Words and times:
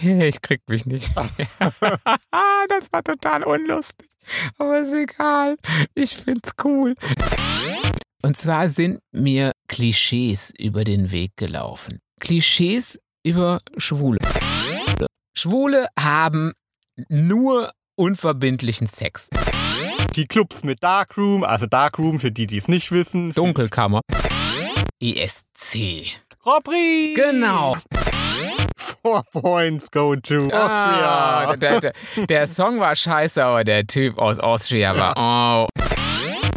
Ich 0.28 0.40
krieg 0.42 0.62
mich 0.68 0.86
nicht. 0.86 1.12
das 2.68 2.92
war 2.92 3.04
total 3.04 3.44
unlustig. 3.44 4.08
Aber 4.58 4.80
ist 4.80 4.92
egal. 4.92 5.56
Ich 5.94 6.16
find's 6.16 6.52
cool. 6.64 6.94
Und 8.22 8.36
zwar 8.36 8.68
sind 8.68 9.00
mir 9.12 9.52
Klischees 9.68 10.52
über 10.58 10.84
den 10.84 11.10
Weg 11.10 11.32
gelaufen. 11.36 12.00
Klischees 12.20 12.98
über 13.24 13.60
Schwule. 13.76 14.18
Schwule 15.34 15.88
haben 15.98 16.52
nur 17.08 17.72
unverbindlichen 17.96 18.86
Sex. 18.86 19.28
Die 20.16 20.26
Clubs 20.26 20.64
mit 20.64 20.82
Darkroom, 20.82 21.44
also 21.44 21.66
Darkroom 21.66 22.20
für 22.20 22.30
die, 22.30 22.46
die 22.46 22.58
es 22.58 22.68
nicht 22.68 22.92
wissen. 22.92 23.32
Dunkelkammer. 23.32 24.00
ESC. 25.00 26.20
Robri! 26.44 27.14
Genau. 27.14 27.76
Four 29.02 29.22
points 29.32 29.90
go 29.90 30.14
to 30.14 30.44
Austria. 30.44 31.48
Ah, 31.48 31.56
der, 31.56 31.80
der, 31.80 31.92
der 32.28 32.46
Song 32.46 32.80
war 32.80 32.94
scheiße, 32.94 33.42
aber 33.42 33.64
der 33.64 33.86
Typ 33.86 34.18
aus 34.18 34.38
Austria 34.38 34.94
war. 34.94 35.14
Oh. 35.16 35.82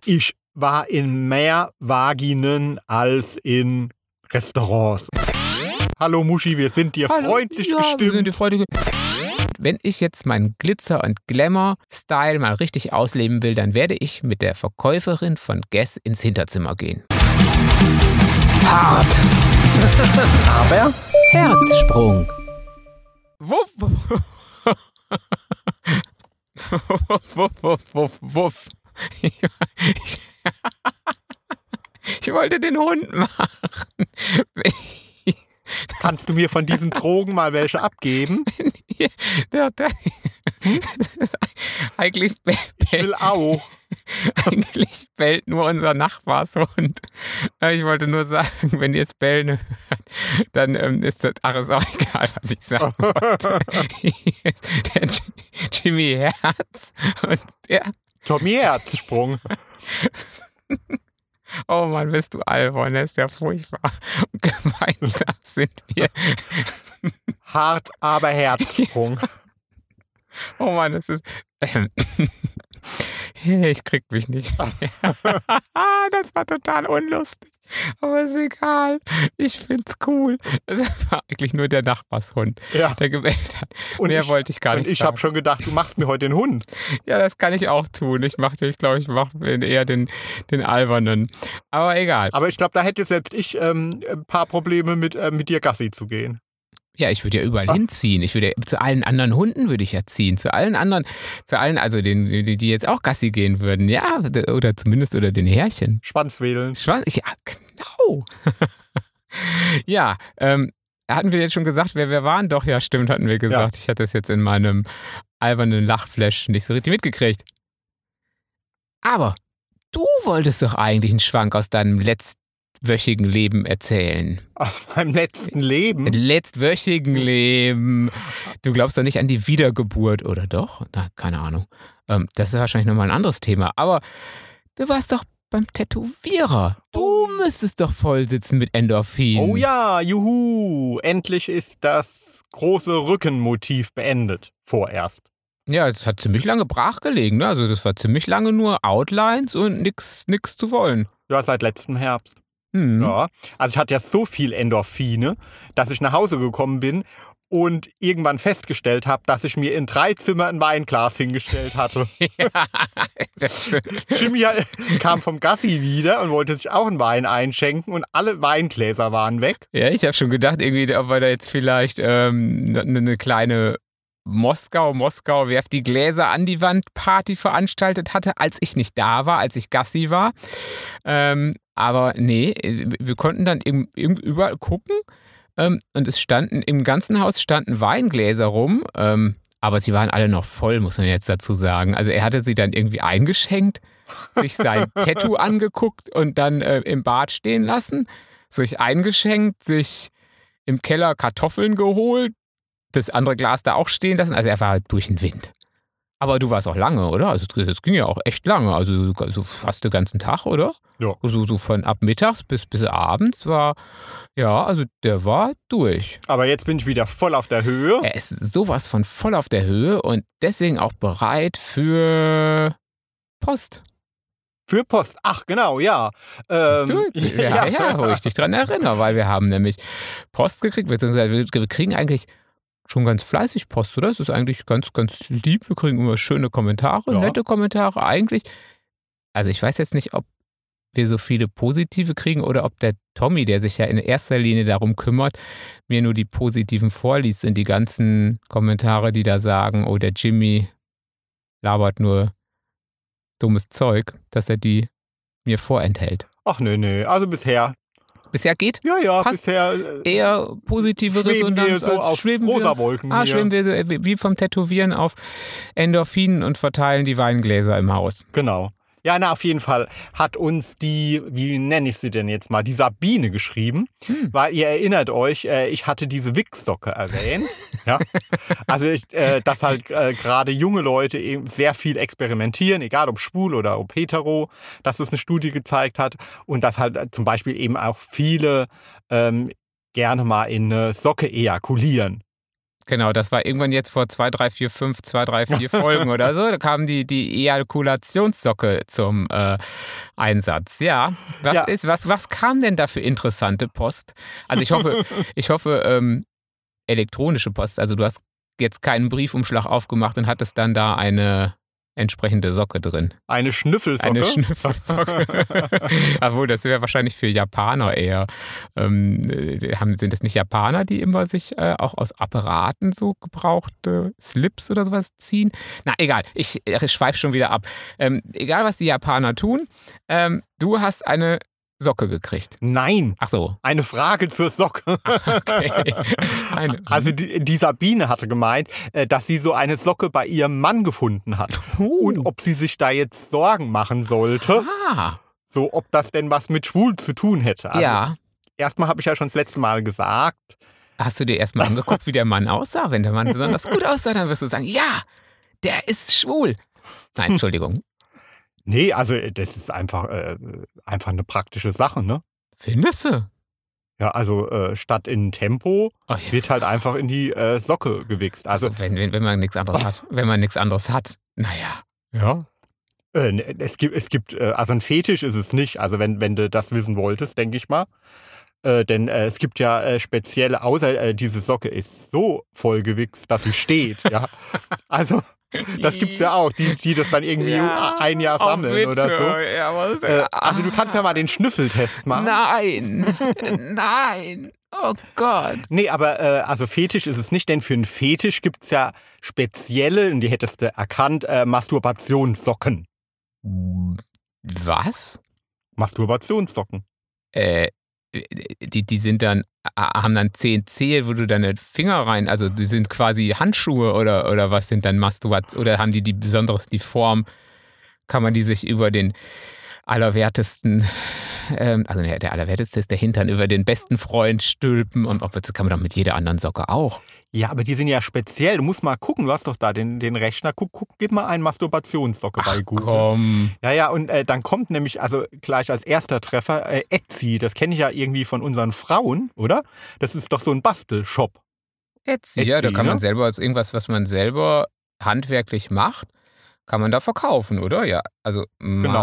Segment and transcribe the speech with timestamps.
[0.06, 3.92] Ich war in mehr Vaginen als in
[4.34, 5.08] Restaurants.
[5.98, 7.30] Hallo Muschi, wir sind dir Hallo.
[7.30, 8.02] freundlich ja, gestimmt.
[8.02, 8.66] Wir sind dir freundlich
[9.58, 14.42] Wenn ich jetzt meinen Glitzer- und Glamour-Style mal richtig ausleben will, dann werde ich mit
[14.42, 17.04] der Verkäuferin von Guess ins Hinterzimmer gehen.
[18.66, 19.16] Hart.
[20.70, 20.94] Aber
[21.34, 22.32] Herzsprung.
[23.40, 24.22] Wuff, wuff.
[27.36, 28.70] wuff, wuff, wuff.
[29.24, 29.42] Ich,
[30.04, 30.22] ich,
[32.22, 33.50] ich wollte den Hund machen.
[36.00, 38.46] kannst du mir von diesen Drogen mal welche abgeben?
[41.98, 43.68] Eigentlich, Ich will auch.
[44.46, 47.00] eigentlich bellt nur unser Nachbarshund.
[47.62, 50.02] Äh, Ich wollte nur sagen, wenn ihr es bellen hört,
[50.52, 53.60] dann ähm, ist das, ach, ist auch egal, was ich sagen wollte.
[54.96, 55.10] der
[55.72, 56.94] Jimmy Herz
[57.28, 57.92] und der,
[58.26, 59.40] Tommy Herzsprung.
[61.68, 63.92] oh Mann, bist du albern, das ist ja furchtbar.
[64.32, 66.10] Und gemeinsam sind wir,
[67.46, 69.20] Hart, aber Herzsprung.
[70.60, 71.24] oh Mann, das ist,
[73.46, 74.56] ich krieg mich nicht.
[76.12, 77.52] das war total unlustig.
[78.02, 79.00] Aber ist egal.
[79.38, 80.38] Ich find's cool.
[80.66, 82.94] Das war eigentlich nur der Nachbarshund, Ja.
[82.94, 83.70] der gewählt hat.
[83.98, 85.08] Und Mehr ich, wollte ich gar und nicht ich sagen.
[85.08, 86.66] habe schon gedacht, du machst mir heute den Hund.
[87.06, 88.22] Ja, das kann ich auch tun.
[88.24, 90.10] Ich mache, ich glaube, ich mache eher den,
[90.52, 91.32] den Albernen.
[91.72, 92.30] Aber egal.
[92.34, 95.60] Aber ich glaube, da hätte selbst ich ähm, ein paar Probleme mit, äh, mit dir
[95.62, 96.40] Gassi zu gehen.
[96.96, 97.74] Ja, ich würde ja überall Ah.
[97.74, 98.22] hinziehen.
[98.22, 100.38] Ich würde zu allen anderen Hunden würde ich ja ziehen.
[100.38, 101.06] Zu allen anderen,
[101.46, 103.90] zu allen, also den, die, die jetzt auch Gassi gehen würden.
[103.90, 106.00] Ja, oder zumindest oder den Härchen.
[106.04, 106.76] Schwanzwedeln.
[106.76, 108.26] Schwarz, ja, genau.
[109.88, 110.72] ja, ähm,
[111.10, 112.48] hatten wir jetzt schon gesagt, wer wir waren?
[112.48, 113.76] Doch, ja, stimmt, hatten wir gesagt.
[113.76, 114.86] Ich hatte es jetzt in meinem
[115.40, 117.44] albernen Lachflash nicht so richtig mitgekriegt.
[119.02, 119.36] Aber
[119.92, 122.00] du wolltest doch eigentlich einen Schwank aus deinem
[122.84, 124.42] letztwöchigen Leben erzählen.
[124.56, 126.06] Aus meinem letzten Leben.
[126.08, 128.12] Letztwöchigen Leben.
[128.62, 130.86] Du glaubst doch nicht an die Wiedergeburt, oder doch?
[130.94, 131.66] Na, keine Ahnung.
[132.10, 133.72] Ähm, das ist wahrscheinlich nochmal ein anderes Thema.
[133.78, 134.02] Aber
[134.76, 136.78] du warst doch beim Tätowierer.
[136.92, 139.40] Du müsstest doch voll sitzen mit Endorphin.
[139.40, 141.00] Oh ja, juhu.
[141.00, 144.52] Endlich ist das große Rückenmotiv beendet.
[144.66, 145.22] Vorerst.
[145.70, 147.38] Ja, es hat ziemlich lange brach gelegen.
[147.38, 147.48] Ne?
[147.48, 151.08] Also das war ziemlich lange nur Outlines und nix, nix zu wollen.
[151.30, 152.43] Ja, seit letztem Herbst.
[152.74, 153.02] Hm.
[153.02, 153.28] Ja.
[153.58, 155.36] Also ich hatte ja so viel Endorphine,
[155.76, 157.04] dass ich nach Hause gekommen bin
[157.54, 162.08] und irgendwann festgestellt habe, dass ich mir in drei Zimmer ein Weinglas hingestellt hatte.
[162.40, 162.66] ja,
[163.36, 163.70] das.
[164.10, 164.44] Jimmy
[164.98, 169.42] kam vom Gassi wieder und wollte sich auch einen Wein einschenken und alle Weingläser waren
[169.42, 169.68] weg.
[169.72, 173.78] Ja, ich habe schon gedacht, irgendwie, ob er da jetzt vielleicht ähm, eine ne kleine
[174.26, 179.28] Moskau, Moskau, werft die Gläser an die Wand Party veranstaltet hatte, als ich nicht da
[179.28, 180.32] war, als ich Gassi war.
[181.06, 182.54] Ähm, aber nee,
[183.00, 184.96] wir konnten dann eben, eben überall gucken
[185.58, 190.28] ähm, und es standen, im ganzen Haus standen Weingläser rum, ähm, aber sie waren alle
[190.28, 191.96] noch voll, muss man jetzt dazu sagen.
[191.96, 193.80] Also er hatte sie dann irgendwie eingeschenkt,
[194.34, 198.08] sich sein Tattoo angeguckt und dann äh, im Bad stehen lassen,
[198.50, 200.10] sich eingeschenkt, sich
[200.66, 202.34] im Keller Kartoffeln geholt,
[202.92, 204.34] das andere Glas da auch stehen lassen.
[204.34, 205.54] Also er war halt durch den Wind.
[206.24, 207.28] Aber du warst auch lange, oder?
[207.28, 208.74] Also das ging ja auch echt lange.
[208.74, 210.74] Also, also fast den ganzen Tag, oder?
[211.00, 211.16] Ja.
[211.22, 213.74] So, so von ab mittags bis, bis abends war,
[214.38, 216.22] ja, also der war durch.
[216.28, 218.00] Aber jetzt bin ich wieder voll auf der Höhe.
[218.04, 222.74] Er ist sowas von voll auf der Höhe und deswegen auch bereit für
[223.42, 223.84] Post.
[224.70, 225.18] Für Post.
[225.24, 226.10] Ach, genau, ja.
[226.50, 227.20] Siehst Ähm, du?
[227.42, 229.76] Ja, ja, wo ich dich dran erinnere, weil wir haben nämlich
[230.32, 232.28] Post gekriegt, beziehungsweise wir kriegen eigentlich
[232.88, 234.10] schon ganz fleißig Post, oder?
[234.10, 235.68] Es ist eigentlich ganz, ganz lieb.
[235.70, 237.20] Wir kriegen immer schöne Kommentare, Ja.
[237.20, 238.44] nette Kommentare eigentlich.
[239.34, 240.26] Also ich weiß jetzt nicht, ob
[240.96, 244.64] wir so viele positive kriegen oder ob der Tommy, der sich ja in erster Linie
[244.66, 245.40] darum kümmert,
[245.88, 250.70] mir nur die positiven vorliest und die ganzen Kommentare, die da sagen, oh, der Jimmy
[251.64, 252.34] labert nur
[253.40, 254.88] dummes Zeug, dass er die
[255.46, 256.28] mir vorenthält.
[256.46, 257.06] Ach, nee, nee.
[257.06, 257.74] Also bisher
[258.34, 258.82] Bisher geht?
[258.84, 259.46] Ja, ja, Passt.
[259.46, 263.28] bisher äh, Eher positive wir Resonanz so als auf schweben wir, rosa Wolken ah, hier.
[263.32, 265.14] schweben wir so, äh, wie vom Tätowieren auf
[265.76, 268.26] Endorphinen und verteilen die Weingläser im Haus.
[268.32, 268.72] Genau.
[269.06, 272.64] Ja, na, auf jeden Fall hat uns die, wie nenne ich sie denn jetzt mal,
[272.64, 274.30] die Sabine geschrieben, Hm.
[274.32, 277.46] weil ihr erinnert euch, äh, ich hatte diese Wichssocke erwähnt.
[277.86, 278.00] ja.
[278.66, 283.20] Also, ich, äh, dass halt äh, gerade junge Leute eben sehr viel experimentieren, egal ob
[283.20, 284.50] schwul oder ob hetero,
[284.84, 286.16] dass es eine Studie gezeigt hat
[286.46, 288.68] und dass halt äh, zum Beispiel eben auch viele
[289.10, 289.50] ähm,
[289.94, 292.24] gerne mal in eine Socke ejakulieren.
[292.86, 296.34] Genau, das war irgendwann jetzt vor zwei, drei, vier, fünf, zwei, drei, vier Folgen oder
[296.34, 296.50] so.
[296.50, 299.58] Da kam die, die Ejakulationssocke zum äh,
[300.16, 300.80] Einsatz.
[300.80, 301.64] Ja, was, Ja.
[301.64, 304.14] Ist, was, was kam denn da für interessante Post?
[304.48, 306.26] Also ich hoffe, ich hoffe ähm,
[306.88, 307.80] elektronische Post.
[307.80, 308.22] Also du hast
[308.60, 311.56] jetzt keinen Briefumschlag aufgemacht und hattest dann da eine
[311.96, 313.14] entsprechende Socke drin.
[313.28, 314.08] Eine Schnüffelsocke.
[314.08, 315.26] Eine Schnüffelsocke.
[316.22, 318.28] Obwohl, das wäre wahrscheinlich für Japaner eher.
[318.76, 323.14] Ähm, äh, haben, sind es nicht Japaner, die immer sich äh, auch aus Apparaten so
[323.22, 325.52] gebrauchte Slips oder sowas ziehen?
[325.86, 326.24] Na, egal.
[326.34, 327.68] Ich äh, schweife schon wieder ab.
[328.00, 329.68] Ähm, egal, was die Japaner tun,
[330.08, 331.40] ähm, du hast eine
[331.80, 332.58] Socke gekriegt.
[332.62, 333.58] Nein, Ach so.
[333.62, 334.98] eine Frage zur Socke.
[335.26, 335.94] Okay.
[336.56, 340.60] Eine, Also die, die Sabine hatte gemeint, äh, dass sie so eine Socke bei ihrem
[340.60, 341.60] Mann gefunden hat.
[341.78, 342.08] Uh.
[342.08, 346.50] Und ob sie sich da jetzt Sorgen machen sollte, ah, so ob das denn was
[346.50, 347.72] mit schwul zu tun hätte.
[347.72, 348.16] Also ja.
[348.58, 350.58] erstmal habe ich ja schon das letzte Mal gesagt,
[351.00, 352.92] Hast du dir erstmal angeguckt, wie der Mann aussah?
[352.92, 355.02] Wenn der Mann besonders gut aussah, dann wirst du sagen, ja,
[355.64, 356.56] der ist schwul.
[357.18, 357.84] Nein, Entschuldigung.
[358.64, 360.38] Nee, also äh, das ist einfach, äh,
[360.86, 362.22] einfach eine praktische Sache, ne?
[362.58, 363.28] Findest du?
[364.00, 366.32] Ja, also äh, statt in Tempo Oh, ja.
[366.32, 368.48] wird halt einfach in die äh, Socke gewichst.
[368.48, 370.04] Also Also wenn, wenn, wenn man nichts anderes hat.
[370.10, 371.16] Wenn man nichts anderes hat.
[371.36, 371.84] Naja.
[372.12, 372.46] Ja.
[373.14, 375.80] Äh, ne, es gibt, es gibt, äh, also ein Fetisch ist es nicht.
[375.80, 377.86] Also wenn, wenn du das wissen wolltest, denke ich mal.
[378.64, 383.30] Äh, denn äh, es gibt ja äh, spezielle, außer äh, diese Socke ist so vollgewichst,
[383.30, 383.98] dass sie steht.
[384.10, 384.28] ja.
[384.88, 385.22] Also
[385.82, 389.24] das gibt's ja auch, die, die das dann irgendwie Ja, ein Jahr sammeln oder so.
[389.38, 392.26] Ja, Äh, also du kannst ja mal den Schnüffeltest machen.
[392.26, 393.16] Nein.
[393.76, 394.52] Nein.
[394.72, 395.60] Oh Gott.
[395.70, 398.92] Nee, aber äh, also Fetisch ist es nicht, denn für einen Fetisch gibt's ja
[399.22, 402.86] spezielle, und die hättest du erkannt, äh, Masturbationssocken.
[404.44, 405.22] Was?
[405.76, 406.84] Masturbationssocken.
[407.32, 407.70] Äh,
[408.62, 409.44] die, die sind dann,
[409.78, 414.30] haben dann zehn Zehe, wo du deine Finger rein, also die sind quasi Handschuhe oder,
[414.32, 417.26] oder was sind dann Masturbat oder haben die die besonderes, die Form,
[418.08, 419.14] kann man die sich über den
[419.86, 420.86] allerwertesten,
[421.58, 425.54] ähm, also der allerwerteste ist der Hintern, über den besten Freund stülpen und ob das
[425.54, 427.02] kann man doch mit jeder anderen Socke auch.
[427.36, 428.58] Ja, aber die sind ja speziell.
[428.58, 430.54] Du musst mal gucken, du hast doch da den, den Rechner.
[430.54, 432.86] Guck, guck, gib mal einen Masturbationssocke Ach bei Google.
[432.86, 433.52] komm.
[433.64, 437.40] Ja, ja, und äh, dann kommt nämlich, also gleich als erster Treffer, äh, Etsy.
[437.40, 439.64] Das kenne ich ja irgendwie von unseren Frauen, oder?
[439.98, 441.42] Das ist doch so ein Bastelshop.
[442.06, 443.00] Etsy, ja, da Etsy, kann man ne?
[443.00, 444.68] selber als irgendwas, was man selber
[445.02, 446.10] handwerklich macht,
[446.68, 447.84] kann man da verkaufen, oder?
[447.86, 448.94] Ja, also Genau.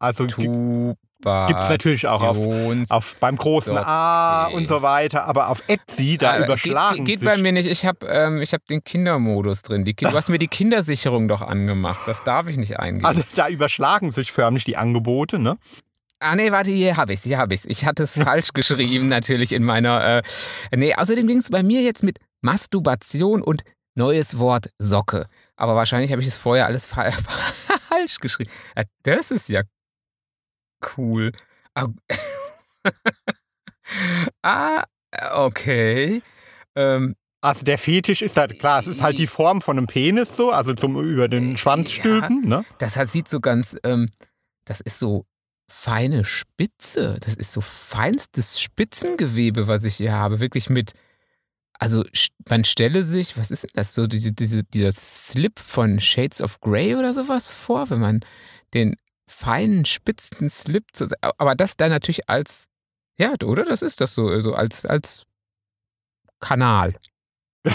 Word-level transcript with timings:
Also 0.00 0.26
gi- 0.26 0.48
Masturbations. 0.48 1.46
gibt's 1.48 1.68
natürlich 1.68 2.08
auch 2.08 2.22
auf- 2.22 2.90
auf, 2.90 3.16
beim 3.20 3.36
großen 3.36 3.76
A 3.76 4.46
und 4.46 4.66
so 4.66 4.80
weiter, 4.82 5.24
aber 5.26 5.48
auf 5.50 5.62
Etsy, 5.68 6.16
da 6.16 6.32
Ah, 6.32 6.44
überschlagen 6.44 7.04
geht, 7.04 7.20
geht 7.20 7.24
bei 7.28 7.36
mir 7.36 7.52
nicht. 7.52 7.66
Ich 7.68 7.84
habe 7.84 8.06
ähm, 8.06 8.40
ich 8.40 8.52
hab 8.54 8.66
den 8.66 8.82
Kindermodus 8.82 9.62
drin. 9.62 9.84
Die, 9.84 9.94
du 9.94 10.10
hast 10.10 10.30
mir 10.30 10.38
die 10.38 10.48
Kindersicherung 10.58 11.28
doch 11.28 11.42
angemacht. 11.42 12.02
Das 12.08 12.24
darf 12.24 12.46
ich 12.48 12.56
nicht 12.56 12.80
eingeben. 12.80 13.04
Also 13.04 13.22
da 13.36 13.48
überschlagen 13.48 14.10
sich 14.10 14.32
förmlich 14.32 14.64
die 14.64 14.76
Angebote, 14.78 15.38
ne? 15.38 15.58
Ah, 16.22 16.36
nee, 16.36 16.50
warte, 16.52 16.70
hier 16.70 16.96
habe 16.96 17.12
ich's, 17.14 17.24
hier 17.24 17.38
habe 17.38 17.54
ich's. 17.54 17.64
Ich 17.66 17.84
hatte 17.84 18.02
es 18.04 18.16
falsch 18.22 18.52
geschrieben, 18.54 19.08
natürlich 19.08 19.52
in 19.52 19.64
meiner. 19.64 20.18
Äh, 20.18 20.76
nee, 20.76 20.94
außerdem 20.94 21.26
ging 21.26 21.38
es 21.38 21.50
bei 21.50 21.62
mir 21.62 21.82
jetzt 21.82 22.02
mit 22.02 22.18
Masturbation 22.42 23.42
und 23.42 23.62
neues 23.94 24.38
Wort 24.38 24.70
Socke. 24.78 25.26
Aber 25.56 25.74
wahrscheinlich 25.76 26.10
habe 26.12 26.22
ich 26.22 26.28
es 26.28 26.38
vorher 26.38 26.64
alles 26.66 26.86
fa 26.86 27.10
falsch 27.88 28.18
geschrieben. 28.20 28.50
Ah, 28.74 28.82
Das 29.02 29.30
ist 29.30 29.48
ja 29.50 29.62
cool. 30.96 31.32
Ah, 34.42 34.84
okay. 35.32 36.22
Ähm, 36.76 37.16
Also 37.42 37.64
der 37.64 37.78
Fetisch 37.78 38.22
ist 38.22 38.36
halt, 38.36 38.58
klar, 38.58 38.80
es 38.80 38.86
ist 38.86 39.02
halt 39.02 39.18
die 39.18 39.26
Form 39.26 39.60
von 39.62 39.78
einem 39.78 39.86
Penis 39.86 40.36
so, 40.36 40.50
also 40.50 40.74
zum 40.74 41.00
über 41.02 41.26
den 41.26 41.56
Schwanz 41.56 41.88
Ja. 41.96 42.00
stülpen, 42.02 42.40
ne? 42.42 42.64
das 42.78 42.96
hat, 42.96 43.08
sieht 43.08 43.28
so 43.28 43.40
ganz. 43.40 43.76
Ähm, 43.82 44.10
das 44.66 44.80
ist 44.80 44.98
so 44.98 45.24
feine 45.70 46.24
Spitze. 46.24 47.16
Das 47.20 47.34
ist 47.34 47.52
so 47.52 47.60
feinstes 47.60 48.60
Spitzengewebe, 48.60 49.68
was 49.68 49.84
ich 49.84 49.96
hier 49.96 50.12
habe. 50.12 50.38
Wirklich 50.40 50.68
mit. 50.70 50.92
Also 51.78 52.04
man 52.48 52.64
stelle 52.64 53.02
sich, 53.04 53.38
was 53.38 53.50
ist 53.50 53.62
denn 53.64 53.70
das 53.74 53.94
so, 53.94 54.06
diese, 54.06 54.32
diese, 54.32 54.62
dieser 54.64 54.92
Slip 54.92 55.58
von 55.58 55.98
Shades 55.98 56.42
of 56.42 56.60
Grey 56.60 56.94
oder 56.94 57.14
sowas 57.14 57.54
vor, 57.54 57.88
wenn 57.88 58.00
man 58.00 58.20
den 58.74 58.96
feinen, 59.30 59.84
spitzen 59.86 60.48
Slip, 60.50 60.84
zu, 60.92 61.06
aber 61.38 61.54
das 61.54 61.76
dann 61.76 61.90
natürlich 61.90 62.28
als, 62.28 62.66
ja, 63.18 63.32
oder? 63.44 63.64
Das 63.64 63.82
ist 63.82 64.00
das 64.00 64.14
so, 64.14 64.28
also 64.28 64.54
als, 64.54 64.84
als 64.84 65.24
Kanal. 66.40 66.94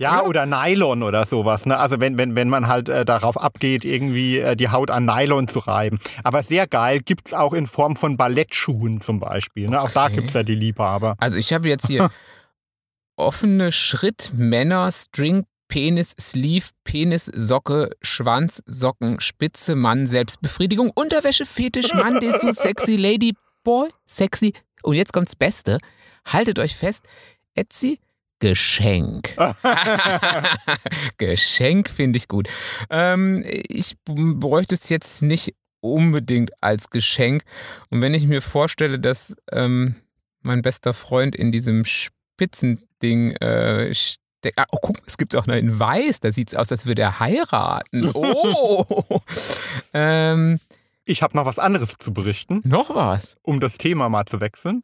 Ja, 0.00 0.22
oder 0.22 0.46
Nylon 0.46 1.02
oder 1.02 1.26
sowas. 1.26 1.66
Ne? 1.66 1.76
Also 1.76 2.00
wenn, 2.00 2.16
wenn, 2.16 2.34
wenn 2.36 2.48
man 2.48 2.68
halt 2.68 2.88
äh, 2.88 3.04
darauf 3.04 3.38
abgeht, 3.38 3.84
irgendwie 3.84 4.38
äh, 4.38 4.56
die 4.56 4.70
Haut 4.70 4.90
an 4.90 5.04
Nylon 5.04 5.46
zu 5.48 5.58
reiben. 5.58 5.98
Aber 6.24 6.42
sehr 6.42 6.66
geil 6.66 7.00
gibt's 7.00 7.34
auch 7.34 7.52
in 7.52 7.66
Form 7.66 7.96
von 7.96 8.16
Ballettschuhen 8.16 9.00
zum 9.02 9.20
Beispiel. 9.20 9.68
Ne? 9.68 9.80
Auch 9.80 9.90
da 9.90 10.06
Okay. 10.06 10.14
gibt's 10.16 10.32
ja 10.32 10.42
die 10.42 10.54
Liebhaber. 10.54 11.16
Also 11.18 11.36
ich 11.36 11.52
habe 11.52 11.68
jetzt 11.68 11.86
hier 11.86 12.08
offene 13.16 13.72
Schritt, 13.72 14.30
Männer, 14.34 14.90
String, 14.90 15.44
Penis, 15.68 16.14
Sleeve, 16.18 16.70
Penis, 16.84 17.26
Socke, 17.26 17.90
Schwanz, 18.02 18.62
Socken, 18.66 19.20
Spitze, 19.20 19.76
Mann, 19.76 20.06
Selbstbefriedigung, 20.06 20.90
Unterwäsche, 20.94 21.46
Fetisch, 21.46 21.92
Mann, 21.94 22.20
Dessous, 22.20 22.56
sexy, 22.56 22.96
Lady, 22.96 23.34
Boy, 23.64 23.88
sexy. 24.06 24.54
Und 24.82 24.96
jetzt 24.96 25.12
kommt's 25.12 25.36
Beste. 25.36 25.78
Haltet 26.24 26.58
euch 26.58 26.74
fest, 26.74 27.04
Etsy, 27.54 27.98
Geschenk. 28.40 29.36
Geschenk 31.18 31.90
finde 31.90 32.16
ich 32.18 32.28
gut. 32.28 32.48
Ähm, 32.88 33.44
ich 33.46 33.96
bräuchte 34.04 34.74
es 34.74 34.88
jetzt 34.88 35.22
nicht 35.22 35.54
unbedingt 35.80 36.50
als 36.62 36.90
Geschenk. 36.90 37.42
Und 37.90 38.00
wenn 38.02 38.14
ich 38.14 38.26
mir 38.26 38.42
vorstelle, 38.42 38.98
dass 38.98 39.34
ähm, 39.50 39.96
mein 40.40 40.62
bester 40.62 40.94
Freund 40.94 41.34
in 41.34 41.50
diesem 41.50 41.84
Spitzending 41.84 43.32
äh, 43.32 43.92
steckt. 44.38 44.58
Ah, 44.58 44.66
oh, 44.72 44.78
guck, 44.80 44.98
es 45.06 45.16
gibt 45.18 45.34
auch 45.36 45.46
noch 45.46 45.54
in 45.56 45.78
Weiß. 45.78 46.20
Da 46.20 46.32
sieht 46.32 46.48
es 46.52 46.56
aus, 46.56 46.70
als 46.72 46.86
würde 46.86 47.02
er 47.02 47.20
heiraten. 47.20 48.10
Oh! 48.14 48.84
ähm, 49.94 50.58
Ich 51.04 51.22
habe 51.22 51.36
noch 51.36 51.44
was 51.46 51.58
anderes 51.58 51.96
zu 51.98 52.12
berichten, 52.12 52.60
noch 52.64 52.94
was. 52.94 53.36
um 53.42 53.60
das 53.60 53.78
Thema 53.78 54.08
mal 54.08 54.26
zu 54.26 54.40
wechseln. 54.40 54.82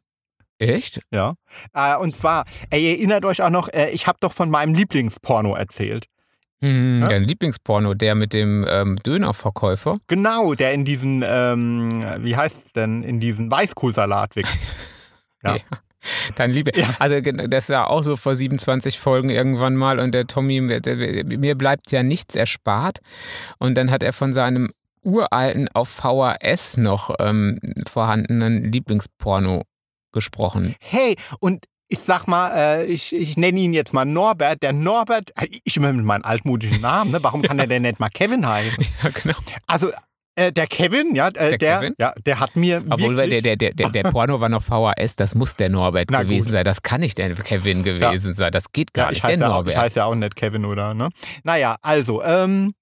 Echt? 0.57 1.01
Ja. 1.11 1.33
Äh, 1.73 1.97
und 1.97 2.15
zwar, 2.15 2.45
ey, 2.69 2.81
ihr 2.83 2.91
erinnert 2.91 3.25
euch 3.25 3.41
auch 3.41 3.49
noch, 3.49 3.67
äh, 3.73 3.89
ich 3.91 4.07
habe 4.07 4.17
doch 4.21 4.31
von 4.31 4.49
meinem 4.49 4.73
Lieblingsporno 4.73 5.53
erzählt. 5.55 6.05
Hm, 6.61 7.01
Ja? 7.01 7.09
Dein 7.09 7.25
Lieblingsporno, 7.25 7.93
der 7.93 8.15
mit 8.15 8.31
dem 8.31 8.65
ähm, 8.69 8.95
Dönerverkäufer. 9.05 9.97
Genau, 10.07 10.53
der 10.53 10.71
in 10.73 10.85
diesen, 10.85 11.23
ähm, 11.27 11.89
wie 12.19 12.35
heißt 12.37 12.67
es 12.67 12.71
denn, 12.73 13.03
in 13.03 13.19
diesen 13.19 13.51
Weißkohlsalat 13.51 14.35
wächst. 14.35 14.57
Ja. 15.43 15.57
Dein 16.35 16.51
Liebe. 16.51 16.71
Ja. 16.75 16.87
Also 16.99 17.19
das 17.21 17.69
war 17.69 17.89
auch 17.89 18.01
so 18.03 18.15
vor 18.15 18.35
27 18.35 18.99
Folgen 18.99 19.29
irgendwann 19.29 19.75
mal 19.75 19.99
und 19.99 20.13
der 20.13 20.27
Tommy, 20.27 20.61
mir- 20.61 21.55
bleibt 21.55 21.91
ja 21.91 22.03
nichts 22.03 22.35
erspart. 22.35 22.99
Und 23.59 23.75
dann 23.75 23.91
hat 23.91 24.03
er 24.03 24.13
von 24.13 24.33
seinem 24.33 24.71
uralten 25.03 25.69
auf 25.73 25.89
VHS 25.89 26.77
noch 26.77 27.13
ähm, 27.19 27.59
vorhandenen 27.87 28.71
Lieblingsporno 28.71 29.63
gesprochen. 30.11 30.75
Hey, 30.79 31.15
und 31.39 31.65
ich 31.87 31.99
sag 31.99 32.25
mal, 32.27 32.51
äh, 32.55 32.85
ich, 32.85 33.13
ich 33.13 33.37
nenne 33.37 33.59
ihn 33.59 33.73
jetzt 33.73 33.93
mal 33.93 34.05
Norbert. 34.05 34.63
Der 34.63 34.73
Norbert, 34.73 35.31
ich 35.63 35.77
immer 35.77 35.93
mit 35.93 36.03
meinem 36.05 36.23
altmodischen 36.23 36.81
Namen, 36.81 37.11
ne? 37.11 37.19
warum 37.21 37.43
kann 37.43 37.57
der 37.57 37.67
denn 37.67 37.83
nicht 37.83 37.99
mal 37.99 38.09
Kevin 38.09 38.47
heißen? 38.47 38.83
Ja, 39.03 39.09
genau. 39.11 39.35
Also, 39.67 39.91
äh, 40.35 40.51
der 40.51 40.67
Kevin, 40.67 41.15
ja, 41.15 41.27
äh, 41.29 41.31
Der 41.31 41.57
der, 41.57 41.77
Kevin? 41.79 41.93
ja, 41.97 42.13
der 42.25 42.39
hat 42.39 42.55
mir. 42.55 42.83
Obwohl 42.89 43.15
wirklich, 43.17 43.41
der, 43.43 43.55
der, 43.55 43.73
der, 43.73 43.89
der, 43.91 44.03
der 44.03 44.11
Porno 44.11 44.39
war 44.41 44.49
noch 44.49 44.61
VHS, 44.63 45.15
das 45.15 45.35
muss 45.35 45.55
der 45.55 45.69
Norbert 45.69 46.09
Na 46.11 46.23
gewesen 46.23 46.45
gut. 46.45 46.51
sein. 46.53 46.65
Das 46.65 46.81
kann 46.81 47.01
nicht 47.01 47.17
der 47.17 47.33
Kevin 47.35 47.83
gewesen 47.83 48.33
sein. 48.33 48.51
Das 48.51 48.71
geht 48.71 48.93
gar 48.93 49.07
ja, 49.07 49.11
ich 49.11 49.15
nicht. 49.15 49.23
Der 49.23 49.29
heiße, 49.31 49.41
ja, 49.41 49.47
auch- 49.49 49.53
Norbert. 49.55 49.73
ich 49.73 49.79
heiße 49.79 49.99
ja 49.99 50.05
auch 50.05 50.15
nicht 50.15 50.35
Kevin, 50.35 50.65
oder? 50.65 50.93
Ne? 50.93 51.09
Naja, 51.43 51.77
also, 51.81 52.21
ähm, 52.23 52.73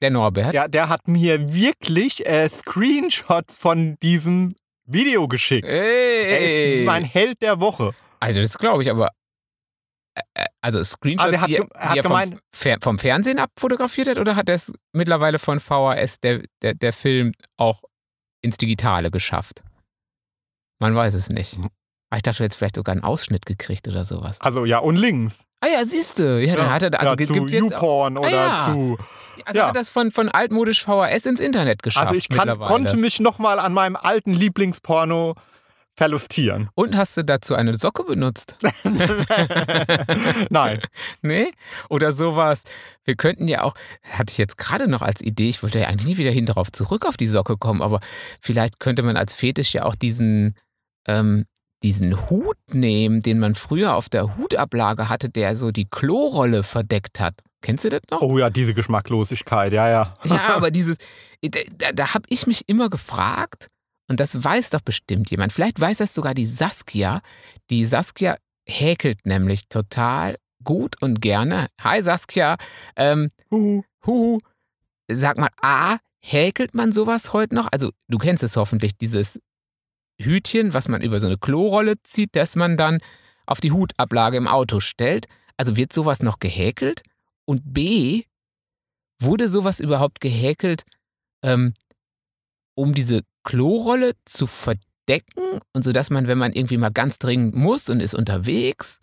der 0.00 0.10
Norbert. 0.10 0.54
ja, 0.54 0.68
der 0.68 0.88
hat 0.88 1.08
mir 1.08 1.52
wirklich 1.52 2.24
äh, 2.26 2.48
Screenshots 2.48 3.58
von 3.58 3.96
diesem 4.02 4.50
Video 4.86 5.26
geschickt. 5.28 5.66
Er 5.66 6.40
Ey. 6.40 6.80
ist 6.80 6.86
mein 6.86 7.04
Held 7.04 7.42
der 7.42 7.60
Woche. 7.60 7.92
Also 8.20 8.40
das 8.40 8.56
glaube 8.58 8.82
ich, 8.82 8.90
aber 8.90 9.10
also 10.60 10.82
Screenshots, 10.84 11.32
Also 11.32 11.36
er 11.36 11.40
hat 11.42 11.48
die, 11.48 11.56
er 11.56 11.88
hat 11.88 11.94
die 11.94 11.98
er 11.98 12.02
vom, 12.04 12.12
gemeint- 12.12 12.40
Fer 12.52 12.78
vom 12.82 12.98
Fernsehen 12.98 13.38
abfotografiert 13.38 14.08
hat 14.08 14.18
oder 14.18 14.36
hat 14.36 14.48
er 14.48 14.54
es 14.56 14.72
mittlerweile 14.92 15.38
von 15.38 15.60
VHS 15.60 16.20
der, 16.20 16.42
der, 16.62 16.74
der 16.74 16.92
Film 16.92 17.32
auch 17.56 17.82
ins 18.42 18.56
Digitale 18.56 19.10
geschafft? 19.10 19.62
Man 20.80 20.94
weiß 20.94 21.14
es 21.14 21.28
nicht. 21.28 21.58
Mhm. 21.58 21.68
Ah, 22.10 22.16
Ich 22.16 22.22
dachte, 22.22 22.38
du 22.38 22.44
hättest 22.44 22.58
vielleicht 22.58 22.76
sogar 22.76 22.92
einen 22.92 23.04
Ausschnitt 23.04 23.44
gekriegt 23.44 23.86
oder 23.88 24.04
sowas. 24.04 24.40
Also, 24.40 24.64
ja, 24.64 24.78
und 24.78 24.96
links. 24.96 25.44
Ah 25.60 25.66
ja, 25.68 25.84
siehst 25.84 26.18
du. 26.18 26.40
Ja, 26.42 26.56
dann 26.56 26.70
hat 26.70 26.82
er, 26.82 26.94
also 26.98 27.10
ja, 27.10 27.14
gibt 27.16 27.28
zu 27.28 27.34
gibt's 27.34 27.52
jetzt 27.52 27.74
auch, 27.74 27.82
YouPorn 27.82 28.16
oder 28.18 28.30
ja. 28.30 28.68
zu. 28.72 28.96
also 29.44 29.58
ja. 29.58 29.68
hat 29.68 29.76
das 29.76 29.90
von, 29.90 30.10
von 30.12 30.28
altmodisch 30.30 30.82
VHS 30.84 31.26
ins 31.26 31.40
Internet 31.40 31.82
geschafft 31.82 32.06
Also, 32.06 32.18
ich 32.18 32.28
kann, 32.28 32.58
konnte 32.60 32.96
mich 32.96 33.20
nochmal 33.20 33.58
an 33.58 33.72
meinem 33.74 33.96
alten 33.96 34.32
Lieblingsporno 34.32 35.34
verlustieren. 35.98 36.70
Und 36.76 36.96
hast 36.96 37.16
du 37.16 37.24
dazu 37.24 37.56
eine 37.56 37.76
Socke 37.76 38.04
benutzt? 38.04 38.56
Nein. 40.50 40.80
Nee? 41.22 41.50
Oder 41.88 42.12
sowas. 42.12 42.62
Wir 43.04 43.16
könnten 43.16 43.48
ja 43.48 43.64
auch, 43.64 43.74
hatte 44.12 44.30
ich 44.30 44.38
jetzt 44.38 44.56
gerade 44.56 44.86
noch 44.88 45.02
als 45.02 45.20
Idee, 45.20 45.48
ich 45.48 45.62
wollte 45.62 45.80
ja 45.80 45.88
eigentlich 45.88 46.06
nie 46.06 46.18
wieder 46.18 46.30
hin 46.30 46.46
darauf 46.46 46.70
zurück 46.70 47.06
auf 47.06 47.16
die 47.16 47.26
Socke 47.26 47.56
kommen, 47.56 47.82
aber 47.82 47.98
vielleicht 48.40 48.78
könnte 48.78 49.02
man 49.02 49.16
als 49.16 49.34
Fetisch 49.34 49.74
ja 49.74 49.84
auch 49.84 49.96
diesen, 49.96 50.54
ähm, 51.06 51.44
diesen 51.82 52.30
Hut 52.30 52.56
nehmen, 52.72 53.20
den 53.20 53.40
man 53.40 53.56
früher 53.56 53.96
auf 53.96 54.08
der 54.08 54.36
Hutablage 54.36 55.08
hatte, 55.08 55.28
der 55.28 55.56
so 55.56 55.72
die 55.72 55.86
Klorolle 55.86 56.62
verdeckt 56.62 57.18
hat. 57.18 57.34
Kennst 57.60 57.84
du 57.84 57.88
das 57.88 58.02
noch? 58.10 58.22
Oh 58.22 58.38
ja, 58.38 58.50
diese 58.50 58.74
Geschmacklosigkeit, 58.74 59.72
ja, 59.72 59.88
ja. 59.88 60.14
Ja, 60.24 60.48
aber 60.54 60.70
dieses, 60.70 60.98
da, 61.42 61.92
da 61.92 62.14
habe 62.14 62.24
ich 62.28 62.46
mich 62.46 62.68
immer 62.68 62.88
gefragt, 62.88 63.68
und 64.08 64.20
das 64.20 64.42
weiß 64.42 64.70
doch 64.70 64.80
bestimmt 64.80 65.30
jemand, 65.30 65.52
vielleicht 65.52 65.80
weiß 65.80 65.98
das 65.98 66.14
sogar 66.14 66.34
die 66.34 66.46
Saskia. 66.46 67.20
Die 67.70 67.84
Saskia 67.84 68.36
häkelt 68.66 69.24
nämlich 69.26 69.68
total 69.68 70.36
gut 70.64 71.00
und 71.02 71.20
gerne. 71.20 71.68
Hi 71.80 72.02
Saskia, 72.02 72.56
ähm, 72.96 73.30
Huhu. 73.50 73.82
huhu, 74.06 74.40
sag 75.10 75.38
mal, 75.38 75.50
A, 75.60 75.98
häkelt 76.20 76.74
man 76.74 76.92
sowas 76.92 77.32
heute 77.32 77.54
noch? 77.54 77.68
Also 77.70 77.90
du 78.08 78.18
kennst 78.18 78.42
es 78.42 78.56
hoffentlich, 78.56 78.96
dieses 78.96 79.40
Hütchen, 80.20 80.74
was 80.74 80.88
man 80.88 81.02
über 81.02 81.20
so 81.20 81.26
eine 81.26 81.38
Klorolle 81.38 82.02
zieht, 82.02 82.34
das 82.34 82.56
man 82.56 82.76
dann 82.76 83.00
auf 83.46 83.60
die 83.60 83.72
Hutablage 83.72 84.36
im 84.36 84.48
Auto 84.48 84.80
stellt. 84.80 85.26
Also 85.56 85.76
wird 85.76 85.92
sowas 85.92 86.22
noch 86.22 86.38
gehäkelt? 86.38 87.02
Und 87.44 87.62
B, 87.72 88.24
wurde 89.20 89.48
sowas 89.48 89.80
überhaupt 89.80 90.20
gehäkelt, 90.20 90.82
ähm, 91.42 91.74
um 92.74 92.94
diese 92.94 93.22
Klorolle 93.48 94.12
zu 94.26 94.46
verdecken 94.46 95.60
und 95.72 95.82
so, 95.82 95.92
dass 95.92 96.10
man, 96.10 96.28
wenn 96.28 96.36
man 96.36 96.52
irgendwie 96.52 96.76
mal 96.76 96.90
ganz 96.90 97.18
dringend 97.18 97.54
muss 97.54 97.88
und 97.88 98.00
ist 98.00 98.14
unterwegs 98.14 98.98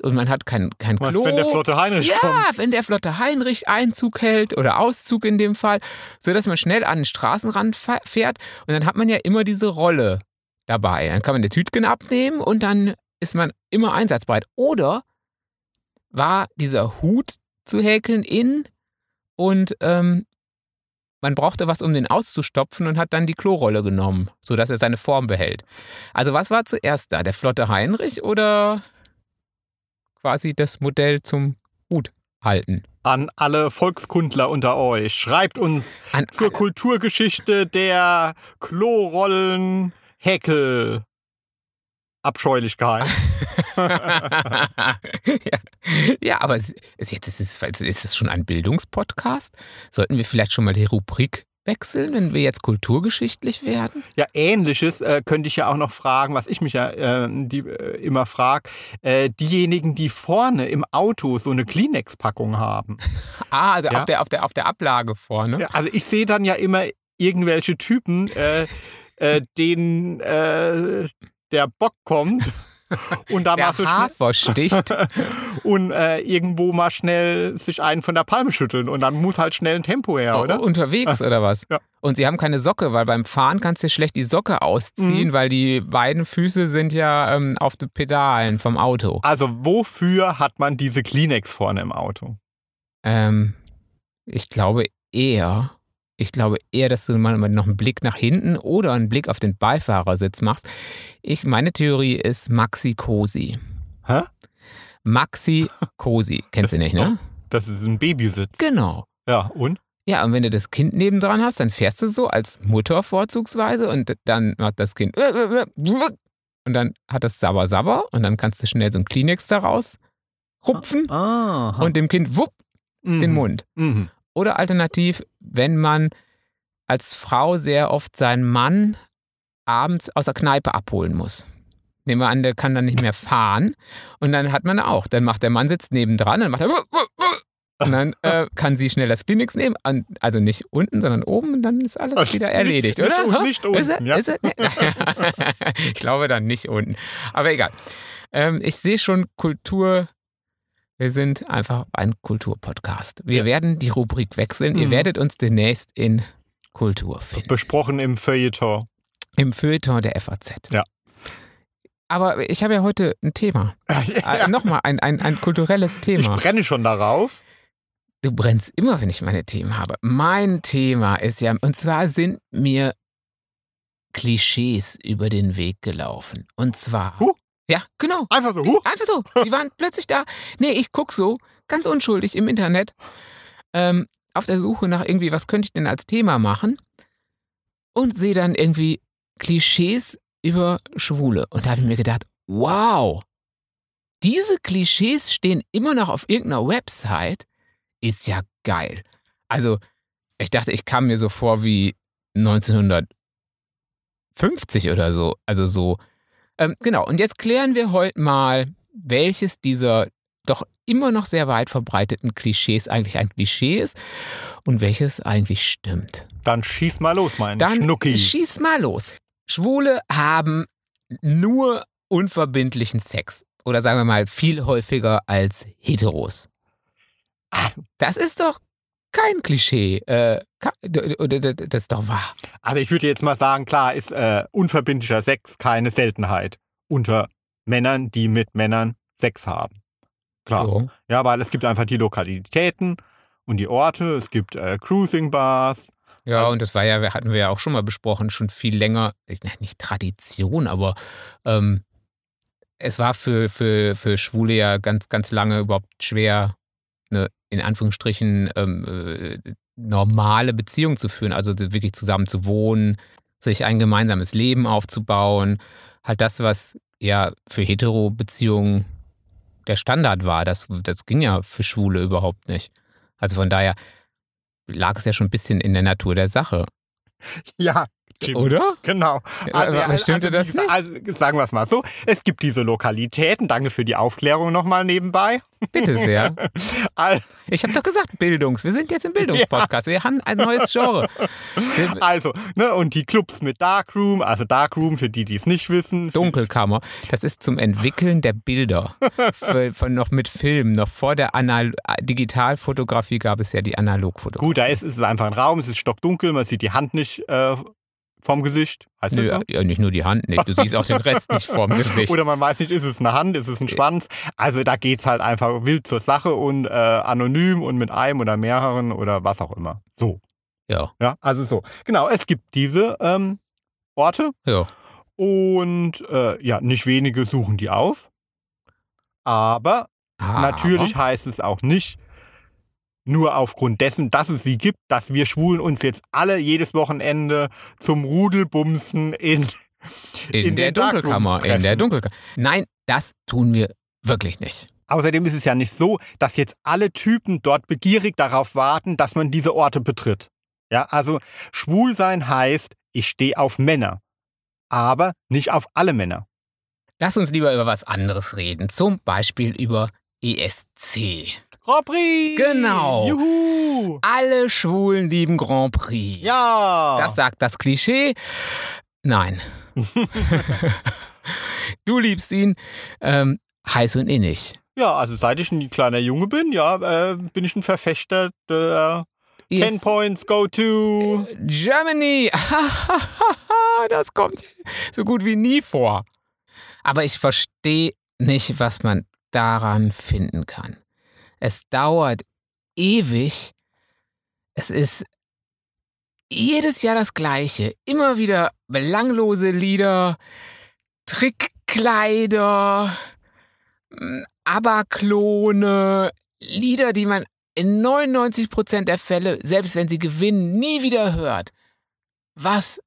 und 0.00 0.14
man 0.14 0.30
hat 0.30 0.46
kein, 0.46 0.70
kein 0.78 0.98
Klo, 0.98 1.26
wenn 1.26 1.36
der 1.36 1.44
flotte 1.44 1.76
Heinrich 1.76 2.08
ja, 2.08 2.16
kommt? 2.18 2.56
wenn 2.56 2.70
der 2.70 2.82
flotte 2.82 3.18
Heinrich 3.18 3.68
Einzug 3.68 4.22
hält 4.22 4.56
oder 4.56 4.78
Auszug 4.78 5.26
in 5.26 5.36
dem 5.36 5.54
Fall, 5.54 5.80
so 6.18 6.32
dass 6.32 6.46
man 6.46 6.56
schnell 6.56 6.84
an 6.84 7.00
den 7.00 7.04
Straßenrand 7.04 7.76
fährt 7.76 8.38
und 8.66 8.72
dann 8.72 8.86
hat 8.86 8.96
man 8.96 9.10
ja 9.10 9.18
immer 9.22 9.44
diese 9.44 9.66
Rolle 9.66 10.20
dabei. 10.64 11.08
Dann 11.08 11.20
kann 11.20 11.34
man 11.34 11.42
das 11.42 11.50
Tütchen 11.50 11.84
abnehmen 11.84 12.40
und 12.40 12.62
dann 12.62 12.94
ist 13.20 13.34
man 13.34 13.52
immer 13.68 13.92
einsatzbereit. 13.92 14.46
Oder 14.56 15.02
war 16.08 16.48
dieser 16.56 17.02
Hut 17.02 17.34
zu 17.66 17.78
häkeln 17.80 18.22
in 18.22 18.64
und 19.36 19.76
ähm, 19.80 20.24
man 21.22 21.34
brauchte 21.34 21.66
was, 21.68 21.80
um 21.80 21.94
den 21.94 22.06
auszustopfen 22.06 22.86
und 22.86 22.98
hat 22.98 23.12
dann 23.12 23.26
die 23.26 23.34
Klorolle 23.34 23.82
genommen, 23.82 24.28
sodass 24.40 24.70
er 24.70 24.76
seine 24.76 24.96
Form 24.96 25.26
behält. 25.28 25.64
Also 26.12 26.32
was 26.34 26.50
war 26.50 26.64
zuerst 26.64 27.12
da, 27.12 27.22
der 27.22 27.32
flotte 27.32 27.68
Heinrich 27.68 28.22
oder 28.22 28.82
quasi 30.20 30.52
das 30.52 30.80
Modell 30.80 31.22
zum 31.22 31.56
Hut 31.88 32.12
halten? 32.42 32.82
An 33.04 33.30
alle 33.36 33.70
Volkskundler 33.70 34.50
unter 34.50 34.76
euch. 34.76 35.14
Schreibt 35.14 35.58
uns 35.58 35.98
An 36.12 36.26
zur 36.30 36.48
alle. 36.48 36.52
Kulturgeschichte 36.52 37.66
der 37.66 38.34
Klorollen 38.60 39.92
Häkel 40.18 41.04
Abscheulichkeit. 42.22 43.08
ja. 43.76 44.68
ja, 46.22 46.40
aber 46.40 46.56
es, 46.56 46.74
es, 46.96 47.10
jetzt 47.10 47.28
ist 47.28 47.40
es, 47.62 47.80
ist 47.80 48.04
es 48.04 48.16
schon 48.16 48.28
ein 48.28 48.44
Bildungspodcast. 48.44 49.54
Sollten 49.90 50.16
wir 50.16 50.24
vielleicht 50.24 50.52
schon 50.52 50.64
mal 50.64 50.74
die 50.74 50.84
Rubrik 50.84 51.46
wechseln, 51.64 52.12
wenn 52.14 52.34
wir 52.34 52.42
jetzt 52.42 52.62
kulturgeschichtlich 52.62 53.64
werden? 53.64 54.02
Ja, 54.16 54.26
ähnliches 54.34 55.00
äh, 55.00 55.22
könnte 55.24 55.46
ich 55.46 55.56
ja 55.56 55.68
auch 55.68 55.76
noch 55.76 55.92
fragen, 55.92 56.34
was 56.34 56.46
ich 56.48 56.60
mich 56.60 56.72
ja 56.72 56.90
äh, 56.90 57.28
die, 57.30 57.60
äh, 57.60 58.02
immer 58.02 58.26
frage. 58.26 58.68
Äh, 59.00 59.30
diejenigen, 59.30 59.94
die 59.94 60.08
vorne 60.08 60.68
im 60.68 60.84
Auto 60.90 61.38
so 61.38 61.50
eine 61.50 61.64
Kleenex-Packung 61.64 62.58
haben. 62.58 62.96
Ah, 63.50 63.74
also 63.74 63.90
Ja. 63.90 63.98
auf, 63.98 64.04
der, 64.06 64.22
auf, 64.22 64.28
der, 64.30 64.44
auf 64.46 64.54
der 64.54 64.64
Ablage 64.64 65.14
vorne. 65.14 65.58
Ja, 65.60 65.66
also 65.74 65.90
ich 65.92 66.04
sehe 66.04 66.24
dann 66.24 66.42
ja 66.42 66.54
immer 66.54 66.84
irgendwelche 67.18 67.76
Typen, 67.76 68.30
äh, 68.30 68.66
äh, 69.16 69.42
denen 69.58 70.18
der 70.20 71.68
Bock 71.78 71.94
kommt 72.04 72.50
und 73.30 73.44
da 73.44 73.56
mal 73.56 73.72
so 73.72 73.82
schnell, 73.84 73.86
Hafer 73.94 74.34
sticht. 74.34 74.94
und 75.64 75.90
äh, 75.90 76.18
irgendwo 76.20 76.72
mal 76.72 76.90
schnell 76.90 77.56
sich 77.58 77.82
einen 77.82 78.02
von 78.02 78.14
der 78.14 78.24
Palme 78.24 78.52
schütteln 78.52 78.88
und 78.88 79.00
dann 79.00 79.14
muss 79.14 79.38
halt 79.38 79.54
schnell 79.54 79.76
ein 79.76 79.82
Tempo 79.82 80.18
her, 80.18 80.40
oder? 80.40 80.60
Oh, 80.60 80.64
unterwegs 80.64 81.20
oder 81.22 81.42
was? 81.42 81.64
Ja. 81.70 81.78
Und 82.00 82.16
sie 82.16 82.26
haben 82.26 82.36
keine 82.36 82.58
Socke, 82.58 82.92
weil 82.92 83.04
beim 83.06 83.24
Fahren 83.24 83.60
kannst 83.60 83.82
du 83.84 83.88
schlecht 83.88 84.16
die 84.16 84.24
Socke 84.24 84.62
ausziehen, 84.62 85.28
Mhm. 85.28 85.32
weil 85.32 85.48
die 85.48 85.80
beiden 85.80 86.24
Füße 86.24 86.66
sind 86.68 86.92
ja 86.92 87.34
ähm, 87.36 87.56
auf 87.58 87.76
den 87.76 87.90
Pedalen 87.90 88.58
vom 88.58 88.76
Auto. 88.76 89.20
Also 89.22 89.48
wofür 89.64 90.38
hat 90.38 90.58
man 90.58 90.76
diese 90.76 91.02
Kleenex 91.02 91.52
vorne 91.52 91.80
im 91.80 91.92
Auto? 91.92 92.36
Ähm, 93.04 93.54
ich 94.26 94.48
glaube 94.50 94.84
eher, 95.12 95.70
ich 96.16 96.32
glaube 96.32 96.58
eher, 96.72 96.88
dass 96.88 97.06
du 97.06 97.16
mal 97.18 97.36
noch 97.36 97.66
einen 97.66 97.76
Blick 97.76 98.02
nach 98.02 98.16
hinten 98.16 98.56
oder 98.56 98.92
einen 98.92 99.08
Blick 99.08 99.28
auf 99.28 99.40
den 99.40 99.56
Beifahrersitz 99.56 100.40
machst. 100.42 100.68
Ich, 101.22 101.44
meine 101.44 101.72
Theorie 101.72 102.16
ist 102.16 102.48
Maxi 102.50 102.94
Cosi. 102.94 103.58
Hä? 104.06 104.22
Maxi 105.04 105.68
Cosi. 105.96 106.44
Kennst 106.52 106.72
du 106.72 106.78
nicht, 106.78 106.94
ne? 106.94 107.18
Das 107.50 107.68
ist 107.68 107.82
ein 107.82 107.98
Babysitz. 107.98 108.52
Genau. 108.58 109.04
Ja, 109.28 109.50
und? 109.54 109.78
Ja, 110.06 110.24
und 110.24 110.32
wenn 110.32 110.42
du 110.42 110.50
das 110.50 110.70
Kind 110.70 110.94
nebendran 110.94 111.42
hast, 111.42 111.60
dann 111.60 111.70
fährst 111.70 112.02
du 112.02 112.08
so 112.08 112.26
als 112.26 112.58
Mutter 112.62 113.02
vorzugsweise 113.02 113.88
und 113.88 114.12
dann 114.24 114.54
macht 114.58 114.80
das 114.80 114.94
Kind 114.94 115.16
und 115.16 116.72
dann 116.74 116.94
hat 117.08 117.24
das 117.24 117.38
Sabber 117.40 117.66
Sabber 117.68 118.04
und 118.12 118.22
dann 118.22 118.36
kannst 118.36 118.62
du 118.62 118.66
schnell 118.66 118.92
so 118.92 118.98
ein 118.98 119.04
Kleenex 119.04 119.46
daraus 119.46 119.96
rupfen 120.66 121.08
Ah. 121.10 121.76
und 121.80 121.94
dem 121.96 122.08
Kind 122.08 122.36
wupp 122.36 122.50
den 123.04 123.32
Mund. 123.32 123.64
Mhm. 123.74 124.08
Oder 124.34 124.58
alternativ, 124.58 125.22
wenn 125.40 125.76
man 125.76 126.10
als 126.86 127.14
Frau 127.14 127.56
sehr 127.56 127.90
oft 127.90 128.16
seinen 128.16 128.44
Mann 128.44 128.96
abends 129.64 130.10
aus 130.10 130.26
der 130.26 130.34
Kneipe 130.34 130.74
abholen 130.74 131.14
muss. 131.14 131.46
Nehmen 132.04 132.20
wir 132.20 132.28
an, 132.28 132.42
der 132.42 132.54
kann 132.54 132.74
dann 132.74 132.86
nicht 132.86 133.00
mehr 133.00 133.12
fahren. 133.12 133.74
Und 134.18 134.32
dann 134.32 134.50
hat 134.50 134.64
man 134.64 134.80
auch, 134.80 135.06
dann 135.06 135.24
macht 135.24 135.42
der 135.42 135.50
Mann 135.50 135.68
sitzt 135.68 135.92
nebendran, 135.92 136.40
dann 136.40 136.50
macht 136.50 136.62
er 136.62 136.68
und 137.84 137.92
dann 137.92 138.14
äh, 138.22 138.46
kann 138.54 138.76
sie 138.76 138.90
schnell 138.90 139.08
das 139.08 139.24
Kleenex 139.24 139.54
nehmen, 139.54 139.76
also 140.20 140.40
nicht 140.40 140.64
unten, 140.70 141.00
sondern 141.00 141.22
oben 141.22 141.54
und 141.54 141.62
dann 141.62 141.80
ist 141.80 141.98
alles 141.98 142.16
Also 142.16 142.34
wieder 142.34 142.50
erledigt, 142.50 142.98
nicht, 142.98 143.06
oder? 143.06 143.42
Nicht 143.42 143.64
unten, 143.64 143.78
Ist 143.78 143.88
er, 143.88 144.02
ja. 144.02 144.16
ist 144.16 144.28
er, 144.28 144.38
ich 145.78 145.94
glaube 145.94 146.28
dann 146.28 146.44
nicht 146.44 146.68
unten. 146.68 146.96
Aber 147.32 147.50
egal. 147.50 147.70
Ähm, 148.32 148.60
ich 148.62 148.76
sehe 148.76 148.98
schon 148.98 149.26
Kultur. 149.36 150.08
Wir 151.02 151.10
sind 151.10 151.50
einfach 151.50 151.86
ein 151.92 152.14
Kulturpodcast. 152.22 153.22
Wir 153.24 153.38
Ja. 153.38 153.44
werden 153.44 153.80
die 153.80 153.88
Rubrik 153.88 154.36
wechseln. 154.36 154.78
Ihr 154.78 154.86
Mhm. 154.86 154.90
werdet 154.92 155.18
uns 155.18 155.36
demnächst 155.36 155.90
in 155.94 156.22
Kultur 156.72 157.20
finden. 157.20 157.48
Besprochen 157.48 157.98
im 157.98 158.16
Feuilleton. 158.16 158.86
Im 159.36 159.52
Feuilleton 159.52 160.00
der 160.00 160.14
FAZ. 160.14 160.52
Ja. 160.70 160.84
Aber 162.06 162.48
ich 162.48 162.62
habe 162.62 162.74
ja 162.74 162.82
heute 162.84 163.16
ein 163.20 163.34
Thema. 163.34 163.74
Äh, 163.88 164.46
Nochmal 164.46 164.78
ein, 164.84 165.00
ein, 165.00 165.20
ein 165.20 165.40
kulturelles 165.40 165.94
Ich 165.96 166.00
Thema. 166.02 166.36
brenne 166.36 166.62
schon 166.62 166.84
darauf. 166.84 167.42
Du 168.22 168.30
brennst 168.30 168.70
immer, 168.76 169.00
wenn 169.00 169.10
ich 169.10 169.22
meine 169.22 169.42
Themen 169.44 169.76
habe. 169.76 169.96
Mein 170.02 170.62
Thema 170.62 171.16
ist 171.16 171.40
ja, 171.40 171.56
und 171.62 171.74
zwar 171.74 172.06
sind 172.06 172.38
mir 172.52 172.92
Klischees 174.12 174.96
über 175.02 175.28
den 175.30 175.56
Weg 175.56 175.78
gelaufen. 175.82 176.46
Und 176.54 176.76
zwar. 176.76 177.18
Huh. 177.18 177.32
Ja, 177.68 177.82
genau. 177.98 178.26
Einfach 178.30 178.54
so, 178.54 178.64
huh, 178.64 178.80
einfach 178.84 179.06
so. 179.06 179.22
Die 179.44 179.52
waren 179.52 179.70
plötzlich 179.76 180.06
da. 180.06 180.24
Nee, 180.58 180.72
ich 180.72 180.92
gucke 180.92 181.14
so, 181.14 181.38
ganz 181.68 181.86
unschuldig 181.86 182.36
im 182.36 182.48
Internet, 182.48 182.92
ähm, 183.72 184.06
auf 184.34 184.46
der 184.46 184.58
Suche 184.58 184.88
nach 184.88 185.04
irgendwie, 185.04 185.32
was 185.32 185.46
könnte 185.46 185.66
ich 185.66 185.72
denn 185.72 185.86
als 185.86 186.06
Thema 186.06 186.38
machen? 186.38 186.78
Und 187.94 188.16
sehe 188.16 188.34
dann 188.34 188.54
irgendwie 188.54 189.00
Klischees 189.38 190.18
über 190.42 190.78
Schwule. 190.96 191.46
Und 191.50 191.66
da 191.66 191.70
habe 191.70 191.82
ich 191.82 191.86
mir 191.86 191.96
gedacht, 191.96 192.24
wow, 192.46 193.22
diese 194.22 194.58
Klischees 194.58 195.32
stehen 195.32 195.62
immer 195.72 195.94
noch 195.94 196.08
auf 196.08 196.24
irgendeiner 196.28 196.66
Website. 196.66 197.44
Ist 198.00 198.26
ja 198.26 198.40
geil. 198.64 199.02
Also, 199.48 199.78
ich 200.38 200.50
dachte, 200.50 200.72
ich 200.72 200.84
kam 200.84 201.06
mir 201.06 201.18
so 201.18 201.28
vor 201.28 201.62
wie 201.62 201.94
1950 202.36 204.90
oder 204.90 205.12
so. 205.12 205.36
Also 205.46 205.66
so. 205.66 205.98
Ähm, 206.58 206.74
genau, 206.80 207.06
und 207.06 207.18
jetzt 207.20 207.38
klären 207.38 207.74
wir 207.74 207.92
heute 207.92 208.20
mal, 208.20 208.66
welches 208.94 209.60
dieser 209.60 210.08
doch 210.46 210.62
immer 210.86 211.12
noch 211.12 211.26
sehr 211.26 211.46
weit 211.48 211.70
verbreiteten 211.70 212.34
Klischees 212.34 212.88
eigentlich 212.88 213.16
ein 213.16 213.28
Klischee 213.28 213.78
ist 213.78 213.96
und 214.64 214.80
welches 214.80 215.20
eigentlich 215.20 215.66
stimmt. 215.66 216.26
dann 216.44 216.64
schieß 216.64 217.00
mal 217.00 217.14
los, 217.14 217.38
mein 217.38 217.58
Dann 217.58 217.76
Schnucki. 217.76 218.18
schieß 218.18 218.60
mal 218.60 218.80
los. 218.80 219.04
Schwule 219.46 220.00
haben 220.10 220.66
nur 221.20 221.84
unverbindlichen 222.08 223.00
Sex. 223.00 223.44
Oder 223.64 223.80
sagen 223.80 223.98
wir 223.98 224.04
mal 224.04 224.26
viel 224.26 224.64
häufiger 224.64 225.20
als 225.26 225.66
Heteros. 225.78 226.48
Ah. 227.50 227.70
Das 227.98 228.16
ist 228.16 228.40
doch 228.40 228.58
kein 229.12 229.42
Klischee. 229.42 229.98
Äh, 230.06 230.40
das 230.60 231.82
ist 231.82 231.92
doch 231.92 232.08
wahr. 232.08 232.34
Also 232.60 232.80
ich 232.80 232.90
würde 232.90 233.06
jetzt 233.06 233.22
mal 233.22 233.36
sagen, 233.36 233.64
klar 233.64 233.94
ist 233.94 234.10
äh, 234.12 234.44
unverbindlicher 234.50 235.22
Sex 235.22 235.58
keine 235.58 235.90
Seltenheit 235.90 236.58
unter 236.88 237.28
Männern, 237.64 238.10
die 238.10 238.28
mit 238.28 238.54
Männern 238.54 238.94
Sex 239.14 239.46
haben. 239.46 239.82
Klar. 240.44 240.64
So. 240.66 240.90
Ja, 241.08 241.24
weil 241.24 241.40
es 241.40 241.50
gibt 241.50 241.64
einfach 241.64 241.84
die 241.84 241.96
Lokalitäten 241.96 242.96
und 243.44 243.58
die 243.58 243.68
Orte, 243.68 244.14
es 244.14 244.30
gibt 244.30 244.56
äh, 244.56 244.78
Cruising-Bars. 244.80 245.92
Ja, 246.24 246.46
und 246.46 246.62
das 246.62 246.74
war 246.74 246.84
ja, 246.84 247.00
hatten 247.14 247.30
wir 247.30 247.38
ja 247.38 247.48
auch 247.48 247.58
schon 247.58 247.72
mal 247.72 247.82
besprochen, 247.82 248.30
schon 248.30 248.48
viel 248.48 248.76
länger, 248.76 249.12
ich- 249.26 249.40
nicht 249.60 249.78
Tradition, 249.78 250.66
aber 250.68 250.94
ähm, 251.44 251.82
es 252.78 252.98
war 252.98 253.14
für, 253.14 253.48
für, 253.48 253.94
für 253.96 254.18
Schwule 254.18 254.54
ja 254.54 254.78
ganz, 254.78 255.08
ganz 255.08 255.30
lange 255.32 255.58
überhaupt 255.60 256.02
schwer, 256.02 256.56
eine 257.10 257.28
in 257.52 257.60
Anführungsstrichen 257.60 258.50
ähm, 258.56 258.84
äh, 259.44 259.54
normale 259.76 260.54
Beziehung 260.54 260.96
zu 260.96 261.10
führen, 261.10 261.34
also 261.34 261.52
wirklich 261.58 261.92
zusammen 261.92 262.26
zu 262.26 262.46
wohnen, 262.46 262.96
sich 263.40 263.66
ein 263.66 263.78
gemeinsames 263.78 264.32
Leben 264.32 264.66
aufzubauen. 264.66 265.58
Halt 266.02 266.22
das, 266.22 266.40
was 266.40 266.78
ja 266.98 267.32
für 267.46 267.60
Hetero-Beziehungen 267.60 268.86
der 269.66 269.76
Standard 269.76 270.24
war, 270.24 270.46
das, 270.46 270.66
das 270.82 271.04
ging 271.04 271.20
ja 271.20 271.42
für 271.42 271.62
Schwule 271.62 272.02
überhaupt 272.02 272.48
nicht. 272.48 272.72
Also 273.18 273.36
von 273.36 273.50
daher 273.50 273.74
lag 274.66 274.96
es 274.96 275.04
ja 275.04 275.12
schon 275.12 275.26
ein 275.26 275.30
bisschen 275.30 275.60
in 275.60 275.74
der 275.74 275.82
Natur 275.82 276.14
der 276.14 276.28
Sache. 276.28 276.64
Ja, 277.58 277.84
Jimmy. 278.22 278.38
Oder? 278.38 278.74
Genau. 278.82 279.20
Also, 279.52 279.76
ja, 279.76 279.98
stimmte 279.98 280.28
also, 280.28 280.38
das 280.38 280.54
nicht? 280.54 280.70
Also, 280.70 280.90
sagen 281.12 281.38
wir 281.38 281.44
es 281.44 281.52
mal 281.52 281.66
so. 281.66 281.82
Es 282.06 282.24
gibt 282.24 282.42
diese 282.42 282.62
Lokalitäten. 282.62 283.48
Danke 283.48 283.70
für 283.70 283.84
die 283.84 283.96
Aufklärung 283.96 284.52
nochmal 284.52 284.84
nebenbei. 284.84 285.40
Bitte 285.70 285.96
sehr. 285.96 286.34
Ich 287.48 287.62
habe 287.64 287.72
doch 287.72 287.82
gesagt, 287.82 288.18
Bildungs. 288.18 288.64
Wir 288.64 288.72
sind 288.72 288.90
jetzt 288.90 289.04
im 289.04 289.12
Bildungspodcast. 289.12 289.86
Wir 289.88 290.02
haben 290.04 290.20
ein 290.24 290.38
neues 290.38 290.72
Genre. 290.72 291.08
Also, 292.00 292.32
ne, 292.54 292.72
und 292.74 292.94
die 292.94 293.04
Clubs 293.04 293.42
mit 293.42 293.60
Darkroom, 293.60 294.22
also 294.22 294.44
Darkroom 294.44 294.96
für 294.96 295.10
die, 295.10 295.24
die 295.24 295.34
es 295.34 295.44
nicht 295.44 295.68
wissen. 295.68 296.10
Dunkelkammer. 296.10 296.80
Das 297.10 297.24
ist 297.24 297.42
zum 297.42 297.58
Entwickeln 297.58 298.22
der 298.22 298.32
Bilder. 298.32 298.94
Für, 299.34 299.74
von 299.74 299.92
noch 299.92 300.10
mit 300.10 300.28
Film. 300.28 300.70
Noch 300.70 300.88
vor 300.88 301.14
der 301.16 301.34
Anal 301.34 301.72
Digitalfotografie 302.00 303.18
gab 303.18 303.40
es 303.40 303.52
ja 303.52 303.60
die 303.60 303.76
Analogfotografie. 303.76 304.46
Gut, 304.46 304.58
da 304.58 304.66
ist, 304.66 304.82
ist 304.82 304.96
es 304.96 305.02
einfach 305.02 305.26
ein 305.26 305.32
Raum, 305.32 305.58
es 305.58 305.68
ist 305.68 305.78
stockdunkel, 305.78 306.32
man 306.32 306.44
sieht 306.44 306.62
die 306.62 306.70
Hand 306.70 306.94
nicht 306.94 307.28
äh, 307.28 307.56
vom 308.24 308.42
Gesicht. 308.42 308.86
Heißt 309.02 309.16
das 309.16 309.24
Nö, 309.24 309.30
so? 309.30 309.40
ja, 309.48 309.64
nicht 309.64 309.80
nur 309.80 309.90
die 309.90 310.04
Hand 310.04 310.28
nicht. 310.28 310.46
Du 310.48 310.54
siehst 310.54 310.76
auch 310.76 310.86
den 310.86 310.96
Rest 310.98 311.30
nicht 311.32 311.46
vorm 311.46 311.70
Gesicht. 311.76 312.10
Oder 312.10 312.24
man 312.24 312.38
weiß 312.38 312.60
nicht, 312.60 312.70
ist 312.70 312.84
es 312.84 313.00
eine 313.00 313.12
Hand, 313.12 313.36
ist 313.36 313.48
es 313.48 313.60
ein 313.60 313.68
Schwanz. 313.68 314.06
Also 314.36 314.62
da 314.62 314.76
geht 314.76 315.00
es 315.00 315.06
halt 315.06 315.20
einfach 315.20 315.64
wild 315.64 315.86
zur 315.86 315.98
Sache 316.00 316.34
und 316.34 316.66
äh, 316.66 316.68
anonym 316.70 317.62
und 317.62 317.76
mit 317.78 317.90
einem 317.90 318.20
oder 318.20 318.36
mehreren 318.36 318.92
oder 318.92 319.24
was 319.24 319.40
auch 319.40 319.56
immer. 319.56 319.82
So. 319.96 320.20
Ja, 320.68 320.92
Ja, 321.00 321.16
also 321.20 321.44
so. 321.44 321.62
Genau, 321.84 322.08
es 322.08 322.26
gibt 322.26 322.54
diese 322.54 322.96
ähm, 323.00 323.40
Orte 323.96 324.30
ja. 324.46 324.68
und 325.16 326.00
äh, 326.08 326.40
ja, 326.46 326.60
nicht 326.60 326.86
wenige 326.86 327.24
suchen 327.24 327.56
die 327.56 327.68
auf. 327.70 328.10
Aber 329.24 329.88
Aber- 330.18 330.40
natürlich 330.40 330.96
heißt 330.96 331.26
es 331.26 331.40
auch 331.40 331.62
nicht, 331.62 331.98
nur 333.04 333.36
aufgrund 333.36 333.80
dessen, 333.80 334.10
dass 334.10 334.28
es 334.28 334.42
sie 334.42 334.58
gibt, 334.58 334.78
dass 334.88 335.12
wir 335.12 335.26
Schwulen 335.26 335.60
uns 335.60 335.82
jetzt 335.82 336.02
alle 336.12 336.38
jedes 336.38 336.74
Wochenende 336.74 337.48
zum 337.78 338.04
Rudelbumsen 338.04 339.12
in, 339.14 339.46
In, 340.32 340.46
in 340.46 340.56
der 340.56 340.72
Dunkelkammer. 340.72 341.44
In 341.44 341.62
der. 341.62 341.76
Dunkelkammer. 341.76 342.14
Nein, 342.36 342.64
das 342.86 343.12
tun 343.26 343.54
wir 343.54 343.74
wirklich 344.02 344.40
nicht. 344.40 344.68
Außerdem 344.86 345.24
ist 345.24 345.34
es 345.34 345.44
ja 345.44 345.54
nicht 345.54 345.72
so, 345.72 345.98
dass 346.18 346.36
jetzt 346.36 346.54
alle 346.62 346.92
Typen 346.92 347.40
dort 347.42 347.66
begierig 347.66 348.16
darauf 348.16 348.54
warten, 348.54 348.96
dass 348.96 349.14
man 349.14 349.30
diese 349.30 349.54
Orte 349.54 349.80
betritt. 349.80 350.28
Ja, 350.70 350.84
also 350.84 351.18
schwul 351.52 351.94
sein 351.94 352.28
heißt, 352.28 352.74
ich 352.92 353.08
stehe 353.08 353.36
auf 353.38 353.58
Männer, 353.58 354.00
aber 354.68 355.12
nicht 355.28 355.50
auf 355.50 355.66
alle 355.74 355.92
Männer. 355.92 356.26
Lass 356.98 357.16
uns 357.16 357.30
lieber 357.30 357.52
über 357.52 357.66
was 357.66 357.84
anderes 357.84 358.36
reden. 358.36 358.68
Zum 358.68 359.00
Beispiel 359.04 359.54
über 359.60 359.90
ESC. 360.22 361.42
Grand 361.64 361.84
Prix! 361.84 362.36
Genau. 362.36 363.06
Juhu! 363.08 363.98
Alle 364.02 364.50
Schwulen 364.50 365.08
lieben 365.10 365.36
Grand 365.36 365.72
Prix. 365.72 366.20
Ja! 366.22 366.96
Das 366.98 367.14
sagt 367.14 367.40
das 367.40 367.56
Klischee. 367.58 368.14
Nein. 369.02 369.40
du 371.84 371.98
liebst 371.98 372.30
ihn 372.32 372.54
ähm, 373.00 373.38
heiß 373.68 373.96
und 373.96 374.08
innig. 374.08 374.52
ja, 374.76 374.94
also 374.94 375.14
seit 375.16 375.38
ich 375.40 375.52
ein 375.52 375.70
kleiner 375.70 375.98
Junge 375.98 376.26
bin, 376.26 376.52
ja, 376.52 377.10
äh, 377.12 377.16
bin 377.16 377.44
ich 377.44 377.56
ein 377.56 377.62
Verfechter 377.62 378.30
der 378.48 379.04
10 379.50 379.58
Yes. 379.58 379.80
Points 379.80 380.26
Go 380.26 380.46
to. 380.46 381.26
Germany. 381.40 382.30
das 383.88 384.12
kommt 384.14 384.42
so 384.92 385.04
gut 385.04 385.24
wie 385.24 385.36
nie 385.36 385.62
vor. 385.62 386.04
Aber 386.82 387.04
ich 387.04 387.18
verstehe 387.18 387.92
nicht, 388.18 388.58
was 388.58 388.82
man 388.82 389.06
daran 389.30 389.92
finden 389.92 390.46
kann. 390.46 390.76
Es 391.42 391.68
dauert 391.70 392.22
ewig. 392.76 393.50
Es 394.54 394.70
ist 394.70 395.04
jedes 396.30 396.82
Jahr 396.82 396.94
das 396.94 397.14
Gleiche. 397.14 397.74
Immer 397.84 398.16
wieder 398.16 398.52
belanglose 398.68 399.50
Lieder, 399.50 400.18
Trickkleider, 401.04 402.96
m, 403.90 404.24
Aberklone, 404.44 406.12
Lieder, 406.40 406.92
die 406.92 407.06
man 407.06 407.24
in 407.56 407.84
99% 407.84 408.84
der 408.84 408.98
Fälle, 408.98 409.40
selbst 409.42 409.74
wenn 409.74 409.88
sie 409.88 409.98
gewinnen, 409.98 410.60
nie 410.60 410.84
wieder 410.84 411.12
hört. 411.14 411.50
Was 412.36 412.80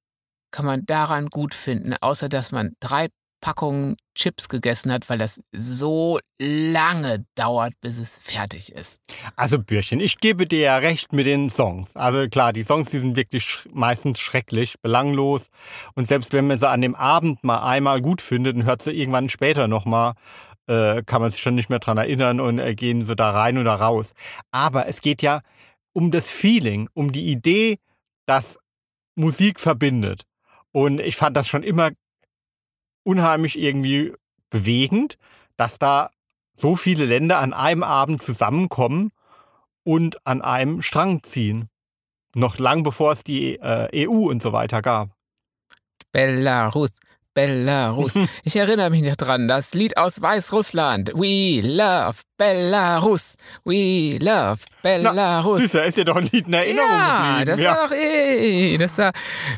kann 0.52 0.66
man 0.66 0.86
daran 0.86 1.28
gut 1.28 1.54
finden, 1.54 1.94
außer 2.00 2.30
dass 2.30 2.54
man 2.54 2.78
drei 2.80 3.10
Packung 3.46 3.96
Chips 4.16 4.50
gegessen 4.50 4.92
hat, 4.92 5.08
weil 5.08 5.20
das 5.20 5.40
so 5.52 6.18
lange 6.40 7.26
dauert, 7.36 7.74
bis 7.80 8.00
es 8.00 8.18
fertig 8.18 8.72
ist. 8.72 9.00
Also 9.36 9.60
Bürchen, 9.60 10.00
ich 10.00 10.18
gebe 10.18 10.48
dir 10.48 10.62
ja 10.62 10.78
recht 10.78 11.14
mit 11.14 11.28
den 11.28 11.52
Songs. 11.52 11.96
Also 11.96 12.28
klar, 12.28 12.54
die 12.54 12.64
Songs, 12.64 12.90
die 12.90 12.98
sind 12.98 13.16
wirklich 13.16 13.44
sch 13.44 13.68
meistens 13.72 14.20
schrecklich, 14.20 14.82
belanglos. 14.82 15.50
Und 15.94 16.08
selbst 16.08 16.34
wenn 16.34 16.48
man 16.48 16.58
sie 16.58 16.68
an 16.68 16.82
dem 16.82 16.96
Abend 16.96 17.44
mal 17.44 17.60
einmal 17.60 18.02
gut 18.02 18.20
findet 18.20 18.56
und 18.56 18.64
hört 18.64 18.82
sie 18.82 18.94
irgendwann 18.94 19.30
später 19.30 19.68
nochmal, 19.68 20.14
äh, 20.66 21.04
kann 21.04 21.22
man 21.22 21.30
sich 21.30 21.42
schon 21.42 21.54
nicht 21.54 21.70
mehr 21.70 21.78
dran 21.78 22.00
erinnern 22.00 22.40
und 22.40 22.58
äh, 22.58 22.74
gehen 22.74 23.04
sie 23.04 23.16
da 23.16 23.30
rein 23.30 23.60
oder 23.60 23.76
raus. 23.76 24.14
Aber 24.50 24.88
es 24.88 25.02
geht 25.02 25.22
ja 25.22 25.42
um 25.94 26.10
das 26.10 26.32
Feeling, 26.32 26.90
um 26.96 27.12
die 27.12 27.28
Idee, 27.32 27.78
dass 28.26 28.58
Musik 29.14 29.60
verbindet. 29.60 30.24
Und 30.72 31.00
ich 31.00 31.16
fand 31.16 31.38
das 31.38 31.48
schon 31.48 31.62
immer 31.62 31.92
unheimlich 33.06 33.58
irgendwie 33.58 34.14
bewegend, 34.50 35.18
dass 35.58 35.80
da 35.80 36.10
so 36.54 36.76
viele 36.76 37.06
Länder 37.06 37.40
an 37.40 37.54
einem 37.54 37.84
Abend 37.84 38.22
zusammenkommen 38.22 39.12
und 39.84 40.26
an 40.26 40.42
einem 40.42 40.82
Strang 40.82 41.24
ziehen. 41.24 41.70
Noch 42.34 42.58
lang 42.58 42.84
bevor 42.84 43.12
es 43.12 43.24
die 43.24 43.56
äh, 43.56 44.08
EU 44.08 44.30
und 44.30 44.42
so 44.42 44.52
weiter 44.52 44.82
gab. 44.82 45.10
Belarus, 46.12 47.00
Belarus. 47.34 48.18
Ich 48.44 48.56
erinnere 48.56 48.90
mich 48.90 49.04
noch 49.04 49.16
dran, 49.16 49.48
das 49.48 49.74
Lied 49.74 49.98
aus 49.98 50.22
Weißrussland. 50.22 51.12
We 51.16 51.62
love 51.62 52.22
Belarus. 52.38 53.38
We 53.64 54.18
love 54.20 54.58
Belarus. 54.84 55.60
Süßer, 55.60 55.86
ist 55.86 55.98
dir 55.98 56.06
doch 56.06 56.18
ein 56.18 56.28
Lied 56.32 56.48
in 56.48 56.54
Erinnerung 56.54 56.90
ja, 56.90 57.38
geblieben. 57.40 57.46
das 57.52 57.60
ja, 57.60 57.70
war 57.72 57.88
doch 57.88 57.96
eh. 57.96 58.78
Das 58.78 58.98
war, 58.98 59.14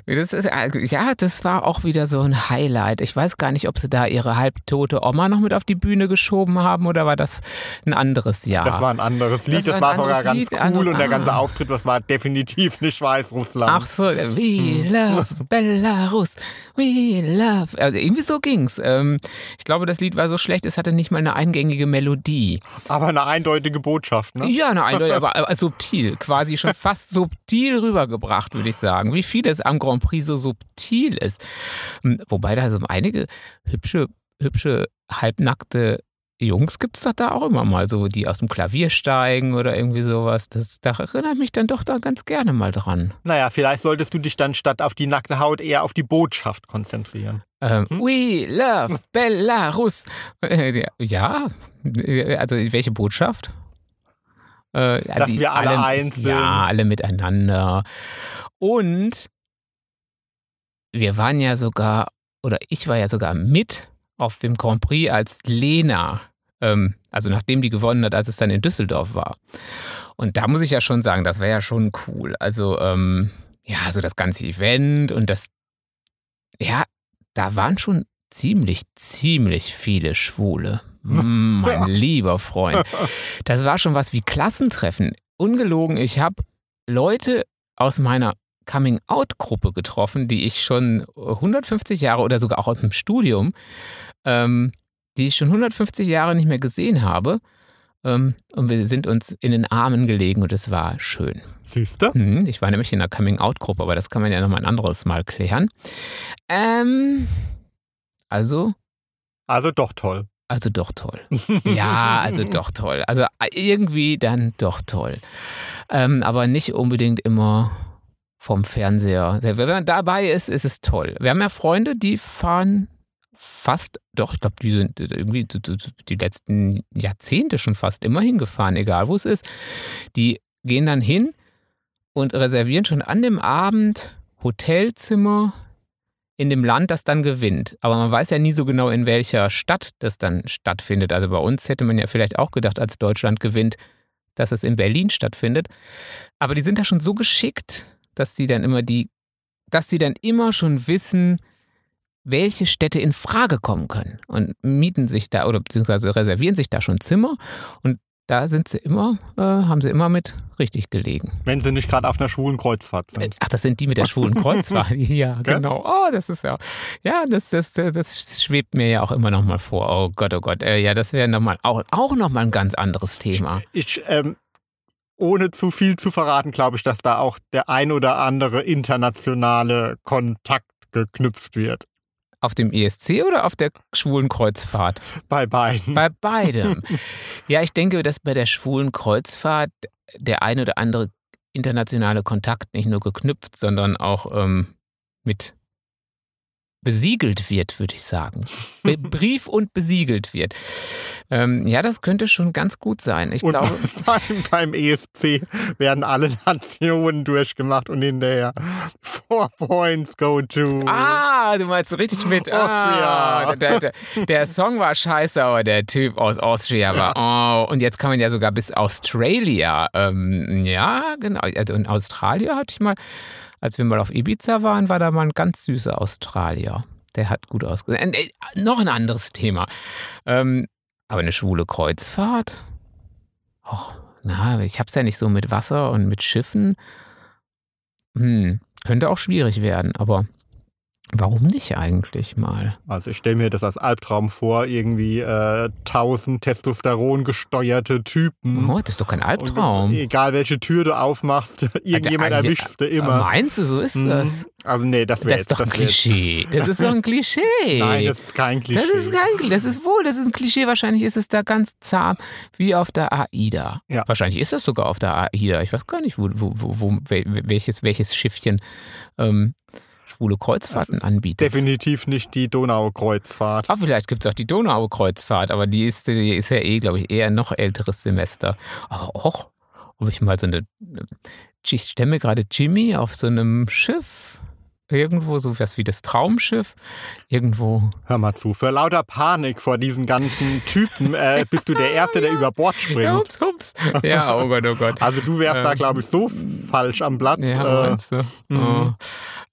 das 0.05 0.33
ist, 0.33 0.91
ja, 0.91 1.13
das 1.17 1.43
war 1.43 1.65
auch 1.65 1.83
wieder 1.83 2.05
so 2.05 2.21
ein 2.21 2.49
Highlight. 2.49 3.01
Ich 3.01 3.15
weiß 3.15 3.37
gar 3.37 3.51
nicht, 3.51 3.67
ob 3.67 3.79
sie 3.79 3.89
da 3.89 4.05
ihre 4.05 4.37
halbtote 4.37 5.01
Oma 5.03 5.27
noch 5.27 5.39
mit 5.39 5.53
auf 5.53 5.63
die 5.63 5.75
Bühne 5.75 6.07
geschoben 6.07 6.59
haben 6.59 6.85
oder 6.85 7.05
war 7.05 7.15
das 7.15 7.41
ein 7.85 7.93
anderes 7.93 8.45
Jahr? 8.45 8.63
das 8.65 8.79
war 8.79 8.91
ein 8.91 8.99
anderes 8.99 9.47
Lied, 9.47 9.59
Das 9.59 9.65
das, 9.65 9.81
war 9.81 9.91
ein 9.93 9.97
war 9.97 10.05
sogar 10.05 10.17
anderes 10.19 10.23
ganz 10.23 10.37
Lied, 10.39 10.51
cool 10.51 10.59
andere- 10.59 10.89
und 10.91 10.99
der 10.99 11.07
ganze 11.09 11.33
ah. 11.33 11.37
Auftritt, 11.37 11.69
das 11.69 11.85
war 11.85 11.99
definitiv 11.99 12.79
nicht 12.81 13.01
Weißrussland. 13.01 13.71
Ach 13.83 13.87
so, 13.87 14.03
we 14.05 14.83
Hm. 14.83 14.91
love 14.93 15.27
Belarus, 15.49 16.35
we 16.75 17.21
love. 17.21 17.77
Also 17.81 17.97
irgendwie 17.97 18.21
so 18.21 18.39
ging's. 18.39 18.79
Ähm, 18.83 19.17
ich 19.57 19.65
glaube, 19.65 19.85
das 19.87 19.99
Lied 19.99 20.15
war 20.15 20.29
so 20.29 20.37
schlecht, 20.37 20.65
es 20.65 20.77
hatte 20.77 20.91
nicht 20.91 21.09
mal 21.11 21.17
eine 21.17 21.35
eingängige 21.35 21.85
Melodie. 21.87 22.59
Aber 22.87 23.07
eine 23.07 23.25
eindeutige 23.25 23.79
Botschaft, 23.79 24.35
ne? 24.35 24.47
Ja, 24.47 24.73
nein, 24.73 25.01
aber, 25.11 25.35
aber 25.35 25.55
subtil, 25.55 26.15
quasi 26.15 26.57
schon 26.57 26.73
fast 26.73 27.09
subtil 27.09 27.79
rübergebracht, 27.79 28.53
würde 28.53 28.69
ich 28.69 28.75
sagen. 28.75 29.13
Wie 29.13 29.23
vieles 29.23 29.61
am 29.61 29.79
Grand 29.79 30.03
Prix 30.03 30.25
so 30.25 30.37
subtil 30.37 31.15
ist. 31.17 31.43
Hm, 32.03 32.21
Wobei 32.27 32.55
da 32.55 32.69
so 32.69 32.79
einige 32.87 33.27
hübsche, 33.65 34.07
hübsche, 34.41 34.85
halbnackte 35.11 36.03
Jungs 36.39 36.77
gibt 36.77 36.97
es 36.97 37.03
doch 37.03 37.13
da 37.13 37.31
auch 37.31 37.41
immer 37.43 37.65
mal 37.65 37.89
so, 37.89 38.07
die 38.07 38.27
aus 38.27 38.39
dem 38.39 38.47
Klavier 38.47 38.89
steigen 38.91 39.55
oder 39.55 39.75
irgendwie 39.75 40.03
sowas. 40.03 40.49
Das, 40.49 40.79
da 40.79 40.91
erinnert 40.91 41.37
mich 41.37 41.51
dann 41.51 41.65
doch 41.65 41.83
da 41.83 41.97
ganz 41.97 42.25
gerne 42.25 42.53
mal 42.53 42.71
dran. 42.71 43.13
Naja, 43.23 43.49
vielleicht 43.49 43.81
solltest 43.81 44.13
du 44.13 44.19
dich 44.19 44.37
dann 44.37 44.53
statt 44.53 44.81
auf 44.83 44.93
die 44.93 45.07
nackte 45.07 45.39
Haut 45.39 45.61
eher 45.61 45.81
auf 45.83 45.93
die 45.93 46.03
Botschaft 46.03 46.67
konzentrieren. 46.67 47.41
Ähm, 47.61 47.87
Hm? 47.89 47.99
We 48.01 48.45
love 48.47 48.99
Belarus. 49.11 50.03
Äh, 50.41 50.83
Ja, 50.99 51.47
also 52.37 52.55
welche 52.55 52.91
Botschaft? 52.91 53.49
Äh, 54.73 55.01
Dass 55.05 55.29
wir 55.29 55.53
alle 55.53 55.83
eins 55.83 56.15
sind. 56.17 56.27
Ja, 56.29 56.65
alle 56.65 56.85
miteinander. 56.85 57.83
Und 58.59 59.27
wir 60.91 61.17
waren 61.17 61.39
ja 61.41 61.57
sogar, 61.57 62.09
oder 62.43 62.57
ich 62.69 62.87
war 62.87 62.97
ja 62.97 63.07
sogar 63.07 63.33
mit 63.33 63.87
auf 64.17 64.37
dem 64.39 64.55
Grand 64.55 64.81
Prix 64.81 65.11
als 65.11 65.39
Lena. 65.45 66.21
Ähm, 66.61 66.95
also 67.11 67.29
nachdem 67.29 67.61
die 67.61 67.69
gewonnen 67.69 68.03
hat, 68.03 68.15
als 68.15 68.27
es 68.27 68.37
dann 68.37 68.49
in 68.49 68.61
Düsseldorf 68.61 69.13
war. 69.13 69.37
Und 70.15 70.37
da 70.37 70.47
muss 70.47 70.61
ich 70.61 70.71
ja 70.71 70.81
schon 70.81 71.01
sagen, 71.01 71.23
das 71.23 71.39
war 71.39 71.47
ja 71.47 71.61
schon 71.61 71.91
cool. 72.07 72.35
Also, 72.39 72.79
ähm, 72.79 73.31
ja, 73.63 73.91
so 73.91 74.01
das 74.01 74.15
ganze 74.15 74.45
Event 74.45 75.11
und 75.11 75.29
das, 75.29 75.45
ja, 76.59 76.83
da 77.33 77.55
waren 77.55 77.77
schon 77.77 78.05
ziemlich, 78.31 78.81
ziemlich 78.95 79.73
viele 79.73 80.15
Schwule. 80.15 80.81
Mein 81.03 81.89
lieber 81.89 82.39
Freund. 82.39 82.83
Das 83.45 83.63
war 83.63 83.77
schon 83.77 83.93
was 83.93 84.13
wie 84.13 84.21
Klassentreffen. 84.21 85.13
Ungelogen, 85.37 85.97
ich 85.97 86.19
habe 86.19 86.43
Leute 86.87 87.43
aus 87.75 87.99
meiner 87.99 88.33
Coming-out-Gruppe 88.65 89.71
getroffen, 89.71 90.27
die 90.27 90.45
ich 90.45 90.63
schon 90.63 91.05
150 91.15 92.01
Jahre 92.01 92.21
oder 92.21 92.39
sogar 92.39 92.59
auch 92.59 92.67
aus 92.67 92.79
dem 92.79 92.91
Studium, 92.91 93.53
ähm, 94.27 94.71
die 95.17 95.27
ich 95.27 95.35
schon 95.35 95.47
150 95.47 96.07
Jahre 96.07 96.35
nicht 96.35 96.47
mehr 96.47 96.59
gesehen 96.59 97.01
habe. 97.01 97.39
Ähm, 98.03 98.35
und 98.53 98.69
wir 98.69 98.85
sind 98.85 99.07
uns 99.07 99.31
in 99.39 99.51
den 99.51 99.65
Armen 99.65 100.05
gelegen 100.05 100.43
und 100.43 100.53
es 100.53 100.69
war 100.69 100.99
schön. 100.99 101.41
Siehst 101.63 102.01
du? 102.03 102.13
Hm, 102.13 102.45
ich 102.45 102.61
war 102.61 102.69
nämlich 102.69 102.93
in 102.93 103.01
einer 103.01 103.09
Coming-out-Gruppe, 103.09 103.81
aber 103.81 103.95
das 103.95 104.09
kann 104.11 104.21
man 104.21 104.31
ja 104.31 104.39
noch 104.41 104.49
mal 104.49 104.57
ein 104.57 104.65
anderes 104.65 105.05
Mal 105.05 105.23
klären. 105.23 105.69
Ähm, 106.47 107.27
also, 108.29 108.73
Also 109.47 109.71
doch 109.71 109.93
toll. 109.93 110.27
also 110.49 110.69
doch 110.69 110.91
toll. 110.93 111.19
Ja, 111.65 112.21
also 112.21 112.43
doch 112.43 112.69
toll. 112.71 113.03
Also 113.07 113.23
äh, 113.39 113.47
irgendwie 113.53 114.17
dann 114.17 114.53
doch 114.57 114.81
toll. 114.85 115.17
Ähm, 115.89 116.21
aber 116.21 116.47
nicht 116.47 116.73
unbedingt 116.73 117.19
immer 117.21 117.71
vom 118.39 118.63
Fernseher. 118.63 119.39
Wenn 119.41 119.67
man 119.67 119.85
dabei 119.85 120.29
ist, 120.29 120.47
ist 120.49 120.63
es 120.65 120.81
toll. 120.81 121.15
Wir 121.19 121.31
haben 121.31 121.41
ja 121.41 121.49
Freunde, 121.49 121.95
die 121.95 122.17
fahren 122.17 122.87
fast, 123.37 123.99
doch, 124.13 124.33
ich 124.33 124.39
glaube, 124.39 124.55
die 124.61 124.71
sind 124.71 124.99
irgendwie 124.99 125.45
die 125.45 126.15
letzten 126.15 126.83
Jahrzehnte 126.93 127.57
schon 127.57 127.75
fast 127.75 128.03
immer 128.03 128.21
hingefahren, 128.21 128.75
egal 128.75 129.07
wo 129.07 129.15
es 129.15 129.25
ist. 129.25 129.47
Die 130.15 130.41
gehen 130.63 130.85
dann 130.85 131.01
hin 131.01 131.33
und 132.13 132.33
reservieren 132.33 132.85
schon 132.85 133.01
an 133.01 133.21
dem 133.21 133.39
Abend 133.39 134.15
Hotelzimmer 134.43 135.53
in 136.35 136.49
dem 136.49 136.63
Land, 136.63 136.91
das 136.91 137.03
dann 137.03 137.23
gewinnt. 137.23 137.77
Aber 137.81 137.95
man 137.95 138.11
weiß 138.11 138.29
ja 138.29 138.39
nie 138.39 138.53
so 138.53 138.65
genau, 138.65 138.89
in 138.89 139.05
welcher 139.05 139.49
Stadt 139.49 139.89
das 139.99 140.17
dann 140.17 140.43
stattfindet. 140.45 141.11
Also 141.11 141.29
bei 141.29 141.37
uns 141.37 141.67
hätte 141.69 141.83
man 141.83 141.97
ja 141.97 142.07
vielleicht 142.07 142.37
auch 142.37 142.51
gedacht, 142.51 142.79
als 142.79 142.97
Deutschland 142.97 143.39
gewinnt, 143.39 143.75
dass 144.35 144.51
es 144.51 144.63
in 144.63 144.75
Berlin 144.75 145.09
stattfindet. 145.09 145.67
Aber 146.37 146.53
die 146.53 146.61
sind 146.61 146.77
da 146.77 146.85
schon 146.85 146.99
so 146.99 147.15
geschickt, 147.15 147.85
dass 148.13 148.35
die 148.35 148.45
dann 148.45 148.63
immer 148.63 148.83
die, 148.83 149.09
dass 149.69 149.89
sie 149.89 149.97
dann 149.97 150.13
immer 150.21 150.53
schon 150.53 150.87
wissen, 150.87 151.39
welche 152.29 152.65
Städte 152.65 152.99
in 152.99 153.13
Frage 153.13 153.57
kommen 153.59 153.87
können 153.87 154.19
und 154.27 154.53
mieten 154.61 155.07
sich 155.07 155.29
da 155.29 155.47
oder 155.47 155.59
beziehungsweise 155.59 156.15
reservieren 156.15 156.55
sich 156.55 156.69
da 156.69 156.81
schon 156.81 156.99
Zimmer 156.99 157.37
und 157.83 157.99
da 158.27 158.49
sind 158.49 158.67
sie 158.67 158.79
immer, 158.79 159.17
äh, 159.37 159.41
haben 159.41 159.79
sie 159.79 159.89
immer 159.89 160.09
mit 160.09 160.35
richtig 160.59 160.89
gelegen. 160.89 161.39
Wenn 161.45 161.61
sie 161.61 161.71
nicht 161.71 161.89
gerade 161.89 162.09
auf 162.09 162.19
einer 162.19 162.27
schwulen 162.27 162.57
Kreuzfahrt 162.57 163.11
sind. 163.11 163.37
Ach, 163.39 163.47
das 163.47 163.61
sind 163.61 163.79
die 163.79 163.87
mit 163.87 163.97
der 163.97 164.05
schwulen 164.05 164.35
Kreuzfahrt. 164.41 164.91
ja, 164.91 165.39
genau. 165.43 165.85
Oh, 165.85 166.11
das 166.11 166.29
ist 166.29 166.43
ja, 166.43 166.57
ja, 167.03 167.23
das, 167.29 167.51
das, 167.51 167.71
das, 167.71 168.43
schwebt 168.43 168.75
mir 168.75 168.89
ja 168.89 169.01
auch 169.01 169.13
immer 169.13 169.31
noch 169.31 169.43
mal 169.43 169.59
vor. 169.59 169.89
Oh 169.89 170.11
Gott, 170.13 170.33
oh 170.33 170.41
Gott. 170.41 170.61
Äh, 170.61 170.79
ja, 170.79 170.93
das 170.93 171.13
wäre 171.13 171.29
noch 171.29 171.39
mal, 171.39 171.57
auch, 171.63 171.81
auch 171.91 172.15
noch 172.17 172.27
mal 172.27 172.41
ein 172.41 172.51
ganz 172.51 172.73
anderes 172.73 173.17
Thema. 173.17 173.61
Ich, 173.71 174.01
ähm, 174.07 174.35
ohne 175.15 175.51
zu 175.51 175.71
viel 175.71 175.95
zu 175.95 176.11
verraten, 176.11 176.51
glaube 176.51 176.75
ich, 176.75 176.83
dass 176.83 176.97
da 176.97 177.19
auch 177.19 177.39
der 177.53 177.69
ein 177.69 177.93
oder 177.93 178.17
andere 178.17 178.61
internationale 178.61 179.95
Kontakt 180.03 180.69
geknüpft 180.91 181.55
wird. 181.55 181.85
Auf 182.39 182.53
dem 182.53 182.71
ESC 182.71 183.23
oder 183.25 183.45
auf 183.45 183.55
der 183.55 183.71
schwulen 183.93 184.29
Kreuzfahrt? 184.29 185.01
Bei 185.27 185.47
beiden. 185.47 185.95
Bei 185.95 186.09
beidem. 186.09 186.83
ja, 187.47 187.63
ich 187.63 187.73
denke, 187.73 188.03
dass 188.03 188.19
bei 188.19 188.33
der 188.33 188.45
schwulen 188.45 188.91
Kreuzfahrt 188.91 189.71
der 190.17 190.43
ein 190.43 190.59
oder 190.59 190.77
andere 190.77 191.09
internationale 191.53 192.21
Kontakt 192.21 192.73
nicht 192.73 192.87
nur 192.87 192.99
geknüpft, 192.99 193.55
sondern 193.55 193.97
auch 193.97 194.31
ähm, 194.31 194.75
mit 195.23 195.56
besiegelt 196.81 197.49
wird, 197.49 197.79
würde 197.79 197.95
ich 197.95 198.03
sagen. 198.03 198.45
Be 198.83 198.97
Brief 198.97 199.47
und 199.47 199.73
besiegelt 199.73 200.33
wird. 200.33 200.53
Ähm, 201.29 201.67
ja, 201.67 201.81
das 201.81 202.01
könnte 202.01 202.27
schon 202.27 202.53
ganz 202.53 202.79
gut 202.79 203.01
sein. 203.01 203.31
Ich 203.31 203.43
und 203.43 203.51
glaube, 203.51 203.69
beim, 204.05 204.21
beim 204.49 204.73
ESC 204.73 205.41
werden 205.77 206.03
alle 206.03 206.31
Nationen 206.45 207.25
durchgemacht 207.25 207.89
und 207.89 208.01
hinterher 208.01 208.53
Four 209.01 209.49
Points 209.57 210.15
go 210.15 210.41
to. 210.41 210.83
Ah, 210.85 211.57
du 211.57 211.65
meinst 211.65 211.97
richtig 211.99 212.25
mit 212.25 212.51
Austria. 212.51 213.47
Ah, 213.47 213.55
der, 213.55 213.79
der, 213.79 213.91
der 214.25 214.45
Song 214.45 214.79
war 214.79 214.95
scheiße, 214.95 215.43
aber 215.43 215.63
der 215.63 215.85
Typ 215.85 216.17
aus 216.17 216.37
Austria 216.37 216.95
war. 216.95 217.67
Oh, 217.67 217.71
und 217.71 217.81
jetzt 217.81 217.99
kann 217.99 218.11
man 218.11 218.19
ja 218.19 218.29
sogar 218.29 218.51
bis 218.51 218.71
Australia. 218.71 219.87
Ähm, 219.93 220.61
ja, 220.63 221.15
genau. 221.19 221.41
Also 221.41 221.73
in 221.73 221.87
Australien 221.87 222.55
hatte 222.55 222.71
ich 222.71 222.79
mal, 222.79 222.95
als 223.67 223.77
wir 223.77 223.83
mal 223.83 223.99
auf 223.99 224.13
Ibiza 224.13 224.63
waren, 224.63 224.87
war 224.87 224.97
da 224.97 225.11
mal 225.11 225.23
ein 225.23 225.33
ganz 225.33 225.65
süßer 225.65 226.01
Australier. 226.01 226.85
Der 227.17 227.29
hat 227.29 227.47
gut 227.47 227.65
ausgesehen. 227.65 228.13
Äh, 228.13 228.29
noch 228.55 228.79
ein 228.79 228.87
anderes 228.87 229.33
Thema. 229.33 229.67
Ähm, 230.25 230.67
aber 231.09 231.19
eine 231.19 231.33
schwule 231.33 231.65
Kreuzfahrt? 231.65 232.63
Och, 233.69 233.91
na, 234.23 234.61
ich 234.61 234.79
hab's 234.79 234.95
ja 234.95 235.03
nicht 235.03 235.17
so 235.17 235.27
mit 235.27 235.51
Wasser 235.51 235.91
und 235.91 236.07
mit 236.07 236.23
Schiffen. 236.23 236.77
Hm, 238.15 238.61
könnte 238.85 239.09
auch 239.09 239.17
schwierig 239.17 239.61
werden, 239.61 239.93
aber 239.97 240.25
Warum 241.13 241.43
nicht 241.43 241.77
eigentlich 241.77 242.35
mal? 242.35 242.77
Also 242.85 243.11
ich 243.11 243.17
stelle 243.17 243.37
mir 243.37 243.49
das 243.49 243.63
als 243.63 243.77
Albtraum 243.77 244.27
vor, 244.29 244.65
irgendwie 244.65 245.19
äh, 245.21 245.69
tausend 245.85 246.41
Testosteron 246.43 247.23
gesteuerte 247.23 248.03
Typen. 248.03 248.69
Oh, 248.69 248.77
das 248.79 248.89
ist 248.95 249.01
doch 249.01 249.07
kein 249.07 249.23
Albtraum. 249.23 249.91
Und 249.91 249.95
egal 249.95 250.33
welche 250.33 250.59
Tür 250.59 250.83
du 250.83 250.97
aufmachst, 250.99 251.63
irgendjemand 251.85 252.33
Alter, 252.33 252.45
erwischst 252.47 252.81
du 252.81 252.85
immer. 252.87 253.19
Meinst 253.19 253.57
du, 253.57 253.63
so 253.65 253.79
ist 253.79 253.95
Mhm. 253.95 254.09
das? 254.09 254.45
Also 254.65 254.85
nee, 254.85 255.05
das 255.05 255.23
wäre 255.23 255.37
Das 255.37 255.41
ist 255.43 255.49
jetzt 255.49 255.51
doch 255.51 255.59
ein 255.61 255.69
das 255.69 255.73
Klischee. 255.77 256.47
Das 256.51 256.67
ist 256.67 256.81
doch 256.81 256.91
ein 256.91 257.01
Klischee. 257.01 257.41
Nein, 257.79 258.05
das 258.05 258.19
ist 258.19 258.35
kein 258.35 258.59
Klischee. 258.61 258.81
Das 258.93 259.03
ist 259.05 259.11
kein, 259.13 259.49
das 259.49 259.63
ist 259.63 259.85
wohl, 259.85 260.03
das 260.03 260.17
ist 260.17 260.25
ein 260.25 260.31
Klischee. 260.33 260.67
Wahrscheinlich 260.67 261.03
ist 261.03 261.15
es 261.15 261.29
da 261.29 261.41
ganz 261.41 261.71
zahm, 261.79 262.17
wie 262.57 262.75
auf 262.75 262.91
der 262.91 263.13
AIDA. 263.13 263.79
Ja. 263.87 264.03
Wahrscheinlich 264.07 264.41
ist 264.41 264.51
das 264.51 264.63
sogar 264.65 264.87
auf 264.87 264.99
der 264.99 265.15
AIDA. 265.33 265.61
Ich 265.61 265.71
weiß 265.71 265.87
gar 265.87 266.01
nicht, 266.01 266.17
wo, 266.19 266.27
wo, 266.33 266.51
wo, 266.53 266.79
wo 266.81 266.89
wel- 267.07 267.43
welches, 267.47 267.81
welches 267.81 268.13
Schiffchen 268.13 268.59
ähm, 269.17 269.53
schwule 270.07 270.37
Kreuzfahrten 270.37 271.01
anbietet. 271.01 271.41
Definitiv 271.41 272.07
nicht 272.07 272.33
die 272.33 272.49
Donaukreuzfahrt. 272.49 273.69
Ah, 273.69 273.75
vielleicht 273.75 274.07
gibt 274.07 274.25
es 274.25 274.29
auch 274.29 274.33
die 274.33 274.47
Donaukreuzfahrt, 274.47 275.51
aber 275.51 275.67
die 275.67 275.85
ist, 275.85 276.07
die 276.07 276.35
ist 276.35 276.49
ja 276.49 276.57
eh, 276.57 276.79
glaube 276.79 276.99
ich, 276.99 277.11
eher 277.11 277.27
ein 277.27 277.33
noch 277.33 277.51
älteres 277.51 278.03
Semester. 278.03 278.57
Aber 278.89 279.15
auch, 279.15 279.49
ob 279.99 280.09
ich 280.09 280.21
mal 280.21 280.39
so 280.39 280.47
eine. 280.47 280.65
Ich 281.69 281.81
stelle 281.83 282.09
mir 282.09 282.19
gerade 282.19 282.43
Jimmy 282.49 282.95
auf 282.95 283.13
so 283.13 283.27
einem 283.27 283.67
Schiff. 283.69 284.39
Irgendwo 284.89 285.37
so 285.39 285.59
was 285.59 285.77
wie 285.77 285.83
das 285.83 286.01
Traumschiff. 286.01 286.75
Irgendwo. 287.27 287.89
Hör 288.05 288.17
mal 288.17 288.35
zu, 288.35 288.53
für 288.53 288.69
lauter 288.69 289.03
Panik 289.03 289.61
vor 289.61 289.77
diesen 289.77 290.05
ganzen 290.05 290.63
Typen 290.65 291.13
äh, 291.13 291.45
bist 291.49 291.67
du 291.67 291.73
der 291.73 291.91
Erste, 291.93 292.21
der 292.21 292.31
über 292.31 292.51
Bord 292.51 292.75
springt. 292.75 293.19
Ups, 293.19 293.41
ups. 293.41 293.73
Ja, 294.03 294.37
oh 294.37 294.47
Gott, 294.47 294.65
oh 294.65 294.75
Gott. 294.75 295.01
Also 295.07 295.21
du 295.21 295.39
wärst 295.39 295.63
da, 295.63 295.71
Ähm, 295.71 295.77
glaube 295.77 295.99
ich, 295.99 296.05
so 296.05 296.29
falsch 296.29 297.01
am 297.01 297.17
Platz. 297.17 297.39
Ja, 297.41 297.85
äh, 297.85 297.89
meinst 297.89 298.11
du? 298.11 298.23
mhm. 298.47 298.57
Oh. 298.59 298.93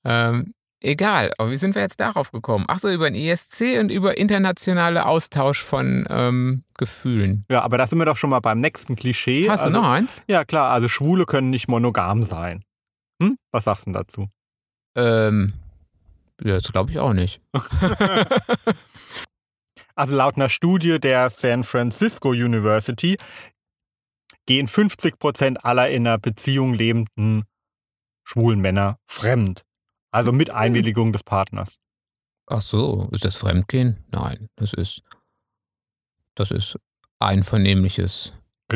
Ähm, 0.05 0.55
egal, 0.81 1.33
aber 1.39 1.51
wie 1.51 1.57
sind 1.57 1.75
wir 1.75 1.83
jetzt 1.83 1.99
darauf 1.99 2.31
gekommen? 2.31 2.65
Ach 2.69 2.79
so, 2.79 2.89
über 2.91 3.11
den 3.11 3.17
ESC 3.21 3.79
und 3.81 3.91
über 3.91 4.17
internationale 4.19 5.07
Austausch 5.07 5.63
von 5.63 6.07
ähm, 6.11 6.63
Gefühlen. 6.79 7.45
ja, 7.51 7.63
aber 7.63 7.79
da 7.79 7.87
sind 7.87 7.99
wir 7.99 8.05
doch 8.07 8.17
schon 8.17 8.31
mal 8.31 8.41
beim 8.41 8.61
nächsten 8.61 8.95
Klischee. 8.97 9.49
Hast 9.51 9.63
also, 9.63 9.75
du 9.75 9.83
noch 9.83 9.91
eins? 9.91 10.23
Ja, 10.29 10.45
klar, 10.45 10.71
also 10.71 10.87
Schwule 10.89 11.27
können 11.27 11.51
nicht 11.51 11.67
monogam 11.69 12.23
sein. 12.23 12.63
Hm? 13.23 13.37
Was 13.53 13.65
sagst 13.65 13.87
du 13.87 13.93
denn 13.93 13.95
dazu? 13.95 14.29
Ähm, 14.97 15.55
ja, 16.43 16.55
das 16.55 16.73
glaube 16.73 16.91
ich 16.91 16.99
auch 16.99 17.13
nicht. 17.13 17.41
Also 19.97 20.17
laut 20.17 20.37
einer 20.37 20.49
Studie 20.49 20.99
der 20.99 21.31
San 21.31 21.63
Francisco 21.63 22.31
University 22.31 23.17
gehen 24.47 24.67
50 24.67 25.19
Prozent 25.19 25.65
aller 25.65 25.89
in 25.89 26.07
einer 26.07 26.19
Beziehung 26.19 26.75
lebenden 26.75 27.45
schwulen 28.25 28.61
Männer 28.61 28.99
fremd. 29.07 29.65
Also 30.11 30.33
mit 30.33 30.51
Einwilligung 30.51 31.13
des 31.13 31.23
Partners. 31.23 31.79
Ach 32.47 32.61
so, 32.61 33.09
ist 33.13 33.25
das 33.25 33.37
Fremdgehen? 33.37 34.05
Nein, 34.11 34.49
das 34.57 34.75
ist, 34.75 35.03
das 36.35 36.51
ist 36.51 36.79
einvernehmliches 37.19 38.33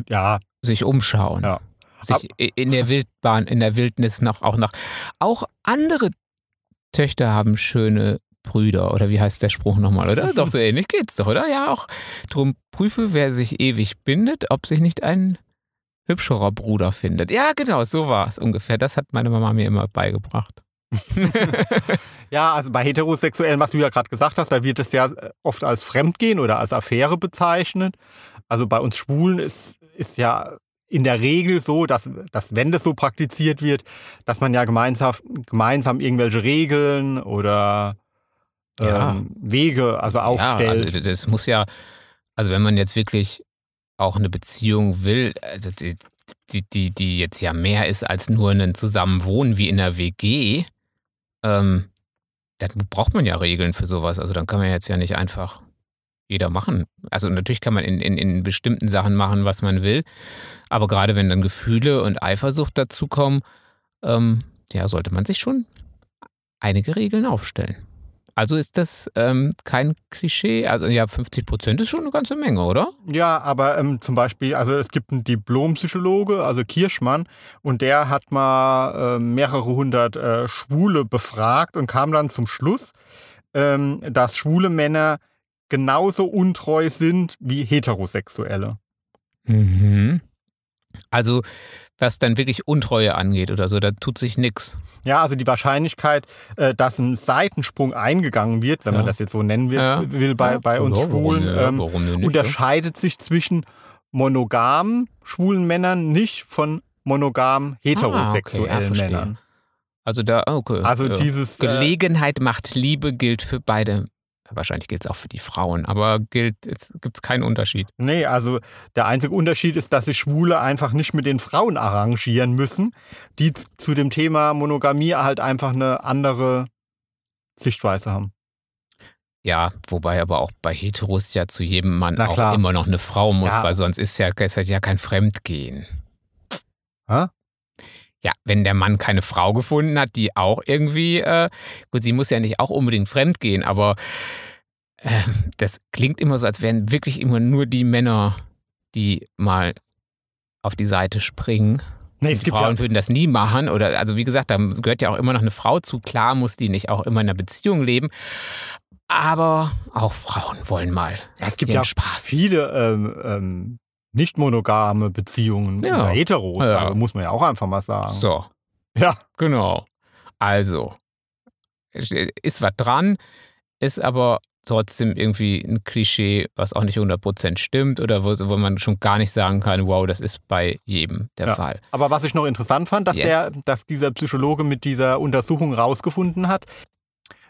Ja, 0.09 0.39
sich 0.63 0.85
umschauen. 0.85 1.43
Ja. 1.43 1.61
Sich 2.01 2.29
in 2.37 2.71
der 2.71 2.89
Wildbahn, 2.89 3.47
in 3.47 3.61
der 3.61 3.77
Wildnis 3.77 4.21
noch 4.21 4.43
auch 4.43 4.57
nach. 4.57 4.73
Auch 5.19 5.45
andere 5.63 6.11
Töchter 6.93 7.33
haben 7.33 7.57
schöne 7.57 8.21
Brüder. 8.43 8.95
Oder 8.95 9.11
wie 9.11 9.21
heißt 9.21 9.43
der 9.43 9.49
Spruch 9.49 9.77
nochmal, 9.77 10.11
oder? 10.11 10.33
Doch 10.33 10.47
so 10.47 10.59
ähnlich 10.59 10.89
geht's 10.89 11.17
doch, 11.17 11.27
oder? 11.27 11.49
Ja, 11.49 11.73
auch. 11.73 11.87
Drum 12.31 12.55
prüfe, 12.71 13.13
wer 13.13 13.33
sich 13.33 13.61
ewig 13.61 13.99
bindet, 14.05 14.51
ob 14.51 14.67
sich 14.67 14.81
nicht 14.81 15.03
ein 15.03 15.39
hübscherer 16.07 16.53
Bruder 16.53 16.93
findet. 16.93 17.31
Ja, 17.31 17.53
genau, 17.55 17.85
so 17.85 18.09
war 18.09 18.29
es 18.29 18.39
ungefähr. 18.39 18.79
Das 18.79 18.97
hat 18.97 19.07
meine 19.13 19.29
Mama 19.29 19.53
mir 19.53 19.67
immer 19.67 19.89
beigebracht. 19.89 20.63
Ja, 22.31 22.55
also 22.55 22.71
bei 22.71 22.85
Heterosexuellen, 22.85 23.59
was 23.59 23.71
du 23.71 23.79
ja 23.79 23.89
gerade 23.89 24.11
gesagt 24.11 24.39
hast, 24.39 24.53
da 24.53 24.63
wird 24.63 24.79
es 24.79 24.93
ja 24.93 25.07
äh, 25.07 25.31
oft 25.43 25.65
als 25.65 25.83
Fremdgehen 25.83 26.39
oder 26.39 26.59
als 26.59 26.73
Affäre 26.73 27.17
bezeichnet. 27.17 27.97
Also 28.49 28.67
bei 28.67 28.79
uns 28.79 28.97
Schwulen 28.97 29.39
ist, 29.39 29.83
ist 29.97 30.19
ja 30.19 30.57
in 30.89 31.05
der 31.05 31.21
Regel 31.21 31.61
so, 31.61 31.87
dass, 31.87 32.11
dass 32.33 32.55
wenn 32.55 32.73
das 32.73 32.83
so 32.83 32.95
praktiziert 32.95 33.63
wird, 33.63 33.83
dass 34.25 34.41
man 34.41 34.55
ja 34.55 34.65
gemeinsam, 34.65 35.15
gemeinsam 35.47 36.01
irgendwelche 36.01 36.43
Regeln 36.43 37.23
oder 37.23 37.97
ähm, 38.81 38.87
Ja. 38.87 39.23
Wege 39.41 40.03
also 40.03 40.21
aufstellt. 40.21 40.79
Ja, 40.79 40.85
also 40.85 41.01
das 41.01 41.27
muss 41.27 41.47
ja, 41.47 41.65
also 42.35 42.51
wenn 42.51 42.63
man 42.63 42.77
jetzt 42.77 42.97
wirklich 42.97 43.45
auch 43.97 44.17
eine 44.17 44.31
Beziehung 44.31 45.05
will, 45.05 45.35
also 45.43 45.71
die, 45.71 45.97
die, 46.51 46.63
die, 46.63 46.91
die 46.91 47.19
jetzt 47.19 47.41
ja 47.41 47.53
mehr 47.53 47.87
ist 47.89 48.09
als 48.09 48.31
nur 48.31 48.53
ein 48.53 48.75
Zusammenwohnen 48.75 49.57
wie 49.59 49.69
in 49.69 49.81
einer 49.81 49.97
WG, 49.97 50.65
ähm, 51.43 51.91
dann 52.59 52.71
braucht 52.91 53.15
man 53.15 53.27
ja 53.27 53.37
Regeln 53.37 53.73
für 53.73 53.87
sowas. 53.87 54.19
Also 54.19 54.33
dann 54.33 54.47
kann 54.47 54.61
man 54.61 54.71
jetzt 54.71 54.89
ja 54.89 54.97
nicht 54.97 55.17
einfach 55.17 55.61
jeder 56.29 56.51
machen. 56.51 56.85
Also 57.11 57.29
natürlich 57.29 57.61
kann 57.61 57.75
man 57.75 57.85
in, 57.85 58.01
in, 58.01 58.19
in 58.19 58.43
bestimmten 58.43 58.89
Sachen 58.89 59.15
machen, 59.15 59.45
was 59.45 59.63
man 59.63 59.83
will, 59.83 60.03
aber 60.69 60.87
gerade 60.87 61.17
wenn 61.17 61.29
dann 61.29 61.43
Gefühle 61.43 62.03
und 62.03 62.23
Eifersucht 62.23 62.77
dazukommen, 62.79 63.41
ähm, 64.03 64.41
ja, 64.73 64.87
sollte 64.87 65.13
man 65.13 65.25
sich 65.25 65.39
schon 65.39 65.67
einige 66.61 66.97
Regeln 66.97 67.27
aufstellen. 67.27 67.77
Also 68.39 68.55
ist 68.55 68.79
das 68.79 69.11
ähm, 69.17 69.53
kein 69.65 69.97
Klischee? 70.11 70.69
Also 70.69 70.87
ja, 70.87 71.09
50 71.09 71.45
Prozent 71.45 71.81
ist 71.81 71.89
schon 71.89 72.03
eine 72.03 72.13
ganze 72.13 72.37
Menge, 72.37 72.63
oder? 72.63 72.93
Ja, 73.11 73.41
aber 73.41 73.77
ähm, 73.79 74.01
zum 74.01 74.15
Beispiel, 74.15 74.55
also 74.55 74.79
es 74.79 74.91
gibt 74.91 75.11
einen 75.11 75.25
Diplompsychologe, 75.25 76.45
also 76.45 76.63
Kirschmann, 76.65 77.27
und 77.63 77.83
der 77.83 78.09
hat 78.09 78.31
mal 78.31 79.17
äh, 79.17 79.19
mehrere 79.19 79.65
hundert 79.65 80.15
äh, 80.15 80.47
Schwule 80.47 81.05
befragt 81.05 81.77
und 81.77 81.89
kam 81.89 82.13
dann 82.13 82.31
zum 82.31 82.47
Schluss, 82.47 82.93
ähm, 83.55 84.03
dass 84.09 84.37
schwule 84.37 84.69
Männer 84.69 85.19
genauso 85.69 86.25
untreu 86.25 86.91
sind 86.91 87.35
wie 87.41 87.65
heterosexuelle. 87.65 88.79
Mhm. 89.45 90.21
Also 91.11 91.43
was 92.01 92.19
dann 92.19 92.37
wirklich 92.39 92.69
Untreue 92.69 93.15
angeht 93.17 93.51
oder 93.51 93.67
so, 93.67 93.81
da 93.81 93.91
tut 93.91 94.19
sich 94.19 94.39
nichts. 94.39 94.79
Ja, 95.05 95.21
also 95.21 95.35
die 95.35 95.47
Wahrscheinlichkeit, 95.47 96.27
äh, 96.57 96.73
dass 96.75 96.99
ein 97.01 97.17
Seitensprung 97.17 97.93
eingegangen 97.93 98.63
wird, 98.63 98.87
wenn 98.87 98.95
man 98.95 99.03
Ja. 99.03 99.07
das 99.09 99.19
jetzt 99.19 99.33
so 99.33 99.43
nennen 99.43 99.71
will, 99.71 99.79
Ja. 99.79 100.09
will 100.11 100.35
bei, 100.37 100.59
bei 100.59 100.81
uns 100.81 100.99
Ja, 100.99 101.07
Schwulen, 101.07 101.49
ähm, 101.59 101.77
nicht? 101.79 102.25
unterscheidet 102.25 102.97
sich 102.97 103.19
zwischen 103.19 103.65
monogamen 104.13 105.09
schwulen 105.25 105.67
Männern 105.67 106.13
nicht 106.13 106.45
von 106.45 106.83
monogam 107.05 107.77
heterosexuellen 107.81 108.71
Ah, 108.71 108.79
okay, 108.79 108.95
ja. 108.99 109.05
Männern. 109.05 109.39
Also 110.05 110.23
da, 110.23 110.45
okay. 110.47 110.81
Also 110.83 111.07
ja. 111.07 111.15
dieses 111.15 111.59
äh, 111.61 111.67
Gelegenheit 111.67 112.41
macht 112.41 112.75
Liebe 112.75 113.13
gilt 113.13 113.43
für 113.43 113.61
beide. 113.61 114.07
Wahrscheinlich 114.51 114.89
gilt 114.89 115.05
es 115.05 115.11
auch 115.11 115.17
für 115.17 115.29
die 115.29 115.39
Frauen, 115.39 115.85
aber 115.87 116.19
gilt, 116.21 116.57
es 116.67 116.93
gibt 117.01 117.23
keinen 117.23 117.43
Unterschied. 117.43 117.89
nee, 117.99 118.25
also 118.25 118.61
der 118.97 119.07
einzige 119.07 119.35
Unterschied 119.35 119.77
ist, 119.77 119.93
dass 119.93 120.07
sich 120.07 120.19
Schwule 120.19 120.59
einfach 120.61 120.93
nicht 120.93 121.13
mit 121.15 121.27
den 121.27 121.39
Frauen 121.39 121.77
arrangieren 121.77 122.53
müssen, 122.53 122.95
die 123.39 123.53
zu 123.77 123.95
dem 123.95 124.11
Thema 124.11 124.55
Monogamie 124.55 125.15
halt 125.15 125.41
einfach 125.41 125.73
eine 125.73 126.05
andere 126.05 126.67
Sichtweise 127.59 128.11
haben. 128.11 128.33
Ja, 129.45 129.71
wobei 129.89 130.21
aber 130.21 130.41
auch 130.41 130.51
bei 130.63 130.75
Heteros 130.75 131.33
ja 131.35 131.47
zu 131.47 131.63
jedem 131.63 131.97
Mann 131.99 132.21
auch 132.21 132.55
immer 132.55 132.73
noch 132.73 132.87
eine 132.87 132.99
Frau 132.99 133.33
muss, 133.33 133.55
Ja. 133.55 133.63
weil 133.63 133.75
sonst 133.75 133.99
ist 133.99 134.19
ja, 134.19 134.29
ist 134.29 134.57
ja 134.57 134.81
kein 134.81 134.99
Fremdgehen. 134.99 135.87
Hä? 137.09 137.27
Ja, 138.25 138.33
wenn 138.45 138.65
der 138.65 138.75
Mann 138.75 138.99
keine 138.99 139.23
Frau 139.23 139.53
gefunden 139.53 139.99
hat, 139.99 140.17
die 140.17 140.37
auch 140.37 140.61
irgendwie, 140.67 141.21
äh, 141.21 141.49
gut, 141.93 142.03
sie 142.03 142.13
muss 142.13 142.31
ja 142.31 142.41
nicht 142.41 142.59
auch 142.59 142.71
unbedingt 142.71 143.09
fremdgehen, 143.09 143.63
aber 143.63 143.95
äh, 144.97 145.09
das 145.57 145.79
klingt 145.93 146.21
immer 146.21 146.39
so, 146.39 146.47
als 146.47 146.61
wären 146.61 146.91
wirklich 146.91 147.21
immer 147.21 147.41
nur 147.41 147.67
die 147.67 147.85
Männer, 147.85 148.37
die 148.95 149.29
mal 149.37 149.75
auf 150.63 150.75
die 150.75 150.85
Seite 150.85 151.21
springen. 151.21 151.83
Nee, 152.21 152.33
es 152.33 152.43
gibt 152.43 152.57
Frauen 152.57 152.75
ja, 152.75 152.79
würden 152.81 152.95
das 152.95 153.09
nie 153.09 153.29
machen. 153.29 153.69
Oder 153.69 153.99
also 153.99 154.17
wie 154.17 154.25
gesagt, 154.25 154.51
da 154.51 154.57
gehört 154.57 155.03
ja 155.03 155.11
auch 155.11 155.17
immer 155.17 155.33
noch 155.33 155.41
eine 155.41 155.53
Frau 155.53 155.79
zu. 155.79 156.01
Klar 156.01 156.35
muss 156.35 156.57
die 156.57 156.69
nicht 156.69 156.89
auch 156.89 157.07
immer 157.07 157.21
in 157.21 157.29
einer 157.29 157.37
Beziehung 157.37 157.83
leben. 157.83 158.09
Aber 159.07 159.73
auch 159.95 160.13
Frauen 160.13 160.59
wollen 160.65 160.91
mal. 160.91 161.19
ja, 161.39 161.47
es 161.47 161.57
gibt 161.57 161.73
ja 161.73 161.85
Spaß. 161.85 162.23
viele 162.23 162.71
ähm, 162.73 163.15
ähm, 163.25 163.79
nicht 164.13 164.39
monogame 164.39 165.11
Beziehungen 165.11 165.83
Ja. 165.83 165.95
unter 165.95 166.09
Heteros, 166.09 166.65
Ja. 166.65 166.79
also 166.79 166.95
muss 166.95 167.15
man 167.15 167.25
ja 167.25 167.31
auch 167.31 167.43
einfach 167.43 167.67
mal 167.67 167.81
sagen. 167.83 168.13
So, 168.13 168.45
Ja, 168.97 169.15
genau. 169.37 169.85
Also, 170.39 170.95
ist 171.93 172.63
was 172.63 172.73
dran, 172.77 173.17
ist 173.81 174.03
aber 174.03 174.41
trotzdem 174.65 175.13
irgendwie 175.17 175.65
ein 175.65 175.83
Klischee, 175.85 176.47
was 176.55 176.73
auch 176.75 176.85
nicht 176.85 176.99
100% 176.99 177.59
stimmt 177.59 178.01
oder 178.01 178.23
wo, 178.23 178.31
wo 178.49 178.57
man 178.59 178.79
schon 178.79 179.01
gar 179.01 179.17
nicht 179.19 179.31
sagen 179.31 179.61
kann, 179.61 179.87
wow, 179.87 180.07
das 180.07 180.21
ist 180.21 180.47
bei 180.47 180.79
jedem 180.85 181.31
der 181.39 181.49
Ja. 181.49 181.55
Fall. 181.55 181.81
Aber 181.91 182.11
was 182.11 182.25
ich 182.25 182.35
noch 182.35 182.45
interessant 182.45 182.89
fand, 182.89 183.09
dass, 183.09 183.17
Yes. 183.17 183.27
der, 183.27 183.51
dass 183.65 183.87
dieser 183.87 184.11
Psychologe 184.11 184.65
mit 184.65 184.85
dieser 184.85 185.21
Untersuchung 185.21 185.73
rausgefunden 185.73 186.49
hat, 186.49 186.67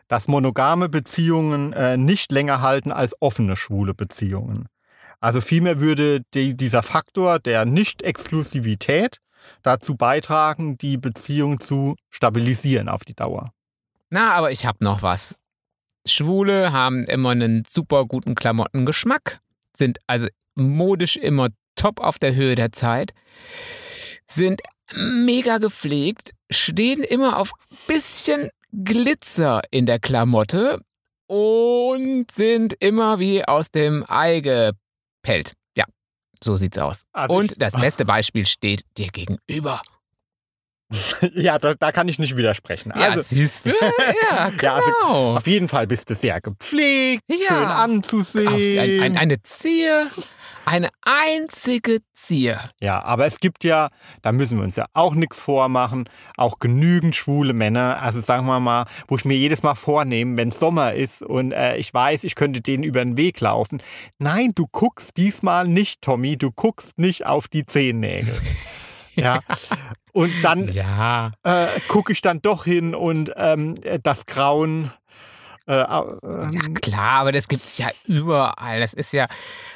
dass 0.06 0.28
monogame 0.28 0.88
Beziehungen 0.88 1.72
äh, 1.72 1.96
nicht 1.96 2.30
länger 2.30 2.62
halten 2.62 2.92
als 2.92 3.14
offene 3.20 3.56
schwule 3.56 3.94
Beziehungen. 3.94 4.68
Also 5.20 5.40
vielmehr 5.40 5.80
würde 5.80 6.22
die, 6.34 6.56
dieser 6.56 6.82
Faktor 6.82 7.38
der 7.38 7.64
Nicht-Exklusivität 7.64 9.18
dazu 9.62 9.96
beitragen, 9.96 10.78
die 10.78 10.96
Beziehung 10.96 11.60
zu 11.60 11.96
stabilisieren 12.10 12.88
auf 12.88 13.04
die 13.04 13.14
Dauer. 13.14 13.52
Na, 14.10 14.32
aber 14.32 14.52
ich 14.52 14.64
habe 14.64 14.84
noch 14.84 15.02
was. 15.02 15.36
Schwule 16.06 16.72
haben 16.72 17.04
immer 17.04 17.30
einen 17.30 17.64
super 17.66 18.06
guten 18.06 18.34
Klamottengeschmack, 18.34 19.40
sind 19.74 19.98
also 20.06 20.28
modisch 20.54 21.16
immer 21.16 21.48
top 21.76 22.00
auf 22.00 22.18
der 22.18 22.34
Höhe 22.34 22.54
der 22.54 22.72
Zeit, 22.72 23.12
sind 24.26 24.62
mega 24.94 25.58
gepflegt, 25.58 26.32
stehen 26.50 27.02
immer 27.02 27.36
auf 27.36 27.52
bisschen 27.86 28.50
Glitzer 28.72 29.62
in 29.70 29.86
der 29.86 29.98
Klamotte 29.98 30.80
und 31.26 32.30
sind 32.30 32.74
immer 32.80 33.18
wie 33.18 33.44
aus 33.44 33.70
dem 33.70 34.04
Ei 34.08 34.40
gepellt. 35.28 35.52
Ja, 35.76 35.84
so 36.42 36.56
sieht's 36.56 36.78
aus. 36.78 37.04
Also 37.12 37.36
und 37.36 37.60
das 37.60 37.72
beste 37.80 38.04
Beispiel 38.04 38.46
steht 38.46 38.82
dir 38.96 39.08
gegenüber. 39.08 39.82
ja, 41.34 41.58
da, 41.58 41.74
da 41.74 41.92
kann 41.92 42.08
ich 42.08 42.18
nicht 42.18 42.36
widersprechen. 42.36 42.92
Ja, 42.96 43.10
Also, 43.10 43.22
siehst 43.22 43.66
du? 43.66 43.70
Ja, 44.30 44.50
Ja, 44.60 44.74
also 44.74 44.90
genau. 45.02 45.36
auf 45.36 45.46
jeden 45.46 45.68
Fall 45.68 45.86
bist 45.86 46.08
du 46.10 46.14
sehr 46.14 46.40
gepflegt, 46.40 47.22
Ja. 47.28 47.36
schön 47.48 47.64
anzusehen. 47.66 48.78
ein, 48.78 49.02
ein, 49.02 49.18
eine 49.18 49.42
Zier, 49.42 50.08
eine 50.64 50.88
einzige 51.02 51.98
Zier. 52.14 52.60
Ja, 52.80 53.02
aber 53.02 53.26
es 53.26 53.40
gibt 53.40 53.64
ja, 53.64 53.88
da 54.22 54.32
müssen 54.32 54.58
wir 54.58 54.64
uns 54.64 54.76
ja 54.76 54.86
auch 54.92 55.14
nichts 55.14 55.40
vormachen, 55.40 56.08
auch 56.36 56.58
genügend 56.58 57.14
schwule 57.14 57.52
Männer. 57.54 58.00
Also 58.02 58.20
sagen 58.20 58.46
wir 58.46 58.60
mal, 58.60 58.84
wo 59.08 59.16
ich 59.16 59.24
mir 59.24 59.36
jedes 59.36 59.62
Mal 59.62 59.74
vornehme, 59.74 60.36
wenn 60.36 60.50
Sommer 60.50 60.94
ist 60.94 61.22
und 61.22 61.52
äh, 61.52 61.76
ich 61.76 61.92
weiß, 61.92 62.24
ich 62.24 62.34
könnte 62.34 62.60
denen 62.60 62.82
über 62.82 63.02
den 63.04 63.16
Weg 63.16 63.40
laufen. 63.40 63.82
Nein, 64.18 64.52
du 64.54 64.66
guckst 64.70 65.16
diesmal 65.16 65.66
nicht, 65.68 66.02
Tommy, 66.02 66.36
du 66.36 66.50
guckst 66.50 66.98
nicht 66.98 67.24
auf 67.26 67.48
die 67.48 67.64
Zehennägel. 67.66 68.34
ja. 69.16 69.40
Und 70.18 70.32
dann 70.42 70.66
Ja. 70.72 71.30
äh, 71.44 71.68
gucke 71.86 72.10
ich 72.12 72.20
dann 72.22 72.42
doch 72.42 72.64
hin 72.64 72.92
und 72.96 73.30
ähm, 73.36 73.76
das 74.02 74.26
Grauen. 74.26 74.90
Äh, 75.68 75.74
äh, 75.74 75.84
Ja, 75.84 76.68
klar, 76.82 77.20
aber 77.20 77.30
das 77.30 77.46
gibt's 77.46 77.78
ja 77.78 77.88
überall. 78.06 78.80
Das 78.80 78.94
ist 78.94 79.12
ja 79.12 79.28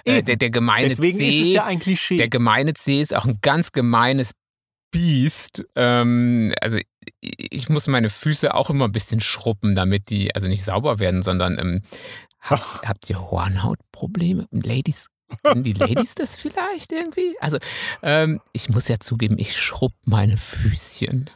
äh, 0.04 0.20
der, 0.20 0.34
der 0.36 0.50
gemeine 0.50 0.88
deswegen 0.88 1.20
ist 1.20 1.34
es 1.36 1.42
C. 1.42 1.52
ja 1.52 1.64
ein 1.64 1.78
Klischee. 1.78 2.16
Der 2.16 2.28
gemeine 2.28 2.74
C 2.74 3.00
ist 3.00 3.14
auch 3.14 3.24
ein 3.24 3.38
ganz 3.40 3.70
gemeines 3.70 4.32
Biest. 4.90 5.64
Ähm, 5.76 6.52
also 6.60 6.78
ich 7.20 7.68
muss 7.68 7.86
meine 7.86 8.10
Füße 8.10 8.52
auch 8.52 8.68
immer 8.68 8.86
ein 8.86 8.92
bisschen 8.92 9.20
schruppen, 9.20 9.76
damit 9.76 10.10
die 10.10 10.34
also 10.34 10.48
nicht 10.48 10.64
sauber 10.64 10.98
werden, 10.98 11.22
sondern 11.22 11.56
ähm, 11.58 11.80
habt, 12.40 12.82
habt 12.88 13.08
ihr 13.10 13.20
Hornhautprobleme? 13.30 14.48
Ladies, 14.50 15.06
kennen 15.44 15.64
die 15.64 15.72
Ladies 15.72 16.14
das 16.14 16.36
vielleicht 16.36 16.92
irgendwie? 16.92 17.36
Also 17.40 17.58
ähm, 18.02 18.40
ich 18.52 18.68
muss 18.68 18.88
ja 18.88 18.98
zugeben, 18.98 19.38
ich 19.38 19.60
schrubb 19.60 19.92
meine 20.04 20.36
Füßchen. 20.36 21.30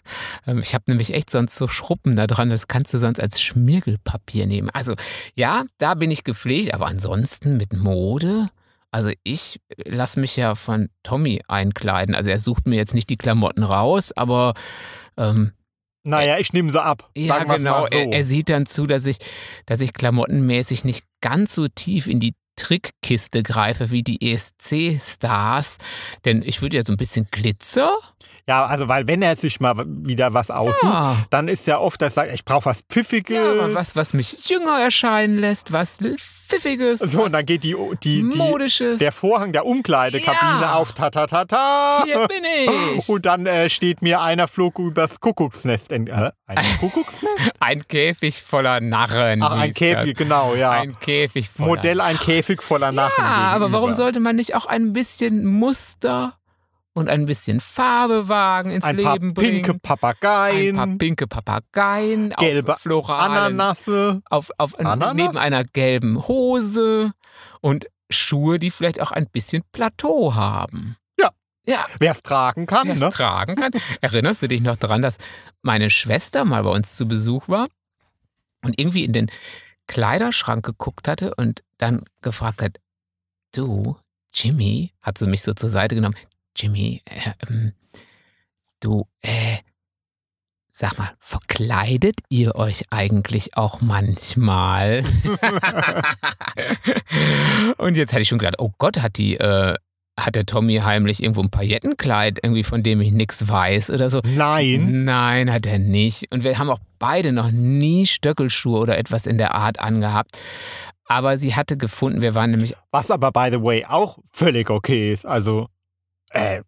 Ähm, 0.46 0.58
ich 0.58 0.74
habe 0.74 0.84
nämlich 0.88 1.14
echt 1.14 1.30
sonst 1.30 1.56
so 1.56 1.68
Schruppen 1.68 2.16
da 2.16 2.26
dran, 2.26 2.50
das 2.50 2.68
kannst 2.68 2.94
du 2.94 2.98
sonst 2.98 3.20
als 3.20 3.40
Schmirgelpapier 3.40 4.46
nehmen. 4.46 4.70
Also 4.70 4.94
ja, 5.34 5.64
da 5.78 5.94
bin 5.94 6.10
ich 6.10 6.24
gepflegt, 6.24 6.74
aber 6.74 6.86
ansonsten 6.86 7.56
mit 7.56 7.72
Mode. 7.72 8.48
Also 8.90 9.10
ich 9.24 9.60
lasse 9.84 10.20
mich 10.20 10.36
ja 10.36 10.54
von 10.54 10.88
Tommy 11.02 11.42
einkleiden. 11.48 12.14
Also 12.14 12.30
er 12.30 12.40
sucht 12.40 12.66
mir 12.66 12.76
jetzt 12.76 12.94
nicht 12.94 13.10
die 13.10 13.16
Klamotten 13.16 13.62
raus, 13.62 14.12
aber 14.12 14.54
ähm, 15.16 15.52
naja, 16.06 16.38
ich 16.38 16.52
nehme 16.52 16.70
sie 16.70 16.82
ab. 16.82 17.10
ja 17.16 17.42
genau, 17.42 17.82
so. 17.82 17.88
er, 17.90 18.12
er 18.12 18.24
sieht 18.24 18.48
dann 18.48 18.64
zu, 18.64 18.86
dass 18.86 19.06
ich, 19.06 19.18
dass 19.66 19.80
ich 19.80 19.92
klamottenmäßig 19.92 20.84
nicht 20.84 21.04
ganz 21.20 21.54
so 21.54 21.66
tief 21.66 22.06
in 22.06 22.20
die 22.20 22.34
Trickkiste 22.56 23.42
greife 23.42 23.90
wie 23.90 24.02
die 24.02 24.32
ESC-Stars. 24.32 25.78
Denn 26.24 26.42
ich 26.42 26.62
würde 26.62 26.76
ja 26.78 26.82
so 26.84 26.92
ein 26.92 26.96
bisschen 26.96 27.28
Glitzer. 27.30 27.96
Ja, 28.48 28.64
also 28.66 28.86
weil 28.88 29.08
wenn 29.08 29.22
er 29.22 29.34
sich 29.34 29.58
mal 29.58 29.74
wieder 29.86 30.32
was 30.32 30.52
aussucht, 30.52 30.82
Ja. 30.84 31.16
dann 31.30 31.48
ist 31.48 31.66
ja 31.66 31.78
oft, 31.78 32.00
dass 32.00 32.16
er 32.16 32.26
sagt, 32.26 32.34
ich 32.34 32.44
brauche 32.44 32.66
was 32.66 32.82
Pfiffiges. 32.88 33.36
Ja, 33.36 33.50
aber 33.50 33.74
was, 33.74 33.96
was 33.96 34.12
mich 34.14 34.48
jünger 34.48 34.78
erscheinen 34.78 35.36
lässt, 35.38 35.72
was 35.72 35.98
Pfiffiges, 35.98 37.00
so, 37.00 37.24
und 37.24 37.32
dann 37.32 37.44
geht 37.44 37.64
die, 37.64 37.74
die, 38.04 38.22
die, 38.30 38.38
Modisches. 38.38 38.98
der 39.00 39.10
Vorhang 39.10 39.52
der 39.52 39.66
Umkleidekabine 39.66 40.60
Ja. 40.62 40.74
auf, 40.74 40.92
ta 40.92 41.10
ta 41.10 41.26
ta 41.26 41.44
ta. 41.44 42.04
Hier 42.04 42.28
bin 42.28 42.44
ich. 42.98 43.08
Und 43.08 43.26
dann 43.26 43.46
äh, 43.46 43.68
steht 43.68 44.00
mir 44.00 44.20
einer 44.20 44.46
flog 44.46 44.78
übers 44.78 45.18
Kuckucksnest. 45.18 45.90
ent- 45.90 46.08
Äh, 46.08 46.30
ein 46.46 46.64
Kuckucksnest? 46.80 47.34
Ein 47.58 47.82
Käfig 47.88 48.40
voller 48.44 48.80
Narren. 48.80 49.42
Ach, 49.42 49.58
ein 49.58 49.74
Käfig, 49.74 50.16
genau, 50.16 50.50
Das. 50.50 50.60
ja. 50.60 50.70
Ein 50.70 50.96
Käfig 51.00 51.50
voller 51.50 51.68
Modell 51.68 52.00
ein 52.00 52.16
Käfig 52.16 52.62
voller 52.62 52.92
Narren. 52.92 53.12
Ja, 53.18 53.24
aber 53.52 53.72
warum 53.72 53.92
sollte 53.92 54.20
man 54.20 54.36
nicht 54.36 54.54
auch 54.54 54.66
ein 54.66 54.92
bisschen 54.92 55.44
Muster 55.46 56.34
und 56.96 57.08
ein 57.08 57.26
bisschen 57.26 57.60
Farbe 57.60 58.28
wagen 58.28 58.70
ins 58.70 58.84
Ein 58.84 58.96
paar 58.96 59.12
Leben 59.14 59.34
bringen? 59.34 59.62
pinke 59.62 59.72
ein 59.72 59.80
Papageien, 59.80 60.76
paar 60.76 60.86
pinke 60.96 61.26
Papageien, 61.26 62.30
Gelbe 62.38 62.72
auf 62.74 62.80
floralen, 62.80 63.32
Ananasse. 63.36 64.22
auf, 64.30 64.50
auf 64.56 64.78
Ananas? 64.78 65.14
neben 65.14 65.36
einer 65.36 65.62
gelben 65.64 66.26
Hose 66.26 67.12
und 67.60 67.86
Schuhe, 68.08 68.58
die 68.58 68.70
vielleicht 68.70 69.00
auch 69.00 69.10
ein 69.12 69.28
bisschen 69.28 69.62
Plateau 69.72 70.34
haben. 70.34 70.96
Ja. 71.20 71.30
Ja, 71.66 71.84
Wer 71.98 72.12
es 72.12 72.22
tragen 72.22 72.64
kann, 72.66 72.86
wer 72.86 72.94
es 72.94 73.00
ne? 73.00 73.10
tragen 73.10 73.56
kann. 73.56 73.72
Erinnerst 74.00 74.40
du 74.42 74.48
dich 74.48 74.62
noch 74.62 74.76
daran, 74.76 75.02
dass 75.02 75.18
meine 75.62 75.90
Schwester 75.90 76.44
mal 76.44 76.62
bei 76.62 76.70
uns 76.70 76.96
zu 76.96 77.06
Besuch 77.06 77.48
war 77.48 77.66
und 78.62 78.78
irgendwie 78.80 79.04
in 79.04 79.12
den 79.12 79.30
Kleiderschrank 79.86 80.64
geguckt 80.64 81.08
hatte 81.08 81.34
und 81.34 81.62
dann 81.78 82.04
gefragt 82.22 82.62
hat, 82.62 82.78
du, 83.52 83.96
Jimmy, 84.32 84.92
hat 85.02 85.18
sie 85.18 85.26
mich 85.26 85.42
so 85.42 85.52
zur 85.52 85.68
Seite 85.70 85.94
genommen, 85.94 86.16
Jimmy, 86.56 87.02
äh, 87.04 87.32
ähm, 87.48 87.72
du, 88.80 89.06
äh, 89.20 89.58
sag 90.70 90.98
mal, 90.98 91.12
verkleidet 91.18 92.16
ihr 92.28 92.54
euch 92.54 92.84
eigentlich 92.90 93.56
auch 93.56 93.80
manchmal? 93.80 95.04
und 97.76 97.96
jetzt 97.96 98.12
hatte 98.12 98.22
ich 98.22 98.28
schon 98.28 98.38
gedacht, 98.38 98.58
oh 98.58 98.72
Gott, 98.78 99.00
hat 99.00 99.18
die, 99.18 99.36
äh, 99.36 99.74
hat 100.18 100.34
der 100.34 100.46
Tommy 100.46 100.76
heimlich 100.76 101.22
irgendwo 101.22 101.42
ein 101.42 101.50
Paillettenkleid, 101.50 102.38
irgendwie 102.42 102.64
von 102.64 102.82
dem 102.82 103.02
ich 103.02 103.12
nichts 103.12 103.48
weiß 103.48 103.90
oder 103.90 104.08
so. 104.08 104.20
Nein. 104.24 105.04
Nein, 105.04 105.52
hat 105.52 105.66
er 105.66 105.78
nicht. 105.78 106.32
Und 106.32 106.42
wir 106.42 106.58
haben 106.58 106.70
auch 106.70 106.80
beide 106.98 107.32
noch 107.32 107.50
nie 107.50 108.06
Stöckelschuhe 108.06 108.78
oder 108.78 108.96
etwas 108.96 109.26
in 109.26 109.36
der 109.36 109.54
Art 109.54 109.78
angehabt. 109.78 110.38
Aber 111.04 111.38
sie 111.38 111.54
hatte 111.54 111.76
gefunden, 111.76 112.22
wir 112.22 112.34
waren 112.34 112.50
nämlich, 112.50 112.74
Was 112.90 113.10
aber, 113.10 113.30
by 113.30 113.50
the 113.52 113.62
way, 113.62 113.84
auch 113.84 114.18
völlig 114.32 114.70
okay 114.70 115.12
ist. 115.12 115.24
Also, 115.24 115.68
äh, 116.36 116.62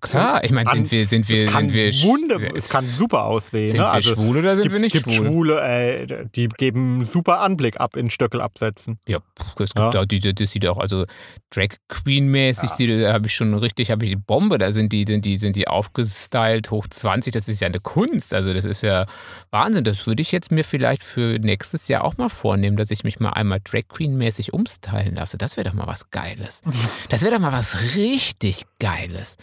klar, 0.00 0.42
ich 0.44 0.50
meine, 0.50 0.70
sind 0.70 0.90
wir, 0.90 1.06
sind 1.06 1.28
wir, 1.28 1.46
es 1.46 1.52
kann 1.52 1.68
sind 1.68 1.74
wir, 1.74 2.02
wunder, 2.08 2.36
sch- 2.36 2.56
es 2.56 2.68
kann 2.68 2.84
super 2.86 3.24
aussehen. 3.24 3.68
sind 3.68 3.78
ne? 3.80 3.84
wir 3.86 3.90
Also, 3.92 4.14
schwul 4.14 4.38
oder 4.38 4.54
sind 4.54 4.62
gibt, 4.64 4.72
wir 4.74 4.80
nicht 4.80 4.92
gibt 4.92 5.10
schwul? 5.12 5.26
Schwule, 5.26 5.60
äh, 5.60 6.26
die 6.34 6.48
geben 6.48 7.04
super 7.04 7.40
Anblick 7.40 7.80
ab 7.80 7.96
in 7.96 8.10
Stöckelabsätzen. 8.10 8.98
Ja, 9.06 9.18
pff, 9.18 9.60
es 9.60 9.74
gibt 9.74 9.94
Ja. 9.94 10.00
auch 10.00 10.06
das 10.06 10.50
sieht 10.52 10.66
auch, 10.66 10.78
also 10.78 11.04
Drag 11.50 11.68
Queen-mäßig, 11.88 12.70
Ja. 12.78 13.00
da 13.00 13.12
habe 13.12 13.26
ich 13.26 13.34
schon 13.34 13.54
richtig, 13.54 13.90
habe 13.90 14.04
ich 14.04 14.10
die 14.10 14.16
Bombe, 14.16 14.58
da 14.58 14.72
sind 14.72 14.92
die, 14.92 15.04
sind 15.06 15.24
die, 15.24 15.38
sind 15.38 15.56
die 15.56 15.68
aufgestylt, 15.68 16.70
hoch 16.70 16.86
20, 16.88 17.32
das 17.32 17.48
ist 17.48 17.60
ja 17.60 17.66
eine 17.68 17.80
Kunst, 17.80 18.32
also 18.32 18.52
das 18.54 18.64
ist 18.64 18.82
ja 18.82 19.06
Wahnsinn, 19.50 19.84
das 19.84 20.06
würde 20.06 20.22
ich 20.22 20.32
jetzt 20.32 20.50
mir 20.52 20.64
vielleicht 20.64 21.02
für 21.02 21.38
nächstes 21.40 21.88
Jahr 21.88 22.04
auch 22.04 22.16
mal 22.16 22.28
vornehmen, 22.28 22.76
dass 22.76 22.90
ich 22.90 23.04
mich 23.04 23.20
mal 23.20 23.30
einmal 23.30 23.60
Drag 23.62 23.82
Queen-mäßig 23.88 24.52
umstylen 24.52 25.14
lasse, 25.16 25.38
das 25.38 25.56
wäre 25.56 25.68
doch 25.68 25.74
mal 25.74 25.86
was 25.86 26.10
Geiles. 26.10 26.62
Das 27.08 27.22
wäre 27.22 27.34
doch 27.34 27.40
mal 27.40 27.52
was 27.52 27.76
richtig 27.96 28.64
Geiles. 28.78 29.36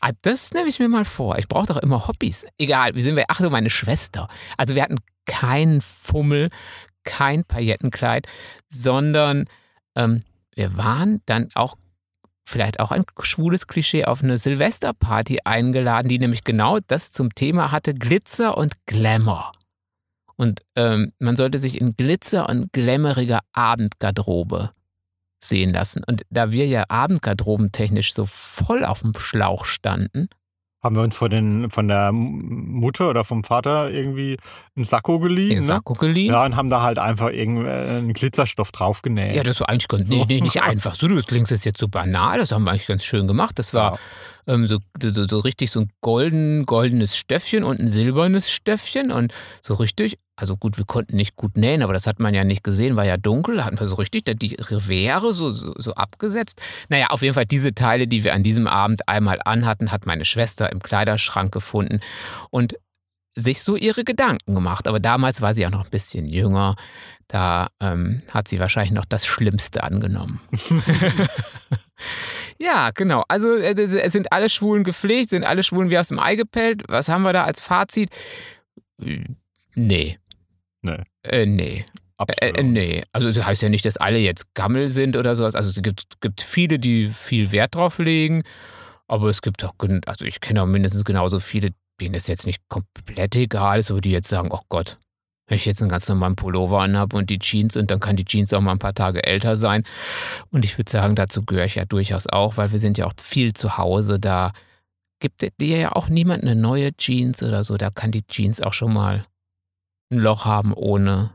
Ah, 0.00 0.12
das 0.22 0.52
nehme 0.52 0.68
ich 0.68 0.78
mir 0.78 0.88
mal 0.88 1.04
vor, 1.04 1.38
ich 1.38 1.48
brauche 1.48 1.66
doch 1.66 1.76
immer 1.76 2.06
Hobbys. 2.06 2.44
Egal, 2.58 2.94
wie 2.94 3.00
sind 3.00 3.16
wir, 3.16 3.24
ach 3.28 3.38
du, 3.38 3.50
meine 3.50 3.70
Schwester, 3.70 4.28
also 4.56 4.74
wir 4.74 4.82
hatten 4.82 4.98
keinen 5.26 5.80
Fummel, 5.80 6.50
kein 7.04 7.44
Paillettenkleid, 7.44 8.26
sondern 8.68 9.46
ähm, 9.94 10.22
wir 10.54 10.76
waren 10.76 11.20
dann 11.26 11.48
auch 11.54 11.76
vielleicht 12.44 12.80
auch 12.80 12.90
ein 12.90 13.04
schwules 13.22 13.66
Klischee 13.66 14.04
auf 14.04 14.22
eine 14.22 14.38
Silvesterparty 14.38 15.40
eingeladen, 15.44 16.08
die 16.08 16.18
nämlich 16.18 16.44
genau 16.44 16.78
das 16.86 17.10
zum 17.12 17.34
Thema 17.34 17.72
hatte, 17.72 17.94
Glitzer 17.94 18.56
und 18.56 18.74
Glamour. 18.86 19.52
Und 20.36 20.60
ähm, 20.76 21.12
man 21.18 21.36
sollte 21.36 21.58
sich 21.58 21.80
in 21.80 21.96
Glitzer 21.96 22.48
und 22.48 22.72
glamouriger 22.72 23.40
Abendgarderobe 23.52 24.72
sehen 25.44 25.72
lassen. 25.72 26.02
Und 26.06 26.22
da 26.30 26.52
wir 26.52 26.66
ja 26.66 26.84
abendgarderobentechnisch 26.88 28.14
so 28.14 28.26
voll 28.26 28.84
auf 28.84 29.00
dem 29.02 29.12
Schlauch 29.18 29.64
standen, 29.64 30.28
Haben 30.84 30.96
wir 30.96 31.02
uns 31.02 31.16
von, 31.16 31.30
den, 31.30 31.70
von 31.70 31.86
der 31.86 32.10
Mutter 32.12 33.08
oder 33.08 33.24
vom 33.24 33.44
Vater 33.44 33.90
irgendwie 33.92 34.36
einen 34.74 34.84
Sakko 34.84 35.20
geliehen? 35.20 35.50
den 35.50 35.58
Ne? 35.58 35.62
Sakko 35.62 35.92
geliehen. 35.94 36.32
Ja, 36.32 36.44
und 36.44 36.56
haben 36.56 36.70
da 36.70 36.82
halt 36.82 36.98
einfach 36.98 37.30
irgendeinen 37.30 38.12
Glitzerstoff 38.12 38.72
draufgenäht. 38.72 39.36
Ja, 39.36 39.44
das 39.44 39.60
war 39.60 39.68
eigentlich 39.68 39.86
ganz, 39.86 40.08
nee, 40.08 40.18
So. 40.18 40.24
nee, 40.28 40.40
nicht 40.40 40.60
einfach. 40.70 40.94
So, 40.94 41.06
du 41.06 41.22
klingst 41.22 41.52
jetzt 41.64 41.78
so 41.78 41.86
banal, 41.86 42.38
das 42.40 42.50
haben 42.50 42.64
wir 42.64 42.72
eigentlich 42.72 42.88
ganz 42.88 43.04
schön 43.04 43.28
gemacht. 43.28 43.58
Das 43.60 43.74
war 43.74 43.96
ähm, 44.48 44.66
so, 44.66 44.78
so, 45.00 45.26
so 45.28 45.38
richtig 45.38 45.70
so 45.70 45.80
ein 45.82 45.90
golden, 46.00 46.66
goldenes 46.66 47.16
Stöffchen 47.16 47.62
und 47.62 47.78
ein 47.78 47.86
silbernes 47.86 48.50
Stöffchen 48.50 49.12
und 49.12 49.32
so 49.60 49.74
richtig, 49.74 50.18
also 50.42 50.56
gut, 50.56 50.76
wir 50.76 50.84
konnten 50.84 51.16
nicht 51.16 51.36
gut 51.36 51.56
nähen, 51.56 51.82
aber 51.82 51.92
das 51.92 52.08
hat 52.08 52.18
man 52.18 52.34
ja 52.34 52.42
nicht 52.42 52.64
gesehen, 52.64 52.96
war 52.96 53.04
ja 53.04 53.16
dunkel, 53.16 53.56
da 53.56 53.64
hatten 53.64 53.78
wir 53.78 53.86
so 53.86 53.94
richtig 53.94 54.24
die 54.24 54.56
Revere 54.56 55.32
so, 55.32 55.52
so, 55.52 55.72
so 55.78 55.94
abgesetzt. 55.94 56.60
Naja, 56.88 57.06
auf 57.10 57.22
jeden 57.22 57.34
Fall 57.34 57.46
diese 57.46 57.74
Teile, 57.74 58.08
die 58.08 58.24
wir 58.24 58.34
an 58.34 58.42
diesem 58.42 58.66
Abend 58.66 59.08
einmal 59.08 59.38
anhatten, 59.44 59.92
hat 59.92 60.04
meine 60.04 60.24
Schwester 60.24 60.70
im 60.72 60.82
Kleiderschrank 60.82 61.52
gefunden 61.52 62.00
und 62.50 62.74
sich 63.36 63.62
so 63.62 63.76
ihre 63.76 64.02
Gedanken 64.02 64.54
gemacht. 64.54 64.88
Aber 64.88 64.98
damals 64.98 65.40
war 65.40 65.54
sie 65.54 65.64
auch 65.64 65.70
noch 65.70 65.84
ein 65.84 65.90
bisschen 65.90 66.26
jünger. 66.26 66.74
Da 67.28 67.68
ähm, 67.80 68.20
hat 68.30 68.48
sie 68.48 68.58
wahrscheinlich 68.58 68.92
noch 68.92 69.04
das 69.04 69.24
Schlimmste 69.24 69.84
angenommen. 69.84 70.40
ja, 72.58 72.90
genau. 72.90 73.24
Also 73.28 73.54
äh, 73.54 73.80
es 73.80 74.12
sind 74.12 74.32
alle 74.32 74.50
Schwulen 74.50 74.82
gepflegt, 74.82 75.30
sind 75.30 75.44
alle 75.44 75.62
Schwulen 75.62 75.88
wie 75.88 75.98
aus 75.98 76.08
dem 76.08 76.18
Ei 76.18 76.34
gepellt. 76.34 76.82
Was 76.88 77.08
haben 77.08 77.22
wir 77.22 77.32
da 77.32 77.44
als 77.44 77.60
Fazit? 77.60 78.10
Nee. 79.74 80.18
Nee. 80.82 81.02
Äh, 81.22 81.46
nee. 81.46 81.84
Äh, 82.28 82.50
äh, 82.50 82.62
nee, 82.62 83.02
also 83.12 83.32
das 83.32 83.44
heißt 83.44 83.62
ja 83.62 83.68
nicht, 83.68 83.84
dass 83.84 83.96
alle 83.96 84.18
jetzt 84.18 84.54
Gammel 84.54 84.88
sind 84.88 85.16
oder 85.16 85.34
sowas. 85.36 85.54
Also 85.54 85.70
es 85.70 85.82
gibt, 85.82 86.20
gibt 86.20 86.40
viele, 86.40 86.78
die 86.78 87.08
viel 87.08 87.52
Wert 87.52 87.74
drauf 87.74 87.98
legen, 87.98 88.42
aber 89.08 89.28
es 89.28 89.42
gibt 89.42 89.64
auch, 89.64 89.74
also 90.06 90.24
ich 90.24 90.40
kenne 90.40 90.62
auch 90.62 90.66
mindestens 90.66 91.04
genauso 91.04 91.38
viele, 91.38 91.70
denen 92.00 92.14
das 92.14 92.26
jetzt 92.26 92.46
nicht 92.46 92.62
komplett 92.68 93.34
egal 93.36 93.80
ist, 93.80 93.90
aber 93.90 94.00
die 94.00 94.10
jetzt 94.10 94.28
sagen, 94.28 94.48
oh 94.52 94.60
Gott, 94.68 94.98
wenn 95.48 95.56
ich 95.56 95.66
jetzt 95.66 95.82
einen 95.82 95.90
ganz 95.90 96.08
normalen 96.08 96.36
Pullover 96.36 96.80
anhabe 96.80 97.16
und 97.16 97.28
die 97.28 97.38
Jeans 97.38 97.76
und 97.76 97.90
dann 97.90 98.00
kann 98.00 98.16
die 98.16 98.24
Jeans 98.24 98.52
auch 98.52 98.60
mal 98.60 98.72
ein 98.72 98.78
paar 98.78 98.94
Tage 98.94 99.24
älter 99.24 99.56
sein. 99.56 99.84
Und 100.50 100.64
ich 100.64 100.78
würde 100.78 100.90
sagen, 100.90 101.14
dazu 101.14 101.42
gehöre 101.42 101.64
ich 101.64 101.74
ja 101.74 101.84
durchaus 101.84 102.26
auch, 102.26 102.56
weil 102.56 102.72
wir 102.72 102.78
sind 102.78 102.98
ja 102.98 103.06
auch 103.06 103.12
viel 103.20 103.52
zu 103.52 103.76
Hause. 103.76 104.18
Da 104.18 104.52
gibt 105.20 105.42
dir 105.42 105.78
ja 105.78 105.92
auch 105.92 106.08
niemand 106.08 106.42
eine 106.42 106.54
neue 106.54 106.94
Jeans 106.96 107.42
oder 107.42 107.64
so. 107.64 107.76
Da 107.76 107.90
kann 107.90 108.12
die 108.12 108.26
Jeans 108.26 108.60
auch 108.60 108.72
schon 108.72 108.92
mal 108.92 109.22
ein 110.12 110.18
Loch 110.18 110.44
haben, 110.44 110.72
ohne 110.74 111.34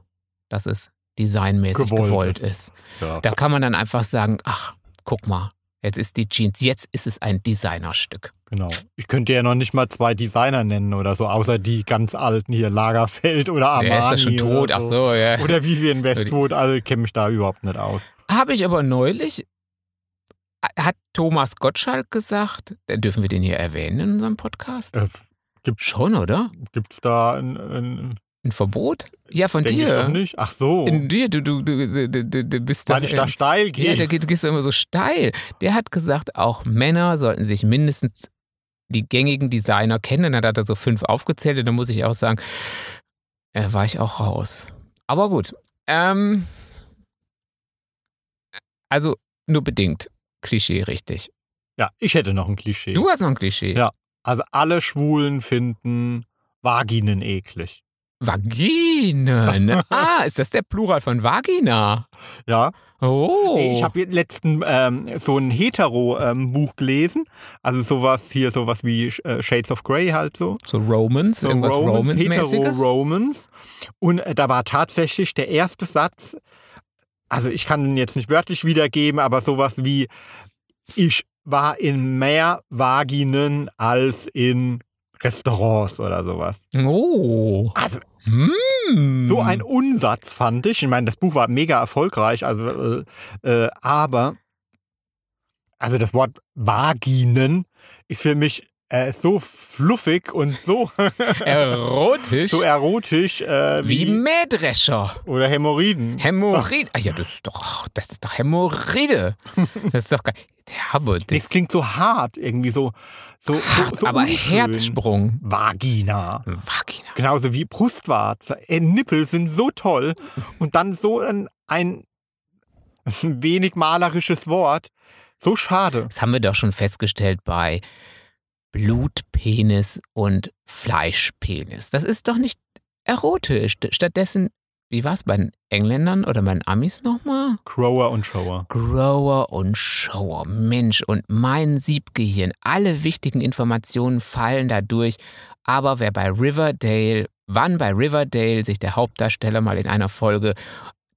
dass 0.49 0.65
es 0.65 0.91
designmäßig 1.17 1.89
gewollt, 1.89 2.11
gewollt 2.11 2.39
ist. 2.39 2.69
ist. 2.69 2.73
Ja. 3.01 3.19
Da 3.21 3.32
kann 3.32 3.51
man 3.51 3.61
dann 3.61 3.75
einfach 3.75 4.03
sagen, 4.03 4.38
ach, 4.43 4.75
guck 5.03 5.28
mal, 5.28 5.49
jetzt 5.82 5.97
ist 5.97 6.17
die 6.17 6.28
Jeans, 6.28 6.61
jetzt 6.61 6.88
ist 6.91 7.07
es 7.07 7.21
ein 7.21 7.41
Designerstück. 7.43 8.34
Genau. 8.49 8.69
Ich 8.95 9.07
könnte 9.07 9.34
ja 9.34 9.43
noch 9.43 9.55
nicht 9.55 9.73
mal 9.73 9.89
zwei 9.89 10.13
Designer 10.13 10.63
nennen 10.63 10.93
oder 10.93 11.15
so, 11.15 11.28
außer 11.28 11.59
die 11.59 11.84
ganz 11.84 12.15
alten 12.15 12.53
hier, 12.53 12.69
Lagerfeld 12.69 13.49
oder 13.49 13.69
Armani. 13.71 13.89
Der 13.89 13.99
ist 13.99 14.11
ja 14.11 14.17
schon 14.17 14.38
tot, 14.38 14.69
so. 14.69 14.75
ach 14.75 14.82
so, 14.82 15.13
ja. 15.13 15.39
Oder 15.39 15.63
Vivian 15.63 16.03
Westwood, 16.03 16.53
also 16.53 16.80
kenne 16.82 17.01
mich 17.01 17.13
da 17.13 17.30
überhaupt 17.30 17.63
nicht 17.63 17.78
aus. 17.78 18.09
Habe 18.32 18.53
ich 18.53 18.63
aber 18.63 18.84
neulich, 18.84 19.45
hat 20.80 20.95
Thomas 21.11 21.57
Gottschalk 21.57 22.09
gesagt, 22.09 22.75
dürfen 22.89 23.21
wir 23.21 23.30
den 23.30 23.43
hier 23.43 23.57
erwähnen 23.57 23.99
in 23.99 24.11
unserem 24.13 24.38
Podcast? 24.38 24.95
Äh, 24.95 25.07
gibt, 25.63 25.82
Schon, 25.82 26.15
oder? 26.15 26.49
Gibt 26.71 26.93
es 26.93 27.01
da 27.01 27.34
ein, 27.34 27.57
ein 27.57 28.19
ein 28.48 28.52
Verbot? 28.52 29.06
Ja, 29.30 29.48
von 29.48 29.64
Denk 29.64 29.78
dir. 29.78 29.88
Ich 29.88 29.93
doch 29.93 30.08
nicht. 30.08 30.39
Ach 30.39 30.52
so. 30.52 30.86
In 30.86 31.08
dir, 31.08 31.30
du, 31.30 31.41
du, 31.41 31.62
du, 31.62 32.08
du, 32.08 32.26
du 32.26 32.60
bist 32.62 32.89
Weil 32.89 33.04
ich 33.04 33.14
da 33.14 33.28
steil 33.28 33.72
gehe. 33.72 33.93
Ja, 33.93 33.95
da 33.95 34.06
gehst 34.06 34.43
du 34.43 34.48
immer 34.48 34.62
so 34.62 34.72
steil. 34.72 35.32
Der 35.62 35.74
hat 35.74 35.91
gesagt, 35.91 36.36
auch 36.36 36.66
Männer 36.66 37.18
sollten 37.18 37.43
sich 37.43 37.64
mindestens 37.64 38.30
die 38.89 39.08
gängigen 39.08 39.50
Designer 39.50 40.00
kennen. 40.00 40.32
Dann 40.34 40.45
hat 40.45 40.58
er 40.58 40.64
so 40.64 40.76
fünf 40.76 41.04
aufgezählt 41.04 41.60
und 41.60 41.66
dann 41.66 41.76
muss 41.76 41.89
ich 41.89 42.06
auch 42.06 42.14
sagen, 42.14 42.41
äh, 43.54 43.72
war 43.72 43.86
ich 43.86 44.00
auch 44.00 44.20
raus. 44.20 44.74
Aber 45.08 45.30
gut. 45.30 45.54
Ähm, 45.88 46.48
also 48.89 49.16
nur 49.48 49.64
bedingt. 49.64 50.10
Klischee 50.41 50.84
richtig. 50.84 51.30
Ja, 51.78 51.91
ich 52.00 52.14
hätte 52.16 52.34
noch 52.34 52.48
ein 52.48 52.56
Klischee. 52.56 52.93
Du 52.93 53.10
hast 53.10 53.22
noch 53.22 53.28
ein 53.28 53.36
Klischee. 53.36 53.74
Ja. 53.74 53.91
Also 54.24 54.43
alle 54.52 54.82
Schwulen 54.82 55.41
finden 55.41 56.26
Vaginen 56.62 57.22
eklig. 57.22 57.84
Vaginen. 58.20 59.84
ah, 59.89 60.24
ist 60.26 60.39
das 60.39 60.49
der 60.49 60.63
Plural 60.63 61.01
von 61.01 61.22
Vagina? 61.24 62.07
Ja. 62.47 62.72
Oh. 62.99 63.55
Ich 63.59 63.84
habe 63.84 64.05
letzten 64.05 64.63
ähm, 64.65 65.20
so 65.20 65.38
ein 65.38 65.51
Hetero-Buch 65.51 66.70
ähm, 66.70 66.76
gelesen. 66.76 67.26
Also 67.61 67.82
sowas 67.82 68.32
hier, 68.32 68.49
sowas 68.49 68.84
wie 68.84 69.07
äh, 69.24 69.41
Shades 69.41 69.70
of 69.70 69.84
Grey 69.84 70.07
halt 70.07 70.36
so. 70.36 70.57
So 70.65 70.80
Romans, 70.80 71.41
so 71.41 71.49
irgendwas 71.49 71.76
Romans, 71.76 72.20
Hetero-Romans. 72.20 73.49
Und 73.99 74.20
äh, 74.20 74.34
da 74.34 74.49
war 74.49 74.63
tatsächlich 74.63 75.36
der 75.36 75.49
erste 75.49 75.86
Satz, 75.86 76.36
also 77.30 77.49
ich 77.49 77.65
kann 77.65 77.86
ihn 77.86 77.97
jetzt 77.97 78.15
nicht 78.15 78.30
wörtlich 78.30 78.65
wiedergeben, 78.65 79.20
aber 79.20 79.41
sowas 79.41 79.84
wie, 79.84 80.07
ich 80.95 81.24
war 81.43 81.80
in 81.80 82.18
mehr 82.18 82.61
Vaginen 82.70 83.70
als 83.78 84.28
in 84.34 84.80
Restaurants 85.24 85.99
oder 85.99 86.24
sowas. 86.24 86.70
Oh. 86.76 87.70
Also 87.74 87.99
mm. 88.26 89.28
so 89.28 89.41
ein 89.41 89.61
Unsatz 89.61 90.34
fand 90.34 90.65
ich. 90.65 90.84
Ich 90.84 90.89
meine, 90.89 91.05
das 91.05 91.15
Buch 91.15 91.36
war 91.36 91.47
mega 91.47 91.80
erfolgreich, 91.80 92.45
also 92.45 93.03
äh, 93.43 93.63
äh, 93.65 93.70
aber 93.82 94.36
also 95.80 95.97
das 95.97 96.13
Wort 96.13 96.39
Vaginen 96.55 97.65
ist 98.07 98.24
für 98.24 98.36
mich 98.36 98.68
äh, 98.89 99.11
so 99.11 99.39
fluffig 99.39 100.34
und 100.34 100.55
so 100.55 100.89
erotisch. 101.45 102.51
so 102.51 102.61
erotisch 102.61 103.41
äh, 103.41 103.88
wie, 103.88 104.07
wie 104.07 104.11
Mähdrescher. 104.11 105.13
Oder 105.26 105.49
Hämorrhoiden. 105.49 106.18
Hämorrhoiden. 106.20 106.89
Ach 106.93 106.99
ja, 106.99 107.11
das 107.11 107.36
ist 107.36 107.47
doch, 107.47 107.88
das 107.93 108.11
ist 108.11 108.24
doch 108.24 108.38
Hämorrhoide. 108.38 109.36
Das 109.91 110.05
ist 110.05 110.11
doch 110.11 110.24
geil. 110.24 110.36
Ja, 110.70 110.76
aber 110.93 111.18
das, 111.20 111.28
das 111.28 111.49
klingt 111.49 111.72
so 111.72 111.86
hart, 111.86 112.38
irgendwie 112.38 112.72
so. 112.72 112.91
So, 113.40 113.56
hart, 113.56 113.90
so, 113.92 113.96
so 114.02 114.08
aber 114.08 114.22
unschön. 114.22 114.38
Herzsprung. 114.38 115.40
Vagina. 115.42 116.44
Vagina. 116.46 117.10
Genauso 117.16 117.54
wie 117.54 117.66
Brustwarze. 117.66 118.58
Äh, 118.68 118.80
Nippel 118.80 119.26
sind 119.26 119.48
so 119.48 119.70
toll. 119.72 120.14
Und 120.60 120.76
dann 120.76 120.94
so 120.94 121.20
ein, 121.20 121.48
ein 121.68 122.04
wenig 123.22 123.76
malerisches 123.76 124.48
Wort. 124.48 124.88
So 125.38 125.56
schade. 125.56 126.08
Das 126.10 126.22
haben 126.22 126.34
wir 126.34 126.40
doch 126.40 126.56
schon 126.56 126.72
festgestellt 126.72 127.44
bei 127.44 127.82
Blutpenis 128.72 130.02
und 130.14 130.52
Fleischpenis. 130.66 131.90
Das 131.92 132.04
ist 132.04 132.28
doch 132.28 132.38
nicht 132.38 132.60
erotisch. 133.04 133.76
Stattdessen, 133.92 134.50
wie 134.90 135.04
war 135.04 135.14
es 135.14 135.24
bei 135.24 135.36
den 135.36 135.52
Engländern 135.70 136.24
oder 136.24 136.42
bei 136.42 136.54
den 136.54 136.66
Amis 136.66 137.04
nochmal? 137.04 137.56
Grower 137.66 138.12
und 138.12 138.26
Shower. 138.26 138.66
Grower 138.70 139.52
und 139.52 139.78
Shower. 139.78 140.48
Mensch, 140.48 141.02
und 141.02 141.26
mein 141.28 141.78
Siebgehirn. 141.78 142.54
Alle 142.62 143.04
wichtigen 143.04 143.42
Informationen 143.42 144.22
fallen 144.22 144.70
dadurch. 144.70 145.16
Aber 145.64 146.00
wer 146.00 146.12
bei 146.12 146.30
Riverdale, 146.30 147.28
wann 147.48 147.78
bei 147.78 147.92
Riverdale 147.92 148.64
sich 148.64 148.80
der 148.80 148.96
Hauptdarsteller 148.96 149.60
mal 149.60 149.78
in 149.78 149.88
einer 149.88 150.08
Folge 150.08 150.54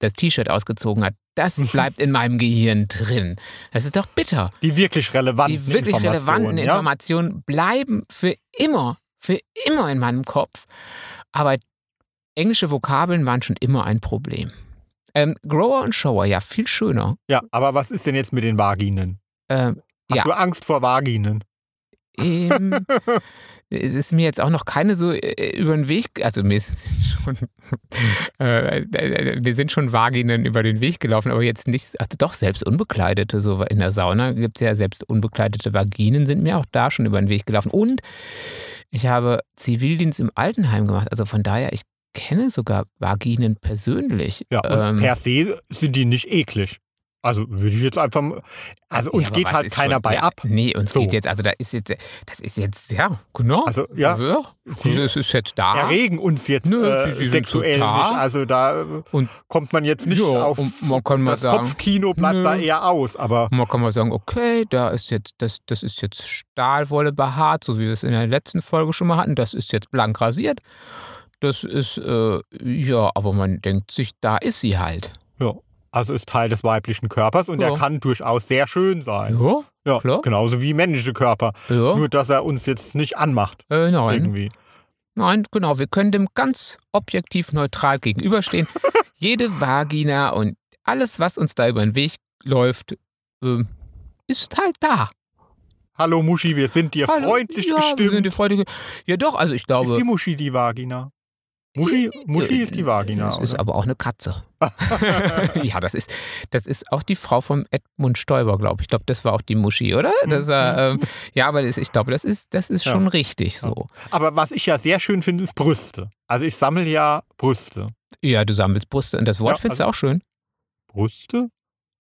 das 0.00 0.14
T-Shirt 0.14 0.50
ausgezogen 0.50 1.04
hat, 1.04 1.14
das 1.36 1.56
bleibt 1.72 2.00
in 2.00 2.10
meinem 2.10 2.38
Gehirn 2.38 2.88
drin. 2.88 3.36
Das 3.72 3.84
ist 3.84 3.94
doch 3.94 4.06
bitter. 4.06 4.50
Die 4.62 4.76
wirklich 4.76 5.14
relevanten 5.14 5.56
Die 5.56 5.72
wirklich 5.72 5.94
Informationen, 5.94 6.46
relevanten 6.46 6.58
ja? 6.58 6.64
Informationen 6.64 7.42
bleiben 7.42 8.02
für 8.10 8.34
immer, 8.58 8.98
für 9.20 9.38
immer 9.66 9.90
in 9.92 9.98
meinem 9.98 10.24
Kopf. 10.24 10.66
Aber 11.32 11.56
englische 12.34 12.70
Vokabeln 12.70 13.26
waren 13.26 13.42
schon 13.42 13.56
immer 13.60 13.84
ein 13.84 14.00
Problem. 14.00 14.50
Ähm, 15.14 15.36
Grower 15.46 15.82
und 15.82 15.94
Shower, 15.94 16.24
ja, 16.24 16.40
viel 16.40 16.66
schöner. 16.66 17.16
Ja, 17.28 17.42
aber 17.50 17.74
was 17.74 17.90
ist 17.90 18.06
denn 18.06 18.14
jetzt 18.14 18.32
mit 18.32 18.44
den 18.44 18.58
Vaginen? 18.58 19.18
Ähm, 19.48 19.82
Hast 20.10 20.18
ja. 20.18 20.24
du 20.24 20.32
Angst 20.32 20.64
vor 20.64 20.82
Vaginen? 20.82 21.44
Ähm, 22.18 22.74
es 23.70 23.94
ist 23.94 24.12
mir 24.12 24.24
jetzt 24.24 24.40
auch 24.40 24.50
noch 24.50 24.64
keine 24.64 24.96
so 24.96 25.12
äh, 25.12 25.56
über 25.56 25.76
den 25.76 25.88
Weg, 25.88 26.24
also 26.24 26.42
mir 26.42 26.56
ist 26.56 26.88
schon, 27.24 27.36
äh, 28.38 28.84
wir 29.40 29.54
sind 29.54 29.70
schon 29.70 29.92
Vaginen 29.92 30.44
über 30.44 30.62
den 30.62 30.80
Weg 30.80 30.98
gelaufen, 30.98 31.30
aber 31.30 31.42
jetzt 31.42 31.68
nicht, 31.68 32.00
also 32.00 32.16
doch 32.18 32.34
selbst 32.34 32.66
unbekleidete, 32.66 33.40
so 33.40 33.62
in 33.62 33.78
der 33.78 33.92
Sauna 33.92 34.32
gibt 34.32 34.60
es 34.60 34.66
ja 34.66 34.74
selbst 34.74 35.08
unbekleidete 35.08 35.72
Vaginen, 35.72 36.26
sind 36.26 36.42
mir 36.42 36.58
auch 36.58 36.66
da 36.72 36.90
schon 36.90 37.06
über 37.06 37.20
den 37.20 37.28
Weg 37.28 37.46
gelaufen. 37.46 37.70
Und 37.70 38.00
ich 38.90 39.06
habe 39.06 39.40
Zivildienst 39.56 40.18
im 40.18 40.32
Altenheim 40.34 40.88
gemacht, 40.88 41.08
also 41.12 41.24
von 41.24 41.44
daher, 41.44 41.72
ich 41.72 41.82
kenne 42.14 42.50
sogar 42.50 42.84
Vaginen 42.98 43.56
persönlich. 43.56 44.46
Ja, 44.50 44.60
Ähm, 44.64 44.96
per 44.98 45.16
se 45.16 45.58
sind 45.70 45.96
die 45.96 46.04
nicht 46.04 46.30
eklig. 46.30 46.78
Also 47.22 47.44
würde 47.50 47.68
ich 47.68 47.82
jetzt 47.82 47.98
einfach. 47.98 48.22
mal- 48.22 48.40
Also 48.88 49.10
uns 49.12 49.28
ja, 49.28 49.34
geht 49.34 49.52
halt 49.52 49.70
keiner 49.70 49.96
schon, 49.96 50.02
bei 50.02 50.14
ja, 50.14 50.20
ab. 50.22 50.40
Nee, 50.42 50.74
uns 50.74 50.94
So. 50.94 51.00
geht 51.00 51.12
jetzt, 51.12 51.28
also 51.28 51.42
da 51.42 51.50
ist 51.58 51.74
jetzt, 51.74 51.94
das 52.24 52.40
ist 52.40 52.56
jetzt, 52.56 52.90
ja, 52.92 53.20
genau. 53.34 53.62
Also, 53.64 53.86
ja. 53.94 54.16
Sie 54.64 54.96
das 54.96 55.16
ist 55.16 55.30
jetzt 55.32 55.58
da. 55.58 55.80
Erregen 55.80 56.18
uns 56.18 56.48
jetzt 56.48 56.64
Nö, 56.66 56.82
äh, 56.82 57.12
sexuell 57.12 57.76
nicht. 57.78 57.84
Also 57.86 58.46
da 58.46 58.80
äh, 58.80 59.02
Und- 59.12 59.28
kommt 59.48 59.70
man 59.74 59.84
jetzt 59.84 60.06
nicht 60.06 60.18
Ja, 60.18 60.24
auf. 60.44 60.58
und 60.58 60.72
man 60.88 61.04
kann 61.04 61.20
mal 61.20 61.32
das 61.32 61.40
sagen, 61.42 61.58
Kopfkino 61.58 62.14
bleibt 62.14 62.36
nö. 62.36 62.42
da 62.42 62.56
eher 62.56 62.88
aus. 62.88 63.16
Aber 63.16 63.48
man 63.50 63.68
kann 63.68 63.82
mal 63.82 63.92
sagen, 63.92 64.12
okay, 64.12 64.64
da 64.70 64.88
ist 64.88 65.10
jetzt, 65.10 65.34
das, 65.38 65.58
das 65.66 65.82
ist 65.82 66.00
jetzt 66.00 66.26
Stahlwolle 66.26 67.12
behaart, 67.12 67.64
so 67.64 67.78
wie 67.78 67.84
wir 67.84 67.92
es 67.92 68.02
in 68.02 68.12
der 68.12 68.26
letzten 68.28 68.62
Folge 68.62 68.94
schon 68.94 69.08
mal 69.08 69.18
hatten. 69.18 69.34
Das 69.34 69.52
ist 69.52 69.74
jetzt 69.74 69.90
blank 69.90 70.18
rasiert. 70.22 70.60
Das 71.40 71.64
ist, 71.64 71.98
äh, 71.98 72.40
ja, 72.62 73.10
aber 73.14 73.32
man 73.32 73.60
denkt 73.62 73.90
sich, 73.90 74.10
da 74.20 74.36
ist 74.36 74.60
sie 74.60 74.78
halt. 74.78 75.14
ja, 75.38 75.54
also 75.90 76.12
ist 76.14 76.28
Teil 76.28 76.48
des 76.50 76.62
weiblichen 76.62 77.08
Körpers 77.08 77.48
und 77.48 77.60
Ja. 77.60 77.70
er 77.70 77.74
kann 77.76 77.98
durchaus 77.98 78.46
sehr 78.46 78.66
schön 78.66 79.00
sein. 79.02 79.38
Ja, 79.42 79.62
Ja, 79.86 79.98
klar. 80.00 80.20
genauso 80.20 80.60
wie 80.60 80.72
männliche 80.74 81.12
Körper. 81.12 81.52
ja. 81.68 81.96
Nur, 81.96 82.08
dass 82.08 82.28
er 82.28 82.44
uns 82.44 82.66
jetzt 82.66 82.94
nicht 82.94 83.16
anmacht. 83.16 83.64
Äh, 83.70 83.90
nein. 83.90 84.20
Irgendwie. 84.20 84.52
Nein, 85.16 85.42
genau. 85.50 85.78
Wir 85.78 85.86
können 85.88 86.12
dem 86.12 86.28
ganz 86.34 86.78
objektiv 86.92 87.52
neutral 87.52 87.98
gegenüberstehen. 87.98 88.68
Jede 89.16 89.60
Vagina 89.60 90.30
und 90.30 90.56
alles, 90.84 91.18
was 91.18 91.36
uns 91.38 91.54
da 91.56 91.68
über 91.68 91.80
den 91.84 91.96
Weg 91.96 92.14
läuft, 92.44 92.96
ähm, 93.42 93.68
ist 94.28 94.56
halt 94.58 94.76
da. 94.80 95.10
Hallo 95.98 96.22
Muschi, 96.22 96.54
wir 96.56 96.68
sind 96.68 96.94
dir 96.94 97.06
Hallo. 97.08 97.28
freundlich 97.28 97.66
ja, 97.66 97.76
gestimmt. 97.76 97.98
Wir 98.00 98.10
sind 98.10 98.24
dir 98.26 98.30
freundlich. 98.32 98.66
Ja, 99.06 99.16
doch, 99.16 99.34
also 99.34 99.52
ich 99.54 99.66
glaube. 99.66 99.90
ist 99.90 99.98
die 99.98 100.04
Muschi 100.04 100.36
die 100.36 100.52
Vagina? 100.52 101.10
Muschi, 101.76 102.10
Muschi 102.26 102.62
ist 102.62 102.74
die 102.74 102.84
Vagina. 102.84 103.26
Das 103.26 103.38
ist 103.38 103.52
oder? 103.52 103.60
aber 103.60 103.74
auch 103.76 103.84
eine 103.84 103.94
Katze. 103.94 104.42
ja, 105.62 105.78
das 105.78 105.94
ist, 105.94 106.10
das 106.50 106.66
ist 106.66 106.90
auch 106.90 107.02
die 107.04 107.14
Frau 107.14 107.40
von 107.40 107.64
Edmund 107.70 108.18
Stoiber, 108.18 108.58
glaube 108.58 108.80
ich. 108.80 108.86
Ich 108.86 108.88
glaube, 108.88 109.04
das 109.06 109.24
war 109.24 109.32
auch 109.34 109.42
die 109.42 109.54
Muschi, 109.54 109.94
oder? 109.94 110.12
Das, 110.26 110.48
war, 110.48 110.76
ähm, 110.78 111.00
ja, 111.32 111.46
aber 111.46 111.62
das, 111.62 111.76
ich 111.78 111.92
glaube, 111.92 112.10
das 112.10 112.24
ist, 112.24 112.48
das 112.50 112.70
ist 112.70 112.84
Ja. 112.84 112.92
schon 112.92 113.06
richtig 113.06 113.58
so. 113.60 113.86
Aber 114.10 114.34
was 114.34 114.50
ich 114.50 114.66
ja 114.66 114.78
sehr 114.78 114.98
schön 114.98 115.22
finde, 115.22 115.44
ist 115.44 115.54
Brüste. 115.54 116.10
Also 116.26 116.44
ich 116.44 116.56
sammle 116.56 116.84
ja 116.84 117.22
Brüste. 117.36 117.88
Ja, 118.20 118.44
du 118.44 118.52
sammelst 118.52 118.90
Brüste 118.90 119.18
und 119.18 119.26
das 119.26 119.38
Wort 119.40 119.56
Ja, 119.58 119.60
findest 119.60 119.80
du 119.80 119.84
also- 119.84 119.90
auch 119.90 119.94
schön. 119.94 120.22
Brüste? 120.88 121.48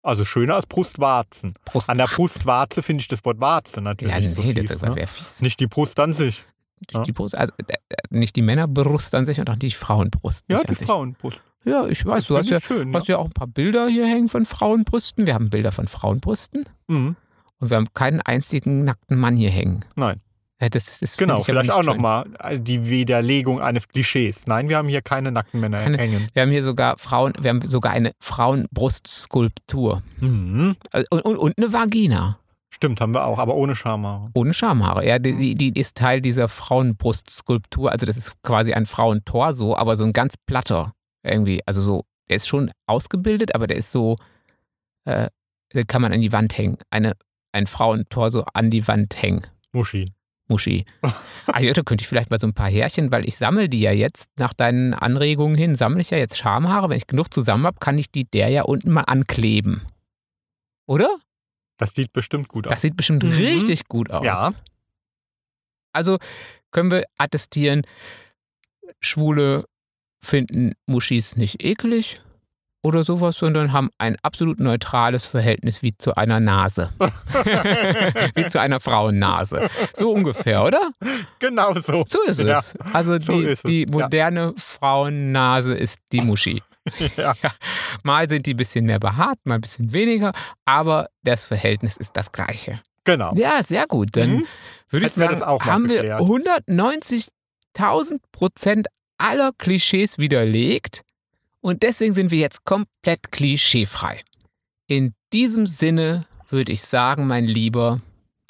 Also 0.02 0.24
schöner 0.24 0.56
als 0.56 0.66
Brustwarzen. 0.66 1.54
Brust. 1.66 1.90
An 1.90 1.98
der 1.98 2.06
Brustwarze 2.06 2.82
finde 2.82 3.02
ich 3.02 3.10
das 3.10 3.26
Wort 3.26 3.42
Warze 3.42 3.82
natürlich 3.82 4.14
ja, 4.14 4.22
nee, 4.22 4.28
so 4.30 4.42
das 4.54 4.72
fies, 4.72 4.82
ne? 4.82 4.96
wäre 4.96 5.08
fies. 5.08 5.42
Nicht 5.42 5.60
die 5.60 5.68
Brust 5.68 6.00
an 6.00 6.14
sich. 6.14 6.46
Ja. 6.92 7.02
Die 7.04 7.12
Brust, 7.12 7.38
also 7.38 7.54
äh, 7.58 7.74
äh, 7.90 7.96
nicht 8.10 8.36
die 8.36 8.42
Männerbrust 8.42 9.14
an 9.16 9.26
sich 9.26 9.40
und 9.40 9.50
auch 9.50 9.56
die 9.56 9.72
Frauenbrust. 9.72 10.46
Ja, 10.50 10.62
die. 10.64 10.76
Frauenbrust. 10.76 11.42
Ja, 11.66 11.86
ich 11.88 12.06
weiß, 12.06 12.20
Das 12.20 12.28
du 12.28 12.38
hast 12.38 12.50
ja, 12.50 12.62
schön, 12.62 12.94
hast 12.96 13.08
ja 13.08 13.18
auch 13.18 13.26
ein 13.26 13.32
paar 13.34 13.48
Bilder 13.48 13.88
hier 13.88 14.06
hängen 14.06 14.30
von 14.30 14.46
Frauenbrüsten. 14.46 15.28
Wir 15.28 15.34
haben 15.34 15.50
Bilder 15.50 15.72
von 15.72 15.88
Frauenbrüsten 15.88 16.64
Mhm. 16.88 17.16
und 17.60 17.70
wir 17.70 17.76
haben 17.78 17.88
keinen 17.94 18.22
einzigen 18.22 18.86
nackten 18.86 19.18
Mann 19.18 19.36
hier 19.36 19.50
hängen. 19.50 19.84
Nein. 19.96 20.22
Ja, 20.60 20.70
das, 20.70 20.88
ist- 20.88 21.02
das 21.04 21.18
Genau, 21.18 21.42
vielleicht 21.42 21.70
auch 21.70 21.84
nochmal 21.84 22.26
die 22.58 22.88
Widerlegung 22.90 23.62
eines 23.62 23.88
Klischees. 23.90 24.48
Nein, 24.48 24.70
wir 24.70 24.78
haben 24.78 24.88
hier 24.88 25.02
keine 25.04 25.32
nackten 25.32 25.60
Männer 25.60 25.78
Keine- 25.78 25.98
hängen. 26.00 26.28
Wir 26.34 26.42
haben 26.42 26.50
hier 26.52 26.64
sogar 26.64 26.98
Frauen, 26.98 27.34
wir 27.40 27.50
haben 27.52 27.62
sogar 27.62 27.92
eine 27.92 28.14
Frauenbrustskulptur 28.20 30.02
Mhm. 30.20 30.76
Also, 30.92 31.06
und, 31.12 31.22
und, 31.22 31.38
und 31.38 31.54
eine 31.58 31.74
Vagina. 31.74 32.40
Stimmt, 32.70 33.00
haben 33.02 33.14
wir 33.14 33.26
auch, 33.26 33.40
aber 33.40 33.56
ohne 33.56 33.76
Schamhaare. 33.76 34.30
Ohne 34.34 34.54
Schamhaare. 34.54 35.06
Ja, 35.06 35.20
die, 35.20 35.56
die, 35.56 35.72
die 35.72 35.80
ist 35.80 35.96
Teil 35.96 36.22
dieser 36.22 36.50
Frauenbrustskulptur. 36.50 37.92
Also 37.92 38.06
das 38.06 38.18
ist 38.18 38.42
quasi 38.44 38.74
ein 38.74 38.86
Frauentorso, 38.86 39.76
aber 39.76 39.96
so 39.96 40.06
ein 40.06 40.14
ganz 40.14 40.36
platter 40.46 40.94
irgendwie. 41.24 41.62
Also 41.66 41.82
so, 41.82 42.04
der 42.30 42.36
ist 42.36 42.48
schon 42.48 42.72
ausgebildet, 42.86 43.56
aber 43.56 43.68
der 43.68 43.78
ist 43.78 43.92
so, 43.92 44.16
äh, 45.06 45.30
den 45.74 45.88
kann 45.88 46.02
man 46.02 46.12
an 46.12 46.22
die 46.22 46.34
Wand 46.34 46.58
hängen. 46.58 46.78
Eine, 46.90 47.14
ein 47.54 47.68
Frauentorso 47.68 48.46
an 48.54 48.70
die 48.70 48.88
Wand 48.88 49.22
hängen. 49.22 49.48
Muschi. 49.72 50.06
Muschi. 50.48 50.86
Ah 51.48 51.62
ja, 51.62 51.72
da 51.72 51.82
könnte 51.82 52.02
ich 52.02 52.08
vielleicht 52.08 52.30
mal 52.30 52.40
so 52.40 52.48
ein 52.48 52.54
paar 52.54 52.70
Härchen, 52.70 53.10
weil 53.12 53.28
ich 53.28 53.38
sammle 53.38 53.70
die 53.70 53.80
ja 53.80 53.94
jetzt, 53.94 54.30
nach 54.38 54.54
deinen 54.54 54.94
Anregungen 54.94 55.56
hin, 55.56 55.76
sammle 55.76 56.02
ich 56.02 56.10
ja 56.10 56.18
jetzt 56.18 56.38
Schamhaare. 56.38 56.90
Wenn 56.90 56.98
ich 56.98 57.08
genug 57.08 57.34
zusammen 57.34 57.66
habe, 57.66 57.78
kann 57.80 57.98
ich 57.98 58.12
die 58.12 58.26
der 58.26 58.50
ja 58.50 58.64
unten 58.64 58.92
mal 58.92 59.04
ankleben. 59.04 59.82
Oder? 60.86 61.10
Das 61.78 61.94
sieht 61.94 62.12
bestimmt 62.14 62.48
gut 62.48 62.68
aus. 62.68 62.72
Das 62.72 62.82
sieht 62.82 62.98
bestimmt 62.98 63.24
Mhm. 63.24 63.32
richtig 63.32 63.88
gut 63.88 64.10
aus. 64.12 64.26
Ja. 64.26 64.52
Also 65.94 66.18
können 66.72 66.92
wir 66.92 67.06
attestieren, 67.18 67.84
Schwule 69.00 69.66
finden 70.22 70.74
Muschis 70.86 71.36
nicht 71.36 71.64
eklig 71.64 72.20
oder 72.84 73.04
sowas, 73.04 73.38
sondern 73.38 73.74
haben 73.74 73.90
ein 73.98 74.18
absolut 74.22 74.60
neutrales 74.60 75.26
Verhältnis 75.26 75.82
wie 75.84 75.96
zu 75.98 76.16
einer 76.16 76.40
Nase. 76.40 76.90
wie 78.36 78.48
zu 78.48 78.60
einer 78.60 78.80
Frauennase. 78.80 79.70
So 79.94 80.12
ungefähr, 80.14 80.64
oder? 80.64 80.92
Genau 81.40 81.74
so. 81.76 82.04
So 82.08 82.22
ist 82.24 82.40
Ja, 82.40 82.60
es. 82.60 82.76
Also 82.94 83.20
so 83.20 83.34
die, 83.34 83.46
ist 83.46 83.60
es, 83.60 83.62
die 83.64 83.82
ja. 83.82 83.92
moderne 83.92 84.54
Frauennase 84.58 85.74
ist 85.76 86.02
die 86.12 86.22
Muschi. 86.22 86.62
Ja. 87.18 87.36
Mal 88.04 88.28
sind 88.30 88.46
die 88.46 88.54
ein 88.54 88.58
bisschen 88.58 88.86
mehr 88.86 89.00
behaart, 89.00 89.40
mal 89.44 89.56
ein 89.56 89.62
bisschen 89.62 89.92
weniger, 89.94 90.32
aber 90.66 91.10
das 91.24 91.46
Verhältnis 91.46 91.98
ist 91.98 92.12
das 92.18 92.32
gleiche. 92.32 92.82
Genau. 93.04 93.34
Ja, 93.36 93.62
sehr 93.64 93.88
gut. 93.88 94.10
Dann 94.18 94.38
Mhm. 94.38 94.48
würde 94.90 95.06
ich 95.06 95.14
sagen, 95.14 95.40
haben 95.42 95.90
wir 95.90 95.96
geklärt. 96.02 96.22
190.000 96.22 98.20
Prozent 98.32 98.88
aller 99.18 99.52
Klischees 99.58 100.18
widerlegt 100.18 101.02
und 101.62 101.84
deswegen 101.84 102.14
sind 102.14 102.32
wir 102.32 102.40
jetzt 102.40 102.66
komplett 102.66 103.32
klischeefrei. 103.32 104.22
In 104.88 105.14
diesem 105.34 105.68
Sinne 105.68 106.26
würde 106.50 106.72
ich 106.72 106.82
sagen, 106.84 107.28
mein 107.28 107.46
Lieber, 107.46 108.02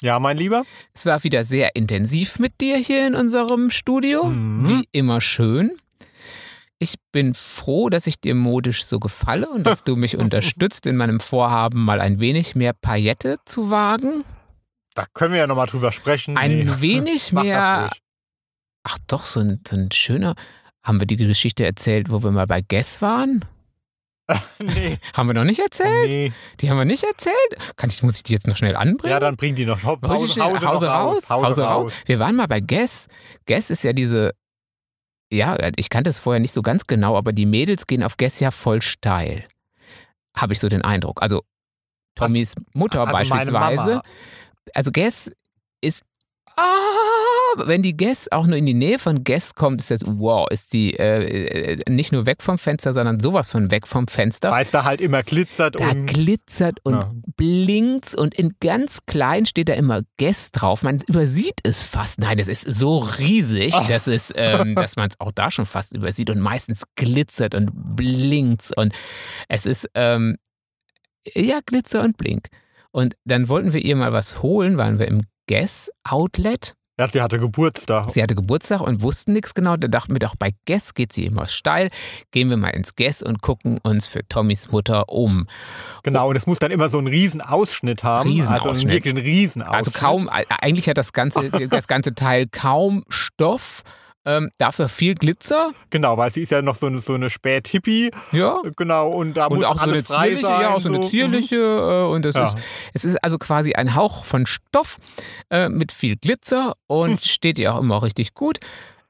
Ja, 0.02 0.18
mein 0.20 0.36
Lieber. 0.36 0.64
es 0.94 1.06
war 1.06 1.22
wieder 1.24 1.42
sehr 1.44 1.74
intensiv 1.74 2.38
mit 2.38 2.60
dir 2.60 2.76
hier 2.76 3.06
in 3.06 3.14
unserem 3.14 3.70
Studio. 3.70 4.24
Mhm. 4.24 4.68
Wie 4.68 4.88
immer 4.92 5.20
schön. 5.20 5.76
Ich 6.80 6.94
bin 7.12 7.34
froh, 7.34 7.88
dass 7.88 8.06
ich 8.06 8.20
dir 8.20 8.34
modisch 8.34 8.84
so 8.84 9.00
gefalle 9.00 9.48
und 9.48 9.64
dass 9.64 9.82
du 9.84 9.96
mich 9.96 10.16
unterstützt 10.18 10.86
in 10.86 10.96
meinem 10.96 11.18
Vorhaben, 11.20 11.84
mal 11.84 12.00
ein 12.00 12.20
wenig 12.20 12.54
mehr 12.54 12.72
Paillette 12.72 13.36
zu 13.44 13.70
wagen. 13.70 14.24
Da 14.94 15.06
können 15.14 15.32
wir 15.32 15.40
ja 15.40 15.46
nochmal 15.46 15.66
drüber 15.66 15.90
sprechen. 15.92 16.36
Ein 16.36 16.58
Nee. 16.66 16.72
wenig 16.80 17.32
mehr. 17.32 17.90
Ach 18.84 18.98
doch, 19.08 19.24
so 19.24 19.40
ein, 19.40 19.60
so 19.66 19.76
ein 19.76 19.90
schöner. 19.92 20.34
Haben 20.84 21.00
wir 21.00 21.06
die 21.06 21.16
Geschichte 21.16 21.66
erzählt, 21.66 22.10
wo 22.10 22.22
wir 22.22 22.30
mal 22.30 22.46
bei 22.46 22.60
Guess 22.62 23.02
waren? 23.02 23.44
Nee, 24.58 24.98
Haben 25.14 25.28
wir 25.30 25.34
noch 25.34 25.44
nicht 25.44 25.58
erzählt? 25.60 26.06
nee. 26.08 26.32
Die 26.60 26.68
haben 26.68 26.76
wir 26.76 26.84
nicht 26.84 27.02
erzählt? 27.02 27.34
Kann 27.76 27.88
ich, 27.88 28.02
muss 28.02 28.16
ich 28.16 28.22
die 28.24 28.34
jetzt 28.34 28.46
noch 28.46 28.56
schnell 28.58 28.76
anbringen? 28.76 29.10
Ja, 29.12 29.20
dann 29.20 29.36
bring 29.36 29.54
die 29.54 29.64
noch. 29.64 29.82
Hau- 29.84 29.92
Wollte 30.02 30.08
Hause, 30.08 30.26
ich 30.26 30.32
schnell- 30.32 30.44
Hause, 30.60 30.86
raus. 30.86 31.30
Hause, 31.30 31.62
raus. 31.64 31.92
Wir 32.04 32.18
waren 32.18 32.36
mal 32.36 32.46
bei 32.46 32.60
Guess. 32.60 33.06
Guess 33.46 33.70
ist 33.70 33.84
ja 33.84 33.92
diese. 33.94 34.32
Ja, 35.30 35.56
ich 35.76 35.90
kannte 35.90 36.10
es 36.10 36.18
vorher 36.18 36.40
nicht 36.40 36.52
so 36.52 36.62
ganz 36.62 36.86
genau, 36.86 37.16
aber 37.16 37.32
die 37.32 37.46
Mädels 37.46 37.86
gehen 37.86 38.02
auf 38.02 38.16
Guess 38.16 38.40
ja 38.40 38.50
voll 38.50 38.80
steil. 38.80 39.46
Habe 40.36 40.54
ich 40.54 40.58
so 40.58 40.68
den 40.68 40.82
Eindruck. 40.82 41.20
Also 41.22 41.42
Tommys 42.14 42.54
Mutter 42.72 43.00
Also 43.00 43.12
beispielsweise. 43.12 44.00
Also 44.74 44.90
Guess 44.90 45.30
ist. 45.80 46.02
Ah, 46.56 46.62
wenn 47.56 47.82
die 47.82 47.96
Guess 47.96 48.30
auch 48.30 48.46
nur 48.46 48.56
in 48.56 48.66
die 48.66 48.74
Nähe 48.74 48.98
von 48.98 49.24
Guess 49.24 49.54
kommt, 49.54 49.80
ist 49.80 49.90
das, 49.90 50.00
wow, 50.04 50.46
ist 50.50 50.72
die 50.72 50.94
äh, 50.94 51.74
äh, 51.74 51.90
nicht 51.90 52.12
nur 52.12 52.26
weg 52.26 52.42
vom 52.42 52.58
Fenster, 52.58 52.92
sondern 52.92 53.20
sowas 53.20 53.48
von 53.48 53.70
weg 53.70 53.86
vom 53.86 54.06
Fenster. 54.08 54.50
Weil 54.50 54.62
es 54.64 54.70
da 54.70 54.84
halt 54.84 55.00
immer 55.00 55.22
glitzert 55.22 55.80
Da 55.80 55.90
und. 55.90 56.06
glitzert 56.06 56.78
und 56.84 56.94
Ja. 56.94 57.12
blinkt 57.36 58.14
und 58.14 58.34
in 58.34 58.54
ganz 58.60 59.00
klein 59.06 59.46
steht 59.46 59.68
da 59.68 59.74
immer 59.74 60.02
Guess 60.18 60.52
drauf. 60.52 60.82
Man 60.82 61.00
übersieht 61.06 61.60
es 61.62 61.84
fast. 61.84 62.18
Nein, 62.18 62.38
es 62.38 62.48
ist 62.48 62.62
so 62.62 62.98
riesig, 62.98 63.74
Ah. 63.74 63.86
dass, 63.88 64.06
es, 64.06 64.32
ähm, 64.36 64.74
dass 64.74 64.96
man 64.96 65.08
es 65.08 65.18
auch 65.20 65.32
da 65.32 65.50
schon 65.50 65.66
fast 65.66 65.94
übersieht 65.94 66.30
und 66.30 66.40
meistens 66.40 66.82
glitzert 66.96 67.54
und 67.54 67.70
blinkt 67.96 68.76
und 68.76 68.92
es 69.48 69.66
ist, 69.66 69.88
ähm, 69.94 70.36
ja, 71.34 71.60
Glitzer 71.64 72.02
und 72.02 72.16
Blink. 72.16 72.48
Und 72.90 73.14
dann 73.24 73.48
wollten 73.48 73.72
wir 73.72 73.84
ihr 73.84 73.96
mal 73.96 74.12
was 74.12 74.42
holen, 74.42 74.78
waren 74.78 74.98
wir 74.98 75.08
im 75.08 75.22
Guess 75.46 75.90
Outlet. 76.04 76.74
Ja, 76.98 77.06
sie 77.06 77.22
hatte 77.22 77.38
Geburtstag. 77.38 78.10
Sie 78.10 78.20
hatte 78.20 78.34
Geburtstag 78.34 78.80
und 78.80 79.02
wussten 79.02 79.32
nichts 79.32 79.54
genau. 79.54 79.76
Da 79.76 79.86
dachten 79.86 80.14
wir 80.14 80.18
doch, 80.18 80.34
bei 80.36 80.50
Guess 80.66 80.94
geht 80.94 81.12
sie 81.12 81.26
immer 81.26 81.46
steil. 81.46 81.90
Gehen 82.32 82.50
wir 82.50 82.56
mal 82.56 82.70
ins 82.70 82.96
Guess 82.96 83.22
und 83.22 83.40
gucken 83.40 83.78
uns 83.84 84.08
für 84.08 84.26
Tommys 84.26 84.72
Mutter 84.72 85.08
um. 85.08 85.46
Genau, 86.02 86.28
und 86.30 86.36
es 86.36 86.48
muss 86.48 86.58
dann 86.58 86.72
immer 86.72 86.88
so 86.88 86.98
einen 86.98 87.06
riesen 87.06 87.40
Ausschnitt 87.40 88.02
haben. 88.02 88.28
Also 88.28 88.40
Riesenausschnitt. 88.40 88.80
einen 88.80 88.90
wirklich 88.90 89.14
einen 89.14 89.24
riesen 89.24 89.62
Also 89.62 89.92
kaum, 89.92 90.28
eigentlich 90.28 90.88
hat 90.88 90.98
das 90.98 91.12
ganze, 91.12 91.50
das 91.68 91.86
ganze 91.86 92.16
Teil 92.16 92.48
kaum 92.50 93.04
Stoff, 93.08 93.82
ähm, 94.28 94.50
dafür 94.58 94.88
viel 94.88 95.14
Glitzer. 95.14 95.72
Genau, 95.90 96.16
weil 96.18 96.30
sie 96.30 96.42
ist 96.42 96.50
ja 96.52 96.60
noch 96.60 96.74
so 96.74 96.86
eine, 96.86 96.98
so 96.98 97.14
eine 97.14 97.30
Spät-Hippie. 97.30 98.10
Ja. 98.32 98.58
Genau, 98.76 99.08
und 99.10 99.34
da 99.34 99.46
Und 99.46 99.58
muss 99.60 99.66
auch 99.66 99.76
so 99.76 99.80
eine 99.82 99.92
alles 99.92 100.06
frei 100.06 100.26
zierliche, 100.28 100.42
sein. 100.46 100.60
ja, 100.60 100.74
auch 100.74 100.80
so 100.80 100.88
eine 100.88 100.98
Mhm. 100.98 101.02
zierliche. 101.04 101.56
Äh, 101.56 102.12
und 102.12 102.24
das 102.24 102.34
Ja. 102.36 102.44
ist, 102.44 102.58
es 102.94 103.04
ist 103.06 103.24
also 103.24 103.38
quasi 103.38 103.72
ein 103.72 103.94
Hauch 103.94 104.24
von 104.24 104.44
Stoff 104.46 104.98
äh, 105.50 105.68
mit 105.70 105.92
viel 105.92 106.16
Glitzer 106.16 106.74
und 106.86 107.20
steht 107.24 107.58
ihr 107.58 107.74
auch 107.74 107.80
immer 107.80 108.02
richtig 108.02 108.34
gut. 108.34 108.58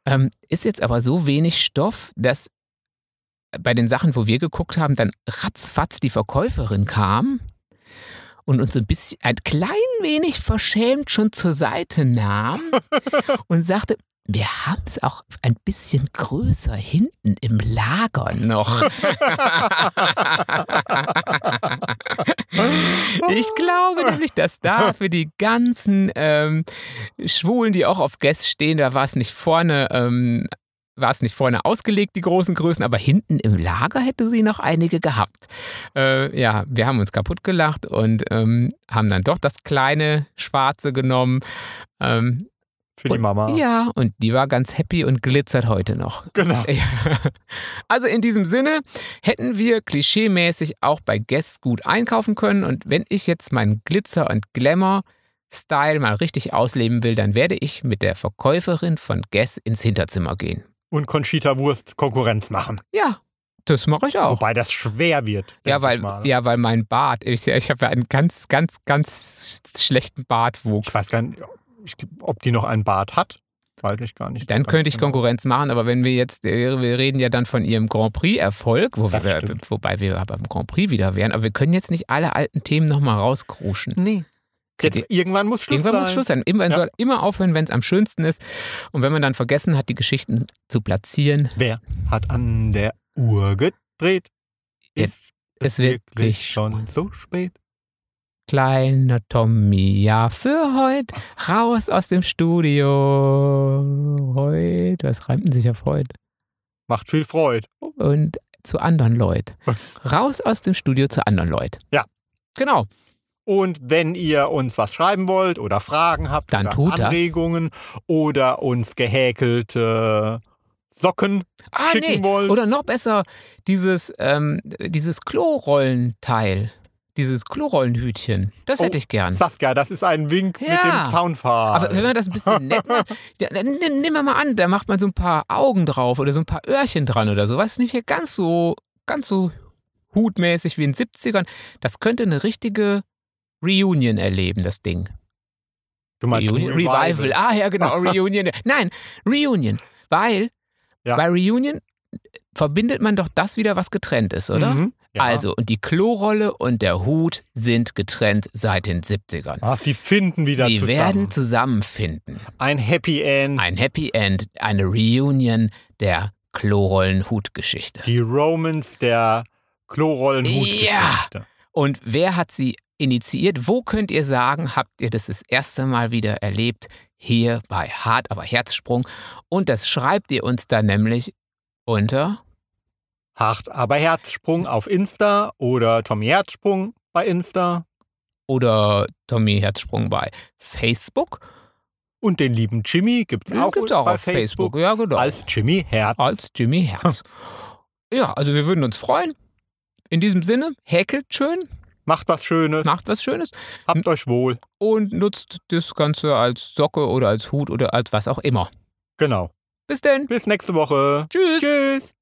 Ähm, 0.06 0.30
ist 0.48 0.64
jetzt 0.64 0.82
aber 0.82 1.00
so 1.00 1.26
wenig 1.26 1.62
Stoff, 1.64 2.12
dass 2.16 2.46
bei 3.60 3.74
den 3.74 3.88
Sachen, 3.88 4.14
wo 4.14 4.26
wir 4.26 4.38
geguckt 4.38 4.76
haben, 4.76 4.94
dann 4.94 5.10
ratzfatz 5.28 6.00
die 6.00 6.10
Verkäuferin 6.10 6.84
kam 6.84 7.40
und 8.44 8.60
uns 8.60 8.76
ein 8.76 8.86
bisschen, 8.86 9.18
ein 9.22 9.36
klein 9.44 9.68
wenig 10.00 10.38
verschämt 10.40 11.10
schon 11.10 11.32
zur 11.32 11.52
Seite 11.54 12.04
nahm 12.04 12.60
und 13.48 13.62
sagte, 13.62 13.96
wir 14.30 14.66
haben 14.66 14.82
es 14.86 15.02
auch 15.02 15.22
ein 15.40 15.56
bisschen 15.64 16.06
größer 16.12 16.74
hinten 16.74 17.36
im 17.40 17.58
Lager 17.58 18.34
noch. 18.34 18.82
ich 23.30 23.46
glaube 23.56 24.04
nämlich, 24.10 24.34
dass 24.34 24.60
da 24.60 24.92
für 24.92 25.08
die 25.08 25.30
ganzen 25.38 26.12
ähm, 26.14 26.66
Schwulen, 27.24 27.72
die 27.72 27.86
auch 27.86 27.98
auf 27.98 28.18
Guest 28.18 28.46
stehen, 28.48 28.76
da 28.76 28.92
war 28.92 29.04
es 29.04 29.16
nicht 29.16 29.32
vorne. 29.32 29.88
Ähm, 29.90 30.46
war 30.94 31.12
es 31.12 31.22
nicht 31.22 31.34
vorne 31.34 31.64
ausgelegt, 31.64 32.16
die 32.16 32.22
großen 32.22 32.56
Größen, 32.56 32.84
aber 32.84 32.98
hinten 32.98 33.38
im 33.38 33.56
Lager 33.56 34.00
hätte 34.00 34.28
sie 34.28 34.42
noch 34.42 34.58
einige 34.58 34.98
gehabt. 34.98 35.46
Äh, 35.96 36.36
ja, 36.38 36.64
wir 36.66 36.88
haben 36.88 36.98
uns 36.98 37.12
kaputt 37.12 37.44
gelacht 37.44 37.86
und 37.86 38.24
ähm, 38.32 38.74
haben 38.90 39.08
dann 39.08 39.22
doch 39.22 39.38
das 39.38 39.62
kleine 39.62 40.26
Schwarze 40.36 40.92
genommen. 40.92 41.38
Ähm, 42.00 42.48
Für 42.98 43.08
die 43.08 43.14
und, 43.14 43.20
Mama. 43.20 43.54
Ja, 43.56 43.90
und 43.94 44.12
die 44.18 44.32
war 44.32 44.48
ganz 44.48 44.76
happy 44.76 45.04
und 45.04 45.22
glitzert 45.22 45.66
heute 45.66 45.96
noch. 45.96 46.26
Genau. 46.32 46.64
Ja. 46.66 46.82
Also 47.86 48.06
in 48.06 48.20
diesem 48.20 48.44
Sinne 48.44 48.80
hätten 49.22 49.58
wir 49.58 49.80
klischeemäßig 49.80 50.74
auch 50.80 51.00
bei 51.00 51.18
Guess 51.18 51.60
gut 51.60 51.86
einkaufen 51.86 52.34
können. 52.34 52.64
Und 52.64 52.84
wenn 52.86 53.04
ich 53.08 53.26
jetzt 53.26 53.52
meinen 53.52 53.82
Glitzer 53.84 54.30
und 54.30 54.52
Glamour 54.52 55.02
Style 55.52 56.00
mal 56.00 56.14
richtig 56.14 56.52
ausleben 56.52 57.02
will, 57.02 57.14
dann 57.14 57.34
werde 57.34 57.56
ich 57.56 57.84
mit 57.84 58.02
der 58.02 58.16
Verkäuferin 58.16 58.98
von 58.98 59.22
Guess 59.30 59.56
ins 59.56 59.80
Hinterzimmer 59.82 60.36
gehen. 60.36 60.64
Und 60.90 61.06
Conchita 61.06 61.58
Wurst 61.58 61.96
Konkurrenz 61.96 62.50
machen. 62.50 62.80
Ja, 62.92 63.18
das 63.64 63.86
mache 63.86 64.08
ich 64.08 64.18
auch. 64.18 64.32
Wobei 64.32 64.54
das 64.54 64.72
schwer 64.72 65.26
wird. 65.26 65.58
Ja, 65.66 65.82
weil, 65.82 66.02
ja, 66.24 66.44
weil 66.44 66.56
mein 66.56 66.86
Bart, 66.86 67.24
ich, 67.24 67.46
ich 67.46 67.70
habe 67.70 67.84
ja 67.84 67.90
einen 67.90 68.06
ganz, 68.08 68.48
ganz, 68.48 68.76
ganz 68.86 69.60
schlechten 69.76 70.24
Bartwuchs. 70.26 70.88
Ich 70.88 70.94
weiß 70.94 71.10
gar 71.10 71.22
nicht, 71.22 71.38
ich, 71.84 71.94
ob 72.20 72.40
die 72.42 72.50
noch 72.50 72.64
einen 72.64 72.84
Bart 72.84 73.16
hat. 73.16 73.40
Weiß 73.80 74.00
ich 74.00 74.14
gar 74.14 74.30
nicht. 74.30 74.50
Dann 74.50 74.66
könnte 74.66 74.88
ich 74.88 74.94
genau. 74.94 75.06
Konkurrenz 75.12 75.44
machen, 75.44 75.70
aber 75.70 75.86
wenn 75.86 76.02
wir 76.04 76.12
jetzt, 76.12 76.44
äh, 76.44 76.80
wir 76.80 76.98
reden 76.98 77.20
ja 77.20 77.28
dann 77.28 77.46
von 77.46 77.64
ihrem 77.64 77.86
Grand 77.86 78.12
Prix-Erfolg, 78.12 78.98
wo 78.98 79.08
stimmt. 79.08 79.70
wobei 79.70 80.00
wir 80.00 80.22
beim 80.26 80.42
Grand 80.48 80.66
Prix 80.66 80.90
wieder 80.90 81.14
wären, 81.14 81.30
aber 81.32 81.44
wir 81.44 81.52
können 81.52 81.72
jetzt 81.72 81.90
nicht 81.90 82.10
alle 82.10 82.34
alten 82.34 82.64
Themen 82.64 82.88
nochmal 82.88 83.18
rauskruschen. 83.18 83.94
Nee. 83.96 84.24
Jetzt, 84.80 85.04
irgendwann 85.08 85.48
muss 85.48 85.62
Schluss 85.62 85.78
Irgendwann 85.78 85.92
sein. 85.92 86.02
muss 86.02 86.12
Schluss 86.12 86.26
sein. 86.28 86.42
Immer, 86.44 86.64
man 86.64 86.70
Ja. 86.70 86.76
soll 86.76 86.90
immer 86.98 87.22
aufhören, 87.22 87.54
wenn 87.54 87.64
es 87.64 87.70
am 87.70 87.82
schönsten 87.82 88.24
ist. 88.24 88.42
Und 88.92 89.02
wenn 89.02 89.12
man 89.12 89.22
dann 89.22 89.34
vergessen 89.34 89.76
hat, 89.76 89.88
die 89.88 89.94
Geschichten 89.96 90.46
zu 90.68 90.80
platzieren, 90.80 91.48
Wer 91.56 91.80
hat 92.10 92.30
an 92.30 92.70
der 92.72 92.94
Uhr 93.16 93.56
gedreht? 93.56 94.28
Jetzt 94.94 95.32
Ist 95.60 95.78
ist 95.78 95.78
wirklich 95.80 96.48
schon 96.48 96.86
so 96.86 97.10
spät? 97.10 97.52
Kleiner 98.48 99.18
Tommy, 99.28 100.00
ja, 100.02 100.30
für 100.30 100.74
heute 100.76 101.14
raus 101.48 101.88
aus 101.90 102.08
dem 102.08 102.22
Studio. 102.22 103.84
Heute, 104.34 105.06
was 105.06 105.28
reimt 105.28 105.46
denn 105.46 105.52
sich 105.52 105.68
auf 105.70 105.84
heute? 105.84 106.08
Macht 106.88 107.10
viel 107.10 107.24
Freude. 107.24 107.66
Und 107.78 108.38
zu 108.64 108.78
anderen 108.78 109.14
Leuten. 109.16 109.54
Raus 110.10 110.40
aus 110.40 110.62
dem 110.62 110.74
Studio 110.74 111.06
zu 111.08 111.26
anderen 111.26 111.50
Leuten. 111.50 111.78
Ja. 111.92 112.04
Genau. 112.54 112.86
Und 113.44 113.78
wenn 113.82 114.14
ihr 114.14 114.48
uns 114.50 114.76
was 114.78 114.92
schreiben 114.92 115.28
wollt 115.28 115.58
oder 115.58 115.80
Fragen 115.80 116.30
habt 116.30 116.52
Dann 116.52 116.66
oder 116.66 116.74
tut 116.74 116.92
das. 116.98 117.00
Anregungen 117.06 117.70
oder 118.06 118.62
uns 118.62 118.96
gehäkelte 118.96 120.40
Socken 120.90 121.44
Ah, 121.70 121.90
schicken 121.92 122.20
nee. 122.20 122.22
wollt. 122.22 122.50
Oder 122.50 122.66
noch 122.66 122.82
besser, 122.82 123.22
dieses, 123.66 124.12
ähm, 124.18 124.60
dieses 124.64 125.20
Klorollenteil. 125.20 126.72
Dieses 127.18 127.44
Klorollenhütchen. 127.44 128.52
Das 128.64 128.80
Oh, 128.80 128.84
hätte 128.84 128.96
ich 128.96 129.08
gern. 129.08 129.34
Saskia, 129.34 129.74
das 129.74 129.90
ist 129.90 130.04
ein 130.04 130.30
Wink 130.30 130.60
mit 130.60 130.70
Ja. 130.70 131.02
dem 131.04 131.10
Zaunpfahl. 131.10 131.74
Aber 131.84 131.94
wenn 131.94 132.04
man 132.04 132.14
das 132.14 132.26
ein 132.28 132.32
bisschen 132.32 132.68
nett 132.68 132.86
macht, 132.88 133.08
nimm 133.52 134.00
nimm 134.00 134.12
mal 134.14 134.32
an, 134.40 134.54
da 134.56 134.68
macht 134.68 134.88
man 134.88 134.98
so 135.00 135.06
ein 135.06 135.12
paar 135.12 135.44
Augen 135.48 135.84
drauf 135.84 136.20
oder 136.20 136.32
so 136.32 136.38
ein 136.40 136.46
paar 136.46 136.62
Öhrchen 136.66 137.04
dran 137.06 137.28
oder 137.28 137.46
sowas. 137.46 137.78
Nicht 137.78 137.90
hier 137.90 138.02
ganz 138.04 138.34
so, 138.36 138.76
ganz 139.06 139.26
so 139.28 139.50
hutmäßig 140.14 140.78
wie 140.78 140.84
in 140.84 140.92
den 140.92 141.06
70ern. 141.08 141.44
Das 141.80 141.98
könnte 141.98 142.22
eine 142.22 142.44
richtige 142.44 143.02
Reunion 143.62 144.16
erleben, 144.16 144.62
das 144.62 144.80
Ding. 144.82 145.08
du 146.20 146.28
meinst 146.28 146.50
Reunion, 146.52 146.72
ein 146.72 146.78
Revival. 146.78 147.32
Ah, 147.34 147.52
ja, 147.52 147.68
genau, 147.68 147.88
Reunion. 147.98 148.48
Nein, 148.64 148.90
Reunion. 149.26 149.80
Weil 150.08 150.50
Ja. 151.04 151.16
bei 151.16 151.28
Reunion 151.28 151.80
verbindet 152.54 153.02
man 153.02 153.16
doch 153.16 153.28
das 153.34 153.56
wieder, 153.56 153.74
was 153.76 153.90
getrennt 153.90 154.32
ist, 154.32 154.50
oder? 154.50 154.74
Mhm. 154.74 154.92
Ja. 155.14 155.22
Also, 155.22 155.54
und 155.56 155.68
die 155.70 155.78
Klorolle 155.78 156.54
und 156.56 156.82
der 156.82 157.04
Hut 157.06 157.42
sind 157.54 157.94
getrennt 157.94 158.48
seit 158.52 158.86
den 158.86 159.00
70ern. 159.02 159.58
Ah, 159.62 159.74
sie 159.76 159.94
finden 159.94 160.46
wieder 160.46 160.66
Sie 160.68 160.74
zusammen. 160.80 160.96
werden 160.98 161.30
zusammenfinden. 161.30 162.40
ein 162.58 162.78
Happy 162.78 163.22
End. 163.22 163.58
Ein 163.58 163.76
Happy 163.78 164.10
End, 164.12 164.46
eine 164.60 164.84
Reunion 164.84 165.70
der 166.00 166.32
Klorollen-Hut-Geschichte. 166.52 168.02
Die 168.04 168.18
Romans 168.18 168.98
der 168.98 169.44
Klorollen-Hut-Geschichte. 169.88 171.46
Und 171.72 172.00
wer 172.04 172.36
hat 172.36 172.50
sie 172.52 172.76
initiiert? 172.98 173.66
Wo 173.68 173.82
könnt 173.82 174.10
ihr 174.10 174.24
sagen, 174.24 174.74
habt 174.76 175.00
ihr 175.00 175.10
das 175.10 175.26
das 175.26 175.42
erste 175.48 175.86
Mal 175.86 176.10
wieder 176.10 176.34
erlebt? 176.42 176.86
Hier 177.16 177.62
bei 177.68 177.88
Hart, 177.88 178.30
aber 178.30 178.42
Herzsprung. 178.42 179.06
Und 179.48 179.68
das 179.68 179.88
schreibt 179.88 180.30
ihr 180.32 180.44
uns 180.44 180.68
dann 180.68 180.86
nämlich 180.86 181.34
unter 181.84 182.42
Hart 183.38 183.70
aber 183.70 183.94
Herzsprung 183.96 184.66
auf 184.66 184.88
Insta 184.88 185.52
oder 185.58 186.02
Tommy 186.02 186.26
Herzsprung 186.26 186.92
bei 187.12 187.24
Insta 187.24 187.86
oder 188.48 189.06
Tommy 189.28 189.60
Herzsprung 189.60 190.10
bei 190.10 190.28
Facebook. 190.56 191.38
und 192.20 192.40
den 192.40 192.52
lieben 192.52 192.82
Jimmy 192.84 193.24
gibt 193.24 193.52
es 193.52 193.56
auch, 193.56 193.70
Gibt 193.70 193.92
auch 193.92 194.06
bei 194.06 194.14
auf 194.14 194.20
Facebook. 194.20 194.76
Ja, 194.76 194.94
genau. 194.94 195.16
als 195.16 195.44
Jimmy 195.46 195.86
Herz. 195.88 196.18
als 196.18 196.48
Jimmy 196.56 196.84
Herz. 196.86 197.22
ja, 198.12 198.32
also 198.32 198.52
wir 198.52 198.66
würden 198.66 198.82
uns 198.82 198.96
freuen. 198.96 199.34
In 200.10 200.20
diesem 200.20 200.42
Sinne, 200.42 200.72
häkelt 200.84 201.26
schön, 201.32 201.68
Macht 202.06 202.26
was 202.26 202.42
Schönes, 202.42 202.86
macht 202.86 203.06
was 203.06 203.22
Schönes 203.22 203.50
habt 203.86 204.08
euch 204.08 204.26
wohl. 204.26 204.56
und 204.78 205.12
nutzt 205.12 205.58
das 205.68 205.94
Ganze 205.94 206.34
als 206.34 206.74
Socke 206.74 207.06
oder 207.06 207.28
als 207.28 207.52
Hut 207.52 207.70
oder 207.70 207.94
als 207.94 208.12
was 208.12 208.26
auch 208.26 208.38
immer. 208.38 208.70
Genau. 209.18 209.50
Bis 209.86 210.00
denn. 210.00 210.26
Bis 210.26 210.46
nächste 210.46 210.74
Woche. 210.74 211.26
Tschüss. 211.28 211.60
Tschüss. 211.60 212.17